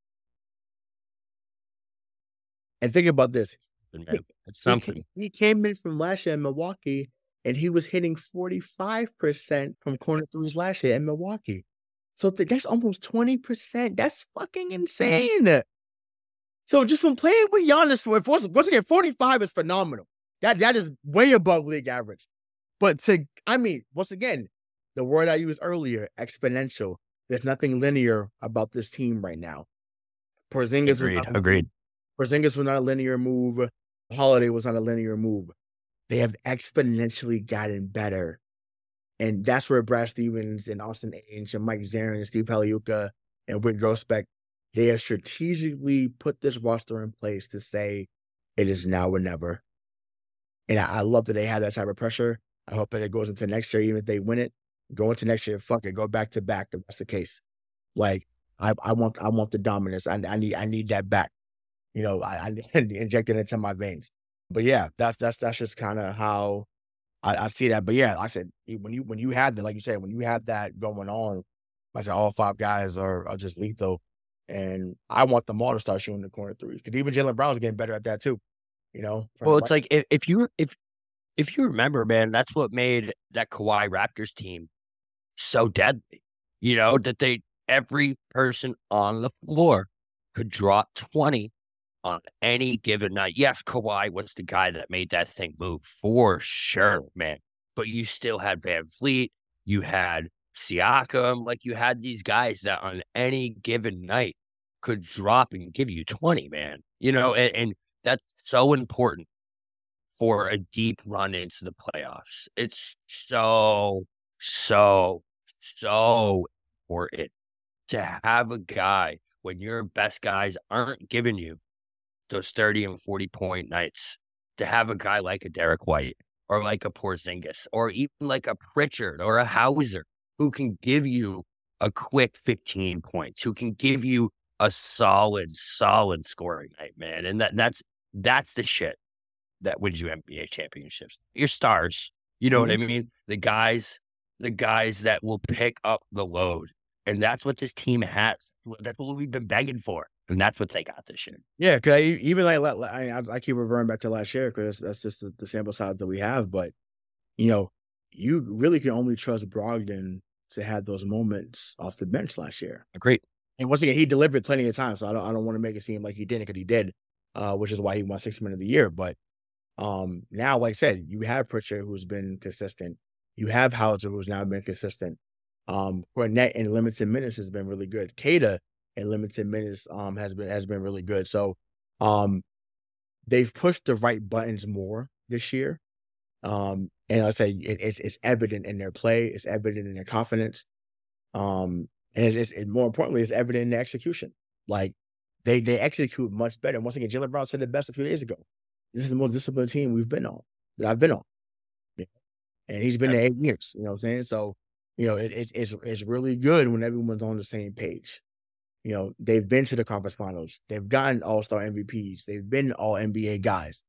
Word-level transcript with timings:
And 2.82 2.94
think 2.94 3.08
about 3.08 3.32
this: 3.32 3.58
man. 3.94 4.20
It's 4.48 4.62
something. 4.62 5.04
He, 5.16 5.30
came 5.30 5.66
in 5.66 5.76
from 5.76 5.98
last 5.98 6.26
year 6.26 6.36
in 6.36 6.42
Milwaukee 6.42 7.10
and 7.46 7.56
he 7.56 7.70
was 7.70 7.86
hitting 7.86 8.16
45% 8.16 9.76
from 9.80 9.98
corner 9.98 10.26
threes 10.32 10.56
last 10.56 10.84
year 10.84 10.96
in 10.96 11.06
Milwaukee. 11.06 11.66
So 12.20 12.30
th- 12.30 12.50
that's 12.50 12.66
almost 12.66 13.02
20%. 13.10 13.96
That's 13.96 14.26
fucking 14.38 14.74
insane. 14.74 15.62
So 16.66 16.84
just 16.84 17.02
from 17.02 17.16
playing 17.16 17.48
with 17.50 17.66
Giannis 17.66 18.02
for 18.02 18.20
once, 18.30 18.46
once 18.46 18.68
again, 18.68 18.84
45 18.84 19.44
is 19.44 19.52
phenomenal. 19.52 20.06
That 20.42 20.60
that 20.60 20.76
is 20.76 20.92
way 21.06 21.32
above 21.32 21.66
league 21.66 21.88
average. 21.88 22.28
But 22.78 23.00
to 23.04 23.26
I 23.48 23.56
mean, 23.56 23.84
once 23.94 24.12
again, 24.12 24.50
the 24.98 25.06
word 25.06 25.30
I 25.30 25.36
used 25.36 25.60
earlier, 25.62 26.10
exponential. 26.20 26.98
There's 27.30 27.46
nothing 27.46 27.80
linear 27.80 28.30
about 28.42 28.72
this 28.72 28.92
team 28.92 29.22
right 29.24 29.40
now. 29.40 29.68
Porzingis 30.52 31.00
agreed. 31.00 31.24
agreed. 31.34 31.68
Porzingis 32.20 32.58
was 32.58 32.66
not 32.66 32.76
a 32.76 32.82
linear 32.82 33.18
move. 33.18 33.70
Holiday 34.14 34.50
was 34.50 34.66
not 34.66 34.76
a 34.76 34.82
linear 34.82 35.16
move. 35.16 35.52
They 36.10 36.18
have 36.18 36.36
exponentially 36.46 37.46
gotten 37.46 37.88
better. 37.88 38.42
And 39.20 39.44
that's 39.44 39.70
where 39.70 39.82
Brad 39.82 40.10
Stevens 40.10 40.68
and 40.68 40.82
Austin 40.82 41.14
Ainge 41.34 41.54
and 41.54 41.66
Mike 41.66 41.82
Zarren 41.82 42.16
and 42.16 42.28
Steve 42.28 42.46
Pagliuca 42.46 43.10
and 43.48 43.62
Wyc 43.62 43.80
Grousbeck, 43.80 44.26
they 44.74 44.88
have 44.88 45.02
strategically 45.02 46.08
put 46.08 46.42
this 46.42 46.58
roster 46.58 47.04
in 47.04 47.14
place 47.20 47.48
to 47.50 47.60
say, 47.60 48.08
It 48.56 48.70
is 48.70 48.86
now 48.86 49.10
or 49.10 49.20
never. 49.20 49.62
And 50.70 50.80
I, 50.80 51.00
I 51.00 51.02
love 51.02 51.26
that 51.26 51.34
they 51.34 51.48
have 51.48 51.62
that 51.62 51.74
type 51.74 51.88
of 51.88 51.98
pressure. 51.98 52.40
I 52.68 52.76
hope 52.76 52.92
that 52.92 53.02
it 53.02 53.12
goes 53.12 53.30
into 53.30 53.48
next 53.48 53.74
year, 53.74 53.82
even 53.82 53.98
if 53.98 54.06
they 54.06 54.20
win 54.20 54.40
it, 54.40 54.54
go 54.94 55.10
into 55.10 55.26
next 55.26 55.48
year, 55.48 55.60
fuck 55.60 55.86
it, 55.86 55.94
go 55.94 56.08
back 56.08 56.32
to 56.32 56.42
back 56.42 56.68
if 56.72 56.82
that's 56.88 57.00
the 57.00 57.06
case. 57.06 57.42
Like 57.96 58.28
I, 58.60 58.74
I 58.84 58.94
want, 58.94 59.18
I 59.20 59.30
want 59.30 59.52
the 59.52 59.58
dominance. 59.58 60.08
I, 60.08 60.22
I 60.28 60.38
need, 60.38 60.54
I 60.54 60.66
need 60.66 60.90
that 60.90 61.10
back. 61.10 61.32
You 61.94 62.04
know, 62.04 62.22
I, 62.22 62.36
I 62.36 62.56
inject 62.78 63.30
it 63.30 63.36
into 63.36 63.58
my 63.58 63.74
veins. 63.74 64.12
But 64.52 64.64
yeah, 64.64 64.90
that's 64.98 65.18
that's 65.18 65.38
that's 65.38 65.58
just 65.58 65.78
kind 65.78 66.00
of 66.00 66.16
how 66.16 66.66
I, 67.24 67.46
I 67.46 67.48
see 67.50 67.70
that. 67.70 67.86
But 67.86 67.96
yeah, 67.96 68.18
I 68.18 68.28
said 68.28 68.50
when 68.68 68.94
you 68.94 69.04
when 69.04 69.20
you 69.20 69.32
had 69.32 69.56
that, 69.56 69.64
like 69.64 69.76
you 69.76 69.82
said, 69.82 70.02
when 70.02 70.12
you 70.12 70.20
had 70.20 70.46
that 70.48 70.80
going 70.80 71.10
on, 71.10 71.44
I 71.96 72.02
said 72.02 72.14
all 72.14 72.32
five 72.32 72.58
guys 72.58 72.98
are 72.98 73.28
are 73.28 73.38
just 73.38 73.58
lethal, 73.58 74.02
and 74.48 74.96
I 75.10 75.26
want 75.26 75.46
them 75.46 75.62
all 75.62 75.74
to 75.74 75.80
start 75.80 76.02
shooting 76.02 76.22
the 76.22 76.30
corner 76.30 76.54
threes 76.54 76.82
because 76.82 76.98
even 76.98 77.14
Jaylen 77.14 77.36
Brown's 77.36 77.60
getting 77.60 77.78
better 77.78 77.94
at 77.94 78.04
that 78.06 78.22
too. 78.22 78.40
You 78.94 79.02
know. 79.02 79.30
Well, 79.42 79.58
it's 79.58 79.72
like 79.72 79.88
if, 79.92 80.06
if 80.10 80.30
you 80.30 80.48
if 80.58 80.76
if 81.38 81.58
you 81.58 81.66
remember, 81.66 82.06
man, 82.06 82.32
that's 82.32 82.56
what 82.56 82.72
made 82.72 83.14
that 83.32 83.50
Kawhi 83.50 83.90
Raptors 83.90 84.34
team 84.34 84.70
so 85.36 85.68
deadly. 85.68 86.24
You 86.62 86.76
know 86.76 86.98
that 86.98 87.20
they 87.20 87.42
every 87.68 88.18
person 88.32 88.76
on 88.90 89.22
the 89.22 89.30
floor 89.46 89.88
could 90.36 90.50
drop 90.50 90.90
twenty 90.96 91.52
on 92.10 92.22
any 92.42 92.78
given 92.78 93.14
night. 93.14 93.34
Yes, 93.36 93.62
Kawhi 93.62 94.12
was 94.12 94.34
the 94.34 94.44
guy 94.44 94.72
that 94.72 94.90
made 94.90 95.12
that 95.12 95.28
thing 95.28 95.54
move 95.60 95.82
for 95.84 96.40
sure, 96.40 97.06
man. 97.16 97.38
But 97.76 97.88
you 97.88 98.06
still 98.06 98.40
had 98.40 98.62
VanVleet, 98.62 99.30
you 99.66 99.82
had 99.82 100.30
Siakam, 100.56 101.46
like 101.46 101.64
you 101.64 101.76
had 101.76 102.02
these 102.02 102.24
guys 102.24 102.62
that 102.62 102.84
on 102.84 103.02
any 103.16 103.50
given 103.50 104.06
night 104.06 104.36
could 104.82 105.04
drop 105.04 105.54
and 105.54 105.74
give 105.74 105.90
you 105.90 106.04
20, 106.04 106.50
man. 106.50 106.80
You 107.00 107.12
know, 107.12 107.34
and, 107.34 107.56
and 107.56 107.74
that's 108.04 108.24
so 108.44 108.74
important 108.74 109.28
for 110.18 110.50
a 110.50 110.58
deep 110.58 111.02
run 111.06 111.34
into 111.34 111.64
the 111.64 111.72
playoffs. 111.74 112.48
It's 112.58 112.96
so, 113.08 114.04
so, 114.40 115.24
so 115.60 116.46
important 116.90 117.32
to 117.90 118.20
have 118.24 118.52
a 118.52 118.60
guy 118.60 119.20
when 119.42 119.62
your 119.62 119.84
best 119.84 120.22
guys 120.22 120.58
aren't 120.70 121.10
giving 121.10 121.38
you 121.38 121.60
those 122.30 122.52
30 122.52 122.86
and 122.86 123.02
40 123.02 123.28
point 123.28 123.70
nights 123.70 124.18
to 124.58 124.66
have 124.66 124.90
a 124.90 124.96
guy 124.96 125.20
like 125.20 125.46
a 125.46 125.50
Derrick 125.50 125.88
White 125.88 126.18
or 126.48 126.64
like 126.64 126.86
a 126.86 126.92
Porzingis 126.92 127.68
or 127.72 127.90
even 127.92 128.10
like 128.20 128.48
a 128.48 128.56
Pritchard 128.56 129.22
or 129.22 129.38
a 129.38 129.46
Hauser 129.46 130.06
who 130.38 130.52
can 130.52 130.78
give 130.82 131.06
you 131.06 131.44
a 131.82 131.92
quick 131.92 132.36
15 132.36 133.02
points, 133.02 133.44
who 133.44 133.54
can 133.54 133.74
give 133.74 134.04
you 134.04 134.32
a 134.60 134.70
solid, 134.70 135.52
solid 135.52 136.26
scoring 136.26 136.70
night, 136.80 136.94
man. 136.98 137.26
And 137.26 137.40
that 137.40 137.56
that's 137.56 137.82
that's 138.14 138.54
the 138.56 138.64
shit 138.64 138.98
that 139.62 139.80
wins 139.80 140.02
you 140.02 140.08
NBA 140.08 140.50
championships. 140.50 141.18
Your 141.34 141.48
stars, 141.48 142.12
you 142.40 142.50
know 142.50 142.62
what 142.62 142.72
I 142.72 142.76
mm-hmm. 142.76 142.88
mean? 142.88 143.12
The 143.28 143.38
guys, 143.38 144.00
the 144.40 144.50
guys 144.50 145.04
that 145.04 145.24
will 145.24 145.40
pick 145.40 145.78
up 145.84 146.02
the 146.12 146.26
load. 146.26 146.70
And 147.06 147.24
that's 147.24 147.46
what 147.46 147.58
this 147.58 147.74
team 147.74 148.02
has. 148.02 148.52
That's 148.82 148.98
what 148.98 149.16
we've 149.16 149.32
been 149.32 149.48
begging 149.48 149.80
for 149.80 150.08
and 150.30 150.40
that's 150.40 150.60
what 150.60 150.70
they 150.70 150.84
got 150.84 151.06
this 151.08 151.26
year. 151.26 151.38
Yeah, 151.58 151.76
because 151.76 151.94
I, 151.94 152.02
even 152.02 152.46
like 152.46 152.92
I, 152.92 153.22
I 153.32 153.40
keep 153.40 153.56
referring 153.56 153.88
back 153.88 154.02
to 154.02 154.10
last 154.10 154.34
year 154.34 154.52
because 154.52 154.80
that's 154.80 155.02
just 155.02 155.22
the, 155.22 155.34
the, 155.38 155.48
sample 155.48 155.74
size 155.74 155.98
that 155.98 156.08
we 156.08 156.20
have. 156.20 156.52
But 156.52 156.72
you 157.38 157.48
know, 157.48 157.72
you 158.12 158.46
really 158.48 158.80
can 158.80 158.92
only 158.92 159.16
trust 159.16 159.50
Brogdon 159.50 160.22
to 160.52 160.64
have 160.64 160.86
those 160.86 161.04
moments 161.04 161.76
off 161.80 161.98
the 161.98 162.06
bench 162.06 162.38
last 162.38 162.62
year. 162.62 162.86
Great. 163.00 163.24
And 163.58 163.70
once 163.70 163.82
again, 163.82 163.96
he 163.96 164.06
delivered 164.06 164.46
plenty 164.46 164.68
of 164.70 164.76
times, 164.76 165.00
so 165.00 165.08
I 165.08 165.14
don't 165.14 165.26
I 165.26 165.34
don't 165.34 165.46
want 165.46 165.56
to 165.56 165.62
make 165.62 165.76
it 165.76 165.84
seem 165.84 166.04
like 166.04 166.16
he 166.16 166.26
didn't 166.26 166.48
because 166.48 166.58
he 166.58 166.64
did, 166.64 166.94
uh, 167.36 167.56
which 167.56 167.72
is 167.72 167.82
why 167.82 167.96
he 167.96 168.04
won 168.04 168.20
six 168.20 168.40
men 168.40 168.54
of 168.54 168.60
the 168.60 168.68
year. 168.68 168.90
But 168.90 169.18
um, 169.78 170.24
now, 170.30 170.60
like 170.60 170.72
I 170.72 170.74
said, 170.74 171.06
you 171.08 171.22
have 171.22 171.50
Pritchard 171.50 171.86
who's 171.86 172.06
been 172.06 172.38
consistent. 172.40 172.98
You 173.36 173.48
have 173.48 173.74
Hauser 173.74 174.10
who's 174.10 174.28
now 174.28 174.44
been 174.44 174.62
consistent. 174.62 175.18
Um, 175.68 176.04
net 176.16 176.56
in 176.56 176.72
limited 176.74 177.08
minutes 177.08 177.38
has 177.38 177.50
been 177.50 177.68
really 177.68 177.86
good. 177.86 178.16
Queta 178.16 178.60
in 179.00 179.10
limited 179.10 179.48
minutes 179.48 179.88
um 179.90 180.16
has 180.18 180.34
been 180.34 180.48
has 180.48 180.66
been 180.66 180.82
really 180.82 181.02
good. 181.02 181.28
So 181.28 181.58
um 182.00 182.42
they've 183.28 183.54
pushed 183.54 183.86
the 183.86 183.96
right 183.96 184.28
buttons 184.28 184.68
more 184.68 185.10
this 185.30 185.54
year. 185.54 185.80
Um 186.44 186.90
and 187.10 187.24
I 187.24 187.32
say 187.32 187.52
it, 187.52 187.82
it's 187.82 188.00
it's 188.00 188.20
evident 188.24 188.66
in 188.66 188.78
their 188.78 188.92
play, 188.92 189.28
it's 189.28 189.46
evident 189.46 189.88
in 189.88 189.94
their 189.94 190.06
confidence. 190.06 190.66
Um 191.34 191.88
and 192.16 192.26
it's, 192.26 192.36
it's 192.36 192.52
it, 192.52 192.68
more 192.68 192.88
importantly, 192.88 193.22
it's 193.22 193.32
evident 193.32 193.64
in 193.64 193.70
their 193.70 193.82
execution. 193.82 194.34
Like 194.68 194.94
they 195.46 195.62
they 195.62 195.80
execute 195.80 196.32
much 196.32 196.60
better. 196.62 196.78
And 196.78 196.86
once 196.86 196.96
again, 196.96 197.10
Jaylen 197.10 197.32
Brown 197.32 197.46
said 197.46 197.62
it 197.62 197.72
best 197.72 197.90
a 197.90 197.94
few 197.94 198.04
days 198.04 198.22
ago. 198.22 198.36
This 198.94 199.04
is 199.04 199.10
the 199.10 199.16
most 199.16 199.34
disciplined 199.34 199.70
team 199.70 199.94
we've 199.94 200.10
been 200.10 200.26
on 200.26 200.42
that 200.78 200.88
I've 200.88 201.00
been 201.00 201.12
on. 201.12 201.24
And 202.68 202.84
he's 202.84 202.98
been 202.98 203.12
there 203.12 203.22
eight 203.22 203.36
years. 203.40 203.74
You 203.76 203.84
know 203.84 203.92
what 203.92 203.96
I'm 203.96 204.00
saying? 204.00 204.24
So, 204.24 204.56
you 204.96 205.08
know, 205.08 205.18
it, 205.18 205.32
it's 205.32 205.52
it's 205.56 205.76
it's 205.84 206.04
really 206.04 206.36
good 206.36 206.68
when 206.68 206.84
everyone's 206.84 207.24
on 207.24 207.38
the 207.38 207.44
same 207.44 207.74
page. 207.74 208.22
You 208.84 208.94
know, 208.94 209.14
they've 209.20 209.48
been 209.48 209.66
to 209.66 209.76
the 209.76 209.84
conference 209.84 210.16
finals. 210.16 210.60
They've 210.70 210.88
gotten 210.88 211.22
all 211.22 211.44
star 211.44 211.62
MVPs. 211.62 212.26
They've 212.26 212.48
been 212.48 212.72
all 212.72 212.94
NBA 212.94 213.42
guys. 213.42 213.84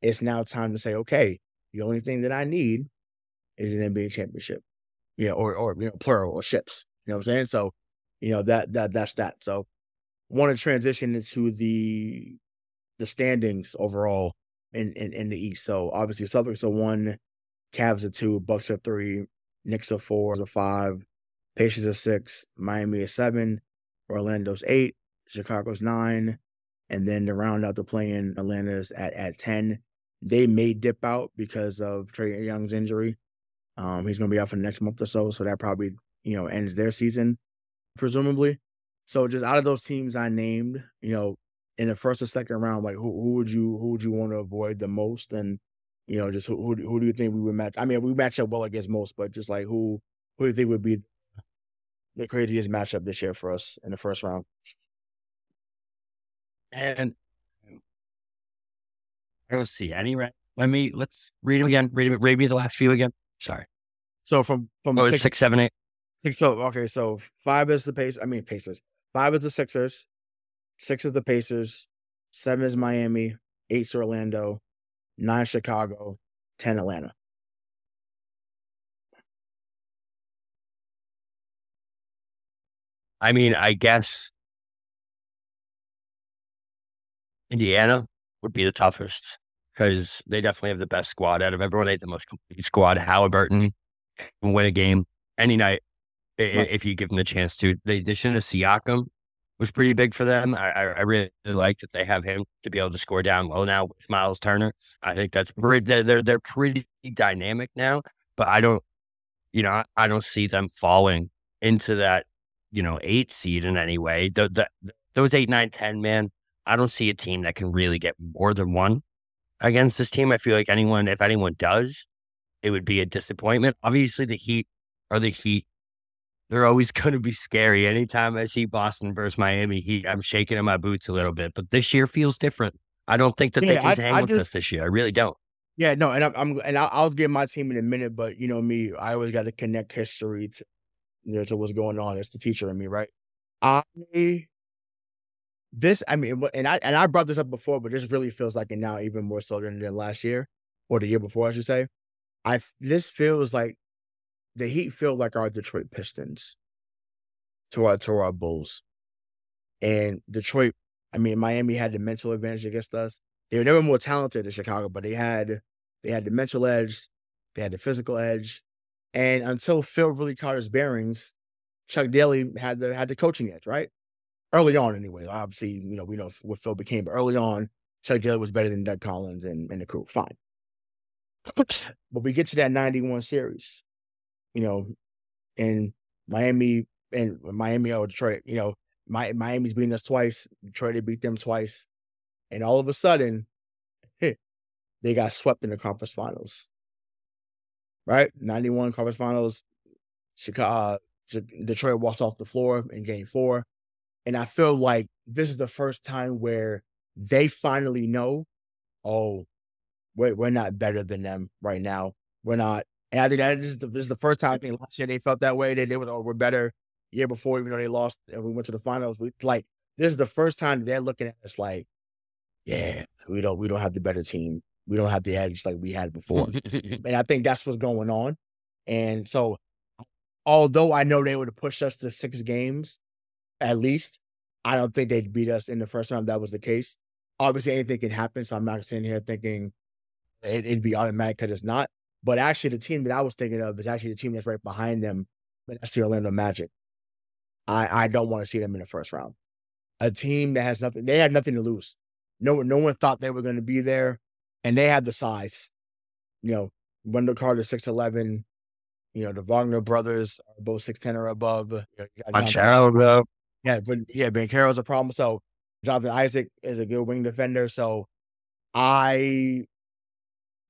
It's 0.00 0.22
now 0.22 0.42
time 0.42 0.72
to 0.72 0.78
say, 0.78 0.94
okay, 0.94 1.38
the 1.72 1.82
only 1.82 2.00
thing 2.00 2.22
that 2.22 2.32
I 2.32 2.44
need 2.44 2.86
is 3.58 3.74
an 3.74 3.94
NBA 3.94 4.12
championship. 4.12 4.62
You 5.16 5.28
know, 5.28 5.34
or 5.34 5.54
or 5.54 5.76
you 5.78 5.86
know, 5.86 5.96
plural 6.00 6.32
or 6.32 6.42
ships. 6.42 6.84
You 7.06 7.12
know 7.12 7.18
what 7.18 7.28
I'm 7.28 7.34
saying? 7.34 7.46
So, 7.46 7.72
you 8.20 8.30
know, 8.30 8.42
that 8.42 8.72
that 8.72 8.92
that's 8.92 9.14
that. 9.14 9.36
So 9.40 9.66
want 10.30 10.56
to 10.56 10.60
transition 10.60 11.14
into 11.14 11.50
the 11.50 12.36
the 12.98 13.06
standings 13.06 13.76
overall 13.78 14.34
in, 14.72 14.92
in, 14.94 15.12
in 15.12 15.28
the 15.28 15.38
East. 15.38 15.64
So 15.64 15.90
obviously 15.92 16.26
Celtics 16.26 16.64
are 16.64 16.70
one, 16.70 17.18
Cavs 17.74 18.04
are 18.04 18.10
two, 18.10 18.40
Bucks 18.40 18.70
are 18.70 18.76
three, 18.76 19.26
Knicks 19.64 19.92
are 19.92 19.98
four, 19.98 20.40
are 20.40 20.46
five, 20.46 21.04
Pacers 21.56 21.86
are 21.86 21.94
six, 21.94 22.46
Miami 22.56 23.00
is 23.00 23.14
seven, 23.14 23.60
Orlando's 24.10 24.64
eight, 24.66 24.94
Chicago's 25.28 25.80
nine, 25.80 26.38
and 26.90 27.06
then 27.06 27.26
to 27.26 27.34
round 27.34 27.64
out 27.64 27.76
the 27.76 27.84
play-in, 27.84 28.34
Atlanta's 28.36 28.90
at 28.92 29.12
at 29.14 29.38
ten. 29.38 29.80
They 30.20 30.46
may 30.46 30.72
dip 30.72 31.04
out 31.04 31.32
because 31.36 31.80
of 31.80 32.06
Trae 32.12 32.44
Young's 32.44 32.72
injury. 32.72 33.16
Um, 33.76 34.06
he's 34.06 34.18
going 34.18 34.30
to 34.30 34.34
be 34.34 34.38
out 34.38 34.50
for 34.50 34.56
the 34.56 34.62
next 34.62 34.80
month 34.80 35.00
or 35.00 35.06
so, 35.06 35.30
so 35.30 35.44
that 35.44 35.58
probably 35.58 35.90
you 36.24 36.36
know 36.36 36.46
ends 36.46 36.76
their 36.76 36.92
season, 36.92 37.38
presumably. 37.96 38.58
So 39.06 39.26
just 39.26 39.44
out 39.44 39.58
of 39.58 39.64
those 39.64 39.82
teams 39.82 40.14
I 40.14 40.28
named, 40.28 40.82
you 41.00 41.12
know, 41.12 41.36
in 41.78 41.88
the 41.88 41.96
first 41.96 42.22
or 42.22 42.26
second 42.26 42.56
round, 42.56 42.84
like 42.84 42.96
who 42.96 43.20
who 43.20 43.34
would 43.34 43.50
you 43.50 43.78
who 43.78 43.90
would 43.90 44.02
you 44.02 44.12
want 44.12 44.32
to 44.32 44.36
avoid 44.36 44.78
the 44.78 44.88
most, 44.88 45.32
and 45.32 45.58
you 46.06 46.18
know, 46.18 46.30
just 46.30 46.46
who 46.46 46.56
who, 46.56 46.74
who 46.76 47.00
do 47.00 47.06
you 47.06 47.12
think 47.12 47.34
we 47.34 47.40
would 47.40 47.54
match? 47.54 47.74
I 47.78 47.84
mean, 47.84 48.02
we 48.02 48.14
match 48.14 48.38
up 48.38 48.50
well 48.50 48.64
against 48.64 48.88
most, 48.88 49.16
but 49.16 49.32
just 49.32 49.48
like 49.48 49.66
who 49.66 50.00
who 50.38 50.44
do 50.44 50.48
you 50.48 50.54
think 50.54 50.68
would 50.68 50.82
be 50.82 51.02
the 52.16 52.28
craziest 52.28 52.70
matchup 52.70 53.04
this 53.04 53.22
year 53.22 53.34
for 53.34 53.52
us 53.52 53.78
in 53.84 53.90
the 53.90 53.96
first 53.96 54.22
round. 54.22 54.44
And 56.70 57.14
I 59.50 59.54
don't 59.54 59.68
see 59.68 59.92
any. 59.92 60.16
Let 60.16 60.66
me 60.66 60.90
let's 60.94 61.32
read 61.42 61.60
them 61.60 61.66
again. 61.68 61.90
Read, 61.92 62.16
read 62.20 62.38
me 62.38 62.46
the 62.46 62.54
last 62.54 62.76
few 62.76 62.90
again. 62.90 63.10
Sorry. 63.40 63.66
So 64.24 64.42
from 64.42 64.70
from 64.82 64.98
oh, 64.98 65.10
six, 65.10 65.22
six, 65.22 65.38
seven, 65.38 65.60
eight. 65.60 65.72
Six. 66.22 66.38
So 66.38 66.62
okay. 66.62 66.86
So 66.86 67.18
five 67.44 67.70
is 67.70 67.84
the 67.84 67.92
pace. 67.92 68.16
I 68.20 68.26
mean 68.26 68.42
Pacers. 68.42 68.80
Five 69.12 69.34
is 69.34 69.42
the 69.42 69.50
Sixers. 69.50 70.06
Six 70.78 71.04
is 71.04 71.12
the 71.12 71.22
Pacers. 71.22 71.86
Seven 72.30 72.64
is 72.64 72.76
Miami. 72.76 73.36
Eight 73.68 73.82
is 73.82 73.94
Orlando. 73.94 74.60
Nine 75.18 75.44
Chicago. 75.44 76.18
Ten 76.58 76.78
Atlanta. 76.78 77.12
I 83.22 83.30
mean, 83.30 83.54
I 83.54 83.72
guess 83.74 84.32
Indiana 87.50 88.04
would 88.42 88.52
be 88.52 88.64
the 88.64 88.72
toughest 88.72 89.38
because 89.72 90.22
they 90.26 90.40
definitely 90.40 90.70
have 90.70 90.80
the 90.80 90.88
best 90.88 91.08
squad 91.08 91.40
out 91.40 91.54
of 91.54 91.60
everyone. 91.60 91.86
They 91.86 91.92
have 91.92 92.00
the 92.00 92.08
most 92.08 92.26
complete 92.26 92.64
squad. 92.64 92.98
Halliburton 92.98 93.72
can 94.42 94.52
win 94.52 94.66
a 94.66 94.72
game 94.72 95.04
any 95.38 95.56
night 95.56 95.80
if 96.36 96.84
you 96.84 96.96
give 96.96 97.10
them 97.10 97.16
the 97.16 97.24
chance 97.24 97.56
to. 97.58 97.76
The 97.84 97.98
addition 97.98 98.34
of 98.34 98.42
Siakam 98.42 99.06
was 99.60 99.70
pretty 99.70 99.92
big 99.92 100.14
for 100.14 100.24
them. 100.24 100.56
I, 100.56 100.72
I 100.72 101.00
really 101.02 101.30
like 101.44 101.78
that 101.78 101.92
they 101.92 102.04
have 102.04 102.24
him 102.24 102.44
to 102.64 102.70
be 102.70 102.80
able 102.80 102.90
to 102.90 102.98
score 102.98 103.22
down 103.22 103.46
low 103.46 103.64
now 103.64 103.84
with 103.84 104.10
Miles 104.10 104.40
Turner. 104.40 104.72
I 105.00 105.14
think 105.14 105.30
that's 105.30 105.52
pretty, 105.52 106.02
they're, 106.02 106.22
they're 106.22 106.40
pretty 106.40 106.88
dynamic 107.14 107.70
now, 107.76 108.02
but 108.36 108.48
I 108.48 108.60
don't, 108.60 108.82
you 109.52 109.62
know, 109.62 109.84
I 109.96 110.08
don't 110.08 110.24
see 110.24 110.48
them 110.48 110.68
falling 110.68 111.30
into 111.60 111.94
that 111.96 112.26
you 112.72 112.82
know, 112.82 112.98
eight 113.02 113.30
seed 113.30 113.64
in 113.64 113.76
any 113.76 113.98
way. 113.98 114.30
The, 114.30 114.48
the, 114.48 114.92
those 115.14 115.34
eight, 115.34 115.48
nine, 115.48 115.70
ten, 115.70 116.00
man, 116.00 116.30
I 116.66 116.74
don't 116.74 116.90
see 116.90 117.10
a 117.10 117.14
team 117.14 117.42
that 117.42 117.54
can 117.54 117.70
really 117.70 117.98
get 117.98 118.14
more 118.18 118.54
than 118.54 118.72
one 118.72 119.02
against 119.60 119.98
this 119.98 120.10
team. 120.10 120.32
I 120.32 120.38
feel 120.38 120.56
like 120.56 120.68
anyone, 120.68 121.06
if 121.06 121.20
anyone 121.20 121.54
does, 121.58 122.06
it 122.62 122.70
would 122.70 122.84
be 122.84 123.00
a 123.00 123.06
disappointment. 123.06 123.76
Obviously, 123.82 124.24
the 124.24 124.36
Heat 124.36 124.66
are 125.10 125.20
the 125.20 125.30
Heat. 125.30 125.66
They're 126.48 126.66
always 126.66 126.90
going 126.92 127.12
to 127.12 127.20
be 127.20 127.32
scary. 127.32 127.86
Anytime 127.86 128.36
I 128.36 128.46
see 128.46 128.64
Boston 128.64 129.14
versus 129.14 129.38
Miami 129.38 129.80
Heat, 129.80 130.06
I'm 130.08 130.20
shaking 130.20 130.58
in 130.58 130.64
my 130.64 130.78
boots 130.78 131.08
a 131.08 131.12
little 131.12 131.32
bit. 131.32 131.52
But 131.54 131.70
this 131.70 131.92
year 131.92 132.06
feels 132.06 132.38
different. 132.38 132.74
I 133.06 133.16
don't 133.16 133.36
think 133.36 133.54
that 133.54 133.64
yeah, 133.64 133.74
they 133.74 133.80
can 133.80 133.90
I, 133.90 134.02
hang 134.02 134.14
I 134.14 134.20
with 134.22 134.30
just, 134.30 134.40
us 134.40 134.50
this 134.52 134.72
year. 134.72 134.82
I 134.82 134.86
really 134.86 135.12
don't. 135.12 135.36
Yeah, 135.76 135.94
no, 135.94 136.10
and 136.12 136.22
I'm, 136.22 136.32
I'm 136.36 136.60
and 136.64 136.78
I'll, 136.78 136.90
I'll 136.92 137.10
give 137.10 137.30
my 137.30 137.46
team 137.46 137.70
in 137.70 137.78
a 137.78 137.82
minute, 137.82 138.14
but 138.14 138.38
you 138.38 138.46
know 138.46 138.60
me, 138.60 138.92
I 138.98 139.14
always 139.14 139.30
got 139.30 139.44
to 139.44 139.52
connect 139.52 139.92
history 139.92 140.48
to 140.48 140.64
to 141.26 141.56
what's 141.56 141.72
going 141.72 141.98
on. 141.98 142.18
It's 142.18 142.30
the 142.30 142.38
teacher 142.38 142.68
in 142.70 142.78
me, 142.78 142.86
right? 142.86 143.08
I 143.60 143.82
this, 145.72 146.02
I 146.06 146.16
mean, 146.16 146.42
and 146.52 146.68
I 146.68 146.78
and 146.82 146.96
I 146.96 147.06
brought 147.06 147.26
this 147.26 147.38
up 147.38 147.48
before, 147.48 147.80
but 147.80 147.92
this 147.92 148.10
really 148.10 148.30
feels 148.30 148.54
like 148.54 148.70
it 148.70 148.78
now 148.78 148.98
even 148.98 149.24
more 149.24 149.40
so 149.40 149.60
than, 149.60 149.80
than 149.80 149.96
last 149.96 150.24
year 150.24 150.48
or 150.88 151.00
the 151.00 151.06
year 151.06 151.18
before, 151.18 151.48
I 151.48 151.52
should 151.52 151.64
say. 151.64 151.86
I 152.44 152.60
this 152.80 153.10
feels 153.10 153.54
like 153.54 153.76
the 154.56 154.66
Heat 154.66 154.92
feel 154.92 155.16
like 155.16 155.36
our 155.36 155.48
Detroit 155.48 155.90
Pistons 155.90 156.56
to 157.72 157.86
our 157.86 157.96
to 157.98 158.12
our 158.12 158.32
Bulls, 158.32 158.82
and 159.80 160.20
Detroit. 160.30 160.74
I 161.14 161.18
mean, 161.18 161.38
Miami 161.38 161.74
had 161.74 161.92
the 161.92 161.98
mental 161.98 162.32
advantage 162.32 162.66
against 162.66 162.94
us. 162.94 163.20
They 163.50 163.58
were 163.58 163.64
never 163.64 163.82
more 163.82 163.98
talented 163.98 164.44
than 164.44 164.52
Chicago, 164.52 164.88
but 164.88 165.02
they 165.02 165.14
had 165.14 165.60
they 166.02 166.10
had 166.10 166.24
the 166.24 166.30
mental 166.30 166.66
edge, 166.66 167.08
they 167.54 167.62
had 167.62 167.72
the 167.72 167.78
physical 167.78 168.18
edge, 168.18 168.62
and 169.14 169.42
until 169.42 169.82
Phil 169.82 170.10
really 170.10 170.34
caught 170.34 170.56
his 170.56 170.68
bearings, 170.68 171.34
Chuck 171.88 172.10
Daly 172.10 172.50
had 172.56 172.78
the 172.78 172.94
had 172.94 173.08
the 173.08 173.16
coaching 173.16 173.52
edge, 173.52 173.66
right? 173.66 173.90
Early 174.52 174.76
on, 174.76 174.96
anyway. 174.96 175.26
Obviously, 175.26 175.70
you 175.70 175.96
know 175.96 176.04
we 176.04 176.16
know 176.16 176.30
what 176.42 176.58
Phil 176.58 176.74
became, 176.74 177.04
but 177.04 177.12
early 177.12 177.36
on, 177.36 177.68
Chuck 178.02 178.20
Daly 178.20 178.38
was 178.38 178.50
better 178.50 178.68
than 178.70 178.84
Doug 178.84 179.00
Collins 179.00 179.44
and, 179.44 179.70
and 179.70 179.80
the 179.80 179.86
crew. 179.86 180.06
Fine, 180.08 180.36
but 181.56 182.22
we 182.22 182.32
get 182.32 182.46
to 182.48 182.56
that 182.56 182.70
'91 182.70 183.22
series, 183.22 183.82
you 184.54 184.62
know, 184.62 184.86
in 185.56 185.92
Miami 186.28 186.86
and 187.12 187.38
Miami 187.42 187.92
or 187.92 188.06
Detroit, 188.06 188.42
you 188.46 188.56
know, 188.56 188.74
my, 189.06 189.32
Miami's 189.32 189.74
beaten 189.74 189.92
us 189.92 190.02
twice. 190.02 190.46
Detroit 190.64 191.04
beat 191.04 191.20
them 191.20 191.36
twice, 191.36 191.86
and 192.50 192.62
all 192.62 192.80
of 192.80 192.88
a 192.88 192.94
sudden, 192.94 193.46
they 194.20 195.14
got 195.14 195.32
swept 195.32 195.64
in 195.64 195.70
the 195.70 195.76
conference 195.76 196.12
finals. 196.12 196.68
Right, 198.06 198.30
'91 198.40 198.92
conference 198.92 199.16
finals. 199.16 199.62
Chicago, 200.34 200.98
uh, 201.34 201.40
Detroit 201.64 202.00
walks 202.00 202.20
off 202.20 202.36
the 202.36 202.44
floor 202.44 202.84
in 202.90 203.04
Game 203.04 203.26
Four, 203.26 203.64
and 204.26 204.36
I 204.36 204.44
feel 204.44 204.74
like 204.74 205.08
this 205.26 205.50
is 205.50 205.56
the 205.56 205.68
first 205.68 206.04
time 206.04 206.40
where 206.40 206.82
they 207.16 207.48
finally 207.48 208.06
know, 208.06 208.46
oh, 209.04 209.46
we're, 210.16 210.34
we're 210.34 210.50
not 210.50 210.78
better 210.78 211.02
than 211.02 211.22
them 211.22 211.50
right 211.60 211.80
now. 211.80 212.12
We're 212.44 212.56
not. 212.56 212.84
And 213.10 213.20
I 213.20 213.28
think 213.28 213.38
that 213.38 213.58
is 213.58 213.78
the, 213.78 213.86
this 213.86 214.04
is 214.04 214.08
the 214.08 214.16
first 214.16 214.40
time 214.40 214.52
I 214.52 214.58
think 214.58 214.80
last 214.80 214.98
year 214.98 215.06
they 215.06 215.18
felt 215.18 215.40
that 215.40 215.56
way. 215.56 215.74
They, 215.74 215.84
they 215.84 215.96
were, 215.96 216.08
oh, 216.08 216.20
we're 216.20 216.34
better. 216.34 216.72
Year 217.10 217.28
before, 217.28 217.58
even 217.58 217.70
though 217.70 217.76
they 217.76 217.88
lost 217.88 218.18
and 218.32 218.42
we 218.42 218.52
went 218.52 218.66
to 218.66 218.72
the 218.72 218.78
finals, 218.78 219.18
we 219.18 219.32
like 219.42 219.66
this 219.98 220.10
is 220.10 220.16
the 220.16 220.24
first 220.24 220.58
time 220.58 220.84
they're 220.84 221.00
looking 221.00 221.26
at 221.26 221.34
us 221.44 221.58
like, 221.58 221.86
yeah, 222.64 223.04
we 223.28 223.42
don't 223.42 223.58
we 223.58 223.68
don't 223.68 223.80
have 223.80 223.92
the 223.92 224.00
better 224.00 224.22
team. 224.22 224.62
We 224.86 224.96
don't 224.96 225.10
have 225.10 225.22
the 225.22 225.36
edge 225.36 225.64
like 225.64 225.76
we 225.78 225.92
had 225.92 226.12
before. 226.12 226.48
and 226.72 227.16
I 227.16 227.22
think 227.22 227.44
that's 227.44 227.64
what's 227.64 227.78
going 227.78 228.10
on. 228.10 228.36
And 228.86 229.28
so, 229.28 229.58
although 230.44 230.92
I 230.92 231.04
know 231.04 231.22
they 231.22 231.36
would 231.36 231.48
have 231.48 231.56
pushed 231.56 231.82
us 231.82 231.96
to 231.98 232.10
six 232.10 232.42
games, 232.42 232.98
at 233.60 233.78
least, 233.78 234.18
I 234.64 234.76
don't 234.76 234.94
think 234.94 235.08
they'd 235.08 235.32
beat 235.32 235.48
us 235.48 235.68
in 235.68 235.78
the 235.78 235.86
first 235.86 236.10
round. 236.10 236.28
That 236.28 236.40
was 236.40 236.50
the 236.50 236.58
case. 236.58 236.96
Obviously, 237.38 237.72
anything 237.72 238.00
can 238.00 238.10
happen. 238.10 238.44
So 238.44 238.56
I'm 238.56 238.64
not 238.64 238.84
sitting 238.84 239.04
here 239.04 239.20
thinking 239.20 239.72
it, 240.42 240.64
would 240.66 240.82
be 240.82 240.96
automatic 240.96 241.38
because 241.38 241.52
it's 241.52 241.64
not. 241.64 241.88
But 242.24 242.38
actually, 242.38 242.70
the 242.70 242.78
team 242.78 243.04
that 243.04 243.12
I 243.12 243.20
was 243.22 243.34
thinking 243.34 243.60
of 243.60 243.78
is 243.78 243.86
actually 243.86 244.10
the 244.10 244.16
team 244.16 244.32
that's 244.32 244.46
right 244.46 244.62
behind 244.62 245.02
them. 245.02 245.26
But 245.66 245.80
that's 245.80 245.94
the 245.94 246.02
Orlando 246.02 246.30
Magic. 246.30 246.70
I, 247.66 248.04
I 248.04 248.08
don't 248.08 248.28
want 248.28 248.42
to 248.42 248.46
see 248.46 248.58
them 248.58 248.74
in 248.74 248.80
the 248.80 248.86
first 248.86 249.12
round. 249.12 249.34
A 250.00 250.10
team 250.10 250.54
that 250.54 250.62
has 250.62 250.80
nothing, 250.80 251.04
they 251.04 251.18
had 251.18 251.32
nothing 251.32 251.54
to 251.54 251.60
lose. 251.60 251.96
No, 252.40 252.62
no 252.62 252.78
one 252.78 252.94
thought 252.94 253.20
they 253.20 253.30
were 253.30 253.42
going 253.42 253.56
to 253.56 253.62
be 253.62 253.80
there, 253.80 254.18
and 254.64 254.76
they 254.76 254.88
had 254.88 255.04
the 255.04 255.12
size. 255.12 255.70
You 256.42 256.52
know, 256.52 256.70
Wendell 257.04 257.34
Carter 257.34 257.64
six 257.64 257.86
eleven. 257.86 258.44
You 259.14 259.24
know, 259.24 259.32
the 259.32 259.42
Wagner 259.42 259.80
brothers 259.80 260.40
are 260.48 260.62
both 260.62 260.82
six 260.82 260.98
ten 260.98 261.16
or 261.16 261.28
above. 261.28 261.72
You 261.72 261.78
know, 261.98 262.06
Yeah, 263.64 263.80
but 263.80 263.98
yeah, 264.08 264.30
Ben 264.30 264.48
Banchero's 264.48 264.78
a 264.78 264.82
problem. 264.82 265.12
So 265.12 265.40
Jonathan 265.84 266.10
Isaac 266.10 266.48
is 266.62 266.78
a 266.78 266.86
good 266.86 267.02
wing 267.02 267.22
defender. 267.22 267.68
So 267.68 268.06
I 268.74 269.64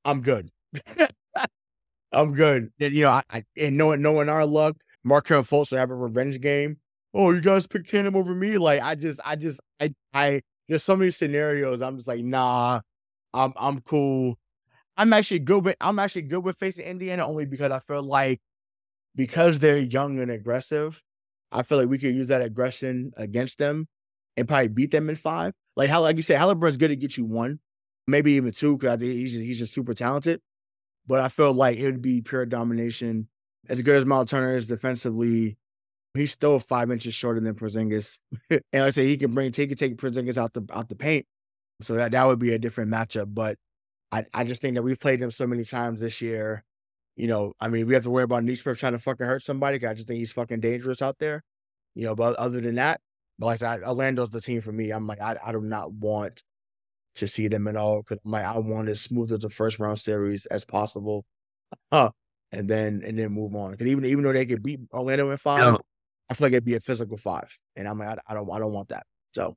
I'm 0.04 0.20
good. 0.22 0.50
I'm 2.12 2.34
good. 2.34 2.70
And, 2.80 2.94
you 2.94 3.04
know, 3.04 3.10
I, 3.10 3.22
I 3.30 3.44
and 3.56 3.76
knowing 3.76 4.02
knowing 4.02 4.28
our 4.28 4.46
luck, 4.46 4.76
Markelle 5.04 5.42
Fultz 5.42 5.70
will 5.70 5.78
have 5.78 5.90
a 5.90 5.94
revenge 5.94 6.40
game. 6.40 6.78
Oh, 7.14 7.30
you 7.30 7.40
guys 7.40 7.66
picked 7.66 7.88
Tatum 7.88 8.16
over 8.16 8.34
me. 8.34 8.58
Like 8.58 8.82
I 8.82 8.94
just, 8.94 9.20
I 9.24 9.36
just, 9.36 9.60
I, 9.80 9.94
I. 10.14 10.42
There's 10.68 10.84
so 10.84 10.96
many 10.96 11.10
scenarios. 11.10 11.82
I'm 11.82 11.96
just 11.96 12.08
like, 12.08 12.22
nah, 12.22 12.80
I'm, 13.34 13.52
I'm 13.56 13.80
cool. 13.80 14.38
I'm 14.96 15.12
actually 15.12 15.40
good 15.40 15.64
with. 15.64 15.76
I'm 15.80 15.98
actually 15.98 16.22
good 16.22 16.44
with 16.44 16.58
facing 16.58 16.86
Indiana 16.86 17.26
only 17.26 17.46
because 17.46 17.70
I 17.70 17.80
feel 17.80 18.02
like 18.02 18.40
because 19.14 19.58
they're 19.58 19.78
young 19.78 20.20
and 20.20 20.30
aggressive. 20.30 21.02
I 21.50 21.62
feel 21.62 21.78
like 21.78 21.88
we 21.88 21.98
could 21.98 22.14
use 22.14 22.28
that 22.28 22.42
aggression 22.42 23.12
against 23.16 23.58
them 23.58 23.88
and 24.36 24.48
probably 24.48 24.68
beat 24.68 24.90
them 24.90 25.10
in 25.10 25.16
five. 25.16 25.52
Like 25.76 25.90
how, 25.90 26.02
like 26.02 26.16
you 26.16 26.22
said, 26.22 26.38
Halliburton's 26.38 26.76
good 26.76 26.88
to 26.88 26.96
get 26.96 27.16
you 27.16 27.24
one 27.24 27.58
maybe 28.06 28.32
even 28.32 28.52
two, 28.52 28.76
because 28.76 28.94
I 28.94 28.96
think 28.96 29.12
he's 29.12 29.32
just, 29.32 29.44
he's 29.44 29.58
just 29.58 29.74
super 29.74 29.94
talented. 29.94 30.40
But 31.06 31.20
I 31.20 31.28
felt 31.28 31.56
like 31.56 31.78
it 31.78 31.84
would 31.84 32.02
be 32.02 32.22
pure 32.22 32.46
domination. 32.46 33.28
As 33.68 33.82
good 33.82 33.96
as 33.96 34.04
Miles 34.04 34.30
Turner 34.30 34.56
is 34.56 34.68
defensively, 34.68 35.56
he's 36.14 36.30
still 36.30 36.60
five 36.60 36.90
inches 36.90 37.14
shorter 37.14 37.40
than 37.40 37.54
Porzingis. 37.54 38.18
and 38.50 38.62
like 38.72 38.82
I 38.82 38.90
say, 38.90 39.06
he 39.06 39.16
can 39.16 39.34
bring, 39.34 39.50
can 39.52 39.74
take 39.74 39.96
Porzingis 39.96 40.36
out 40.38 40.52
the 40.52 40.64
out 40.72 40.88
the 40.88 40.94
paint. 40.94 41.26
So 41.82 41.94
that 41.94 42.12
that 42.12 42.26
would 42.26 42.38
be 42.38 42.54
a 42.54 42.58
different 42.58 42.90
matchup. 42.90 43.34
But 43.34 43.56
I, 44.10 44.24
I 44.32 44.44
just 44.44 44.62
think 44.62 44.74
that 44.76 44.82
we've 44.82 45.00
played 45.00 45.22
him 45.22 45.30
so 45.30 45.46
many 45.46 45.64
times 45.64 46.00
this 46.00 46.20
year. 46.20 46.64
You 47.16 47.26
know, 47.26 47.52
I 47.60 47.68
mean, 47.68 47.86
we 47.86 47.94
have 47.94 48.04
to 48.04 48.10
worry 48.10 48.24
about 48.24 48.44
Nesmith 48.44 48.78
trying 48.78 48.92
to 48.92 48.98
fucking 48.98 49.26
hurt 49.26 49.42
somebody. 49.42 49.84
I 49.86 49.94
just 49.94 50.08
think 50.08 50.18
he's 50.18 50.32
fucking 50.32 50.60
dangerous 50.60 51.02
out 51.02 51.18
there. 51.18 51.42
You 51.94 52.04
know, 52.04 52.14
but 52.14 52.36
other 52.36 52.60
than 52.60 52.76
that, 52.76 53.00
but 53.38 53.46
like 53.46 53.62
I 53.62 53.76
said, 53.76 53.82
Orlando's 53.84 54.30
the 54.30 54.40
team 54.40 54.62
for 54.62 54.72
me. 54.72 54.90
I'm 54.90 55.06
like, 55.06 55.20
I, 55.20 55.36
I 55.44 55.52
do 55.52 55.60
not 55.60 55.92
want 55.92 56.42
to 57.16 57.28
see 57.28 57.48
them 57.48 57.68
at 57.68 57.76
all 57.76 57.98
because 57.98 58.18
like, 58.24 58.44
I 58.44 58.56
want 58.58 58.88
as 58.88 59.02
smooth 59.02 59.30
as 59.32 59.44
a 59.44 59.50
first 59.50 59.78
round 59.78 60.00
series 60.00 60.46
as 60.46 60.64
possible, 60.64 61.26
huh? 61.92 62.10
And 62.50 62.68
then 62.68 63.02
and 63.06 63.18
then 63.18 63.32
move 63.32 63.54
on. 63.54 63.72
Because 63.72 63.88
even 63.88 64.04
even 64.06 64.24
though 64.24 64.32
they 64.32 64.46
could 64.46 64.62
beat 64.62 64.80
Orlando 64.92 65.30
in 65.30 65.36
five. 65.36 65.78
I 66.30 66.34
feel 66.34 66.46
like 66.46 66.52
it'd 66.52 66.64
be 66.64 66.76
a 66.76 66.80
physical 66.80 67.18
five, 67.18 67.54
and 67.76 67.86
I'm 67.86 67.98
like, 67.98 68.08
I, 68.08 68.32
I 68.32 68.34
don't 68.34 68.50
I 68.50 68.58
don't 68.58 68.72
want 68.72 68.88
that. 68.88 69.04
So 69.34 69.54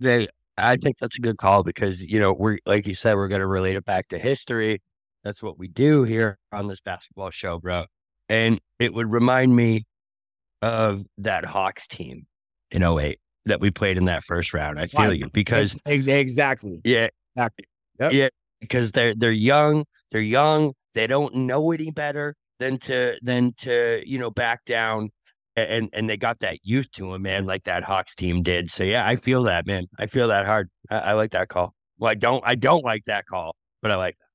they, 0.00 0.28
I 0.58 0.76
think 0.76 0.98
that's 0.98 1.18
a 1.18 1.20
good 1.20 1.38
call 1.38 1.62
because 1.62 2.06
you 2.06 2.18
know 2.18 2.32
we're 2.32 2.58
like 2.66 2.86
you 2.86 2.94
said 2.94 3.14
we're 3.14 3.28
going 3.28 3.40
to 3.40 3.46
relate 3.46 3.76
it 3.76 3.84
back 3.84 4.08
to 4.08 4.18
history. 4.18 4.80
That's 5.24 5.42
what 5.42 5.58
we 5.58 5.68
do 5.68 6.04
here 6.04 6.38
on 6.52 6.68
this 6.68 6.80
basketball 6.80 7.30
show, 7.30 7.58
bro. 7.58 7.86
And 8.28 8.60
it 8.78 8.94
would 8.94 9.10
remind 9.10 9.54
me 9.56 9.84
of 10.62 11.04
that 11.18 11.44
Hawks 11.44 11.86
team 11.86 12.26
in 12.70 12.82
08 12.82 13.18
that 13.46 13.60
we 13.60 13.70
played 13.70 13.96
in 13.96 14.04
that 14.04 14.22
first 14.22 14.52
round. 14.54 14.78
I 14.78 14.86
feel 14.86 15.08
right. 15.08 15.18
you 15.18 15.30
because 15.30 15.78
exactly. 15.86 16.80
Yeah. 16.84 17.08
Exactly. 17.34 17.64
Yep. 18.00 18.12
Yeah. 18.12 18.28
Because 18.60 18.92
they're 18.92 19.14
they're 19.14 19.32
young. 19.32 19.84
They're 20.10 20.20
young. 20.20 20.74
They 20.94 21.06
don't 21.06 21.34
know 21.34 21.72
any 21.72 21.90
better 21.90 22.34
than 22.58 22.78
to 22.78 23.18
than 23.22 23.52
to, 23.58 24.02
you 24.06 24.18
know, 24.18 24.30
back 24.30 24.64
down. 24.64 25.10
And 25.56 25.88
and 25.94 26.08
they 26.08 26.18
got 26.18 26.40
that 26.40 26.58
youth 26.64 26.90
to 26.92 27.12
them, 27.12 27.22
man, 27.22 27.46
like 27.46 27.64
that 27.64 27.82
Hawks 27.82 28.14
team 28.14 28.42
did. 28.42 28.70
So 28.70 28.84
yeah, 28.84 29.06
I 29.06 29.16
feel 29.16 29.42
that, 29.44 29.66
man. 29.66 29.86
I 29.98 30.06
feel 30.06 30.28
that 30.28 30.44
hard. 30.44 30.68
I, 30.90 30.98
I 30.98 31.12
like 31.14 31.30
that 31.30 31.48
call. 31.48 31.74
Well, 31.98 32.10
I 32.10 32.14
don't 32.14 32.42
I 32.46 32.56
don't 32.56 32.84
like 32.84 33.04
that 33.06 33.24
call, 33.24 33.56
but 33.80 33.90
I 33.90 33.96
like 33.96 34.16
that 34.18 34.26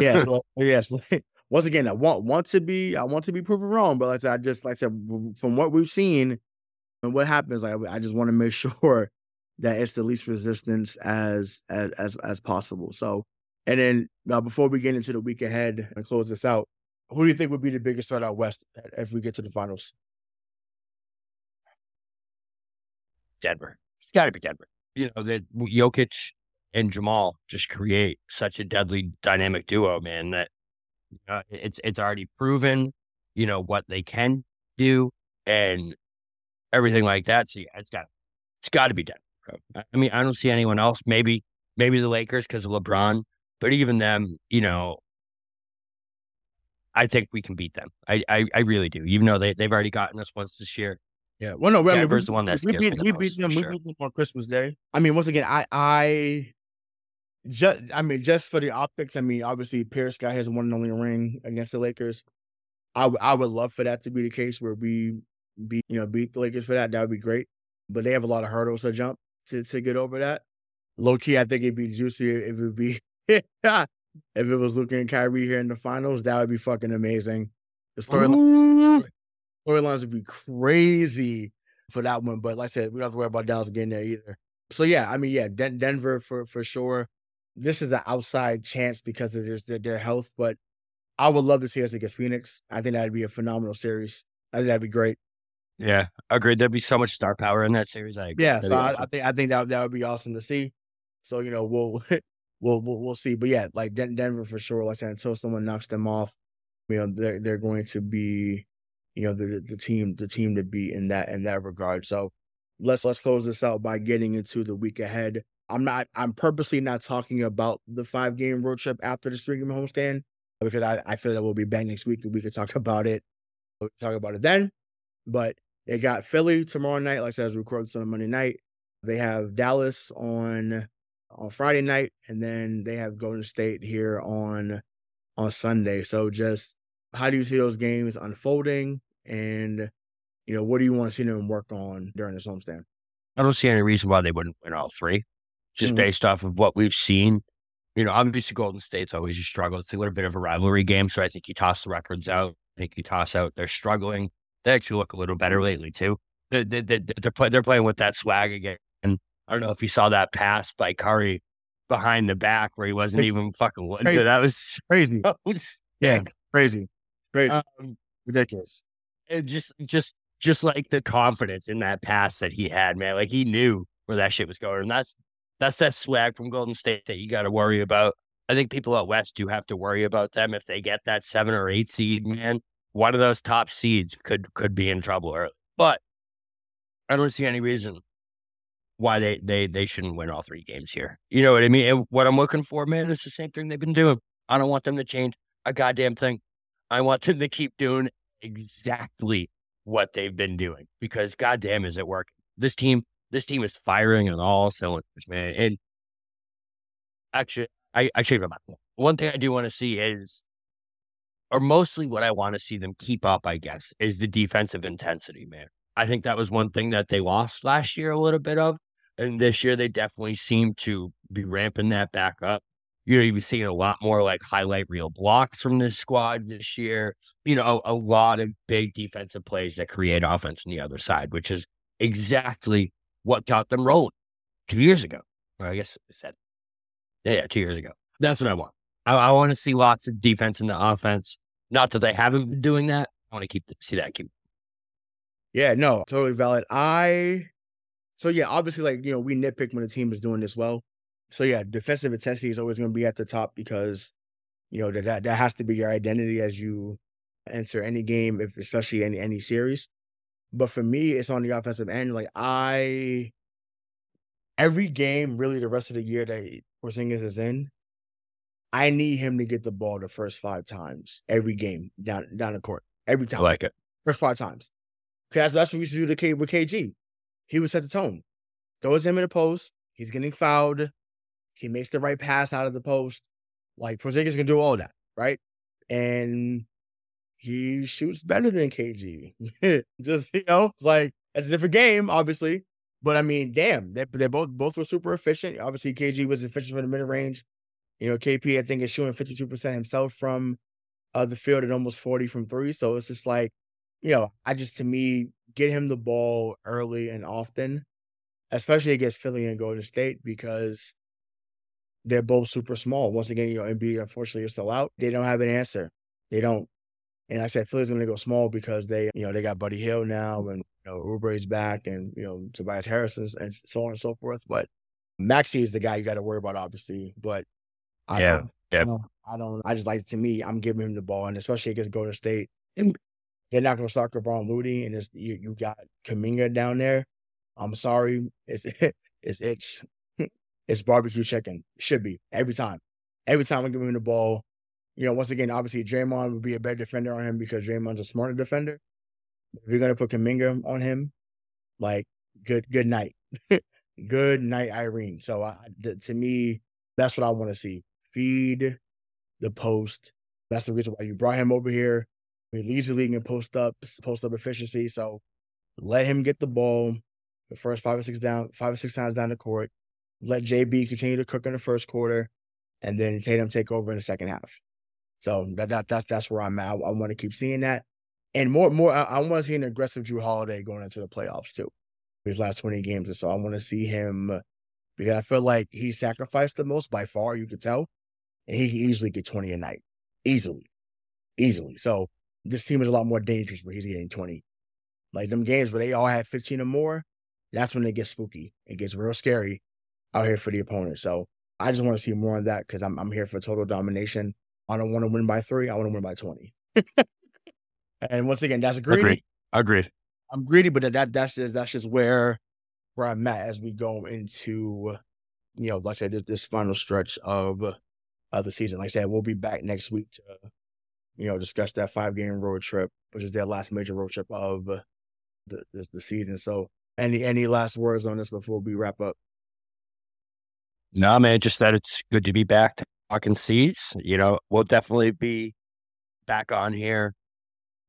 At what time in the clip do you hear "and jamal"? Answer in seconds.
26.72-27.36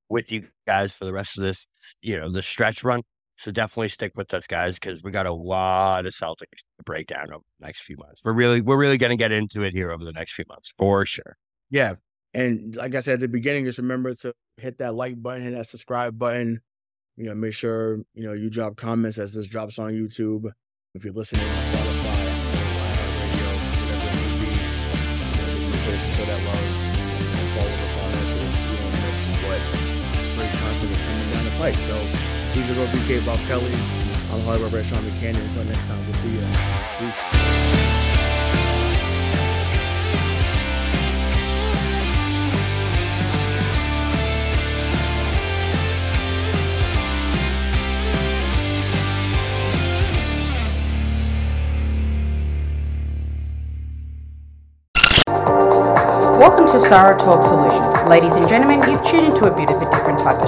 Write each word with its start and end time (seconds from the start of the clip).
with 0.10 0.32
you 0.32 0.47
guys 0.68 0.95
for 0.95 1.06
the 1.06 1.14
rest 1.14 1.38
of 1.38 1.43
this, 1.43 1.68
you 2.01 2.20
know, 2.20 2.32
the 2.32 2.41
stretch 2.41 2.84
run. 2.84 3.01
So 3.38 3.51
definitely 3.51 3.89
stick 3.89 4.14
with 4.16 4.34
us, 4.34 4.47
guys, 4.47 4.80
because 4.80 5.01
we 5.04 5.12
got 5.12 5.26
a 5.26 5.34
lot 5.34 6.06
of 6.06 6.14
Celtics 6.14 6.62
to 6.78 6.84
break 6.86 7.08
down 7.08 7.34
over 7.34 7.43
the 7.60 7.66
next 7.66 7.82
few 7.82 7.97
months. 7.97 8.22
We're 8.24 8.34
really, 8.34 8.62
we're 8.62 8.78
really 8.78 8.97
going 8.97 9.10
to 9.10 9.18
get 9.18 9.32
into 9.32 9.64
it 9.64 9.74
here 9.74 9.91
over 9.91 10.06
the 10.06 10.12
next 10.12 10.34
few 10.34 10.45
months 10.47 10.74
for 10.78 11.06
sure. 11.06 11.36
Yeah, 11.70 11.95
and 12.34 12.76
like 12.76 12.95
I 12.95 12.99
said 12.99 13.16
at 13.16 13.20
the 13.20 13.28
beginning, 13.28 13.66
just 13.66 13.80
remember 13.80 14.14
to 14.14 14.34
hit 14.58 14.78
that 14.78 14.93
like 14.93 15.22
button, 15.22 15.43
hit 15.43 15.56
that 15.56 15.68
subscribe 15.68 16.18
button. 16.18 16.62
You 17.18 17.26
know, 17.26 17.36
make 17.36 17.54
sure 17.54 17.99
you 18.14 18.26
know 18.26 18.34
you 18.34 18.49
drop 18.49 18.76
comments 18.76 19.18
as 19.18 19.34
this 19.34 19.47
drops 19.47 19.80
on 19.80 19.93
YouTube. 19.93 20.51
If 20.93 21.04
you're 21.04 21.14
listening 21.14 21.43
pipe. 31.64 31.76
So, 31.76 31.97
these 32.53 32.70
are 32.72 32.88
BK 32.88 33.26
Bob 33.26 33.39
Kelly. 33.47 33.72
I'm 34.34 34.41
Hollywood 34.41 34.74
Red 34.74 34.86
Sean 34.86 35.01
Buchanan. 35.01 35.41
Until 35.41 35.64
next 35.64 35.88
time, 35.88 36.05
we'll 36.05 36.14
see 36.16 36.32
you. 36.32 36.41
Peace. 36.99 37.24
Welcome 56.38 56.66
to 56.66 56.80
Sarah 56.82 57.18
Talk 57.18 57.45
Solutions. 57.45 58.09
Ladies 58.09 58.36
and 58.36 58.49
gentlemen, 58.49 58.80
you've 58.89 59.05
tuned 59.05 59.34
into 59.34 59.49
a 59.49 59.55
bit 59.55 59.93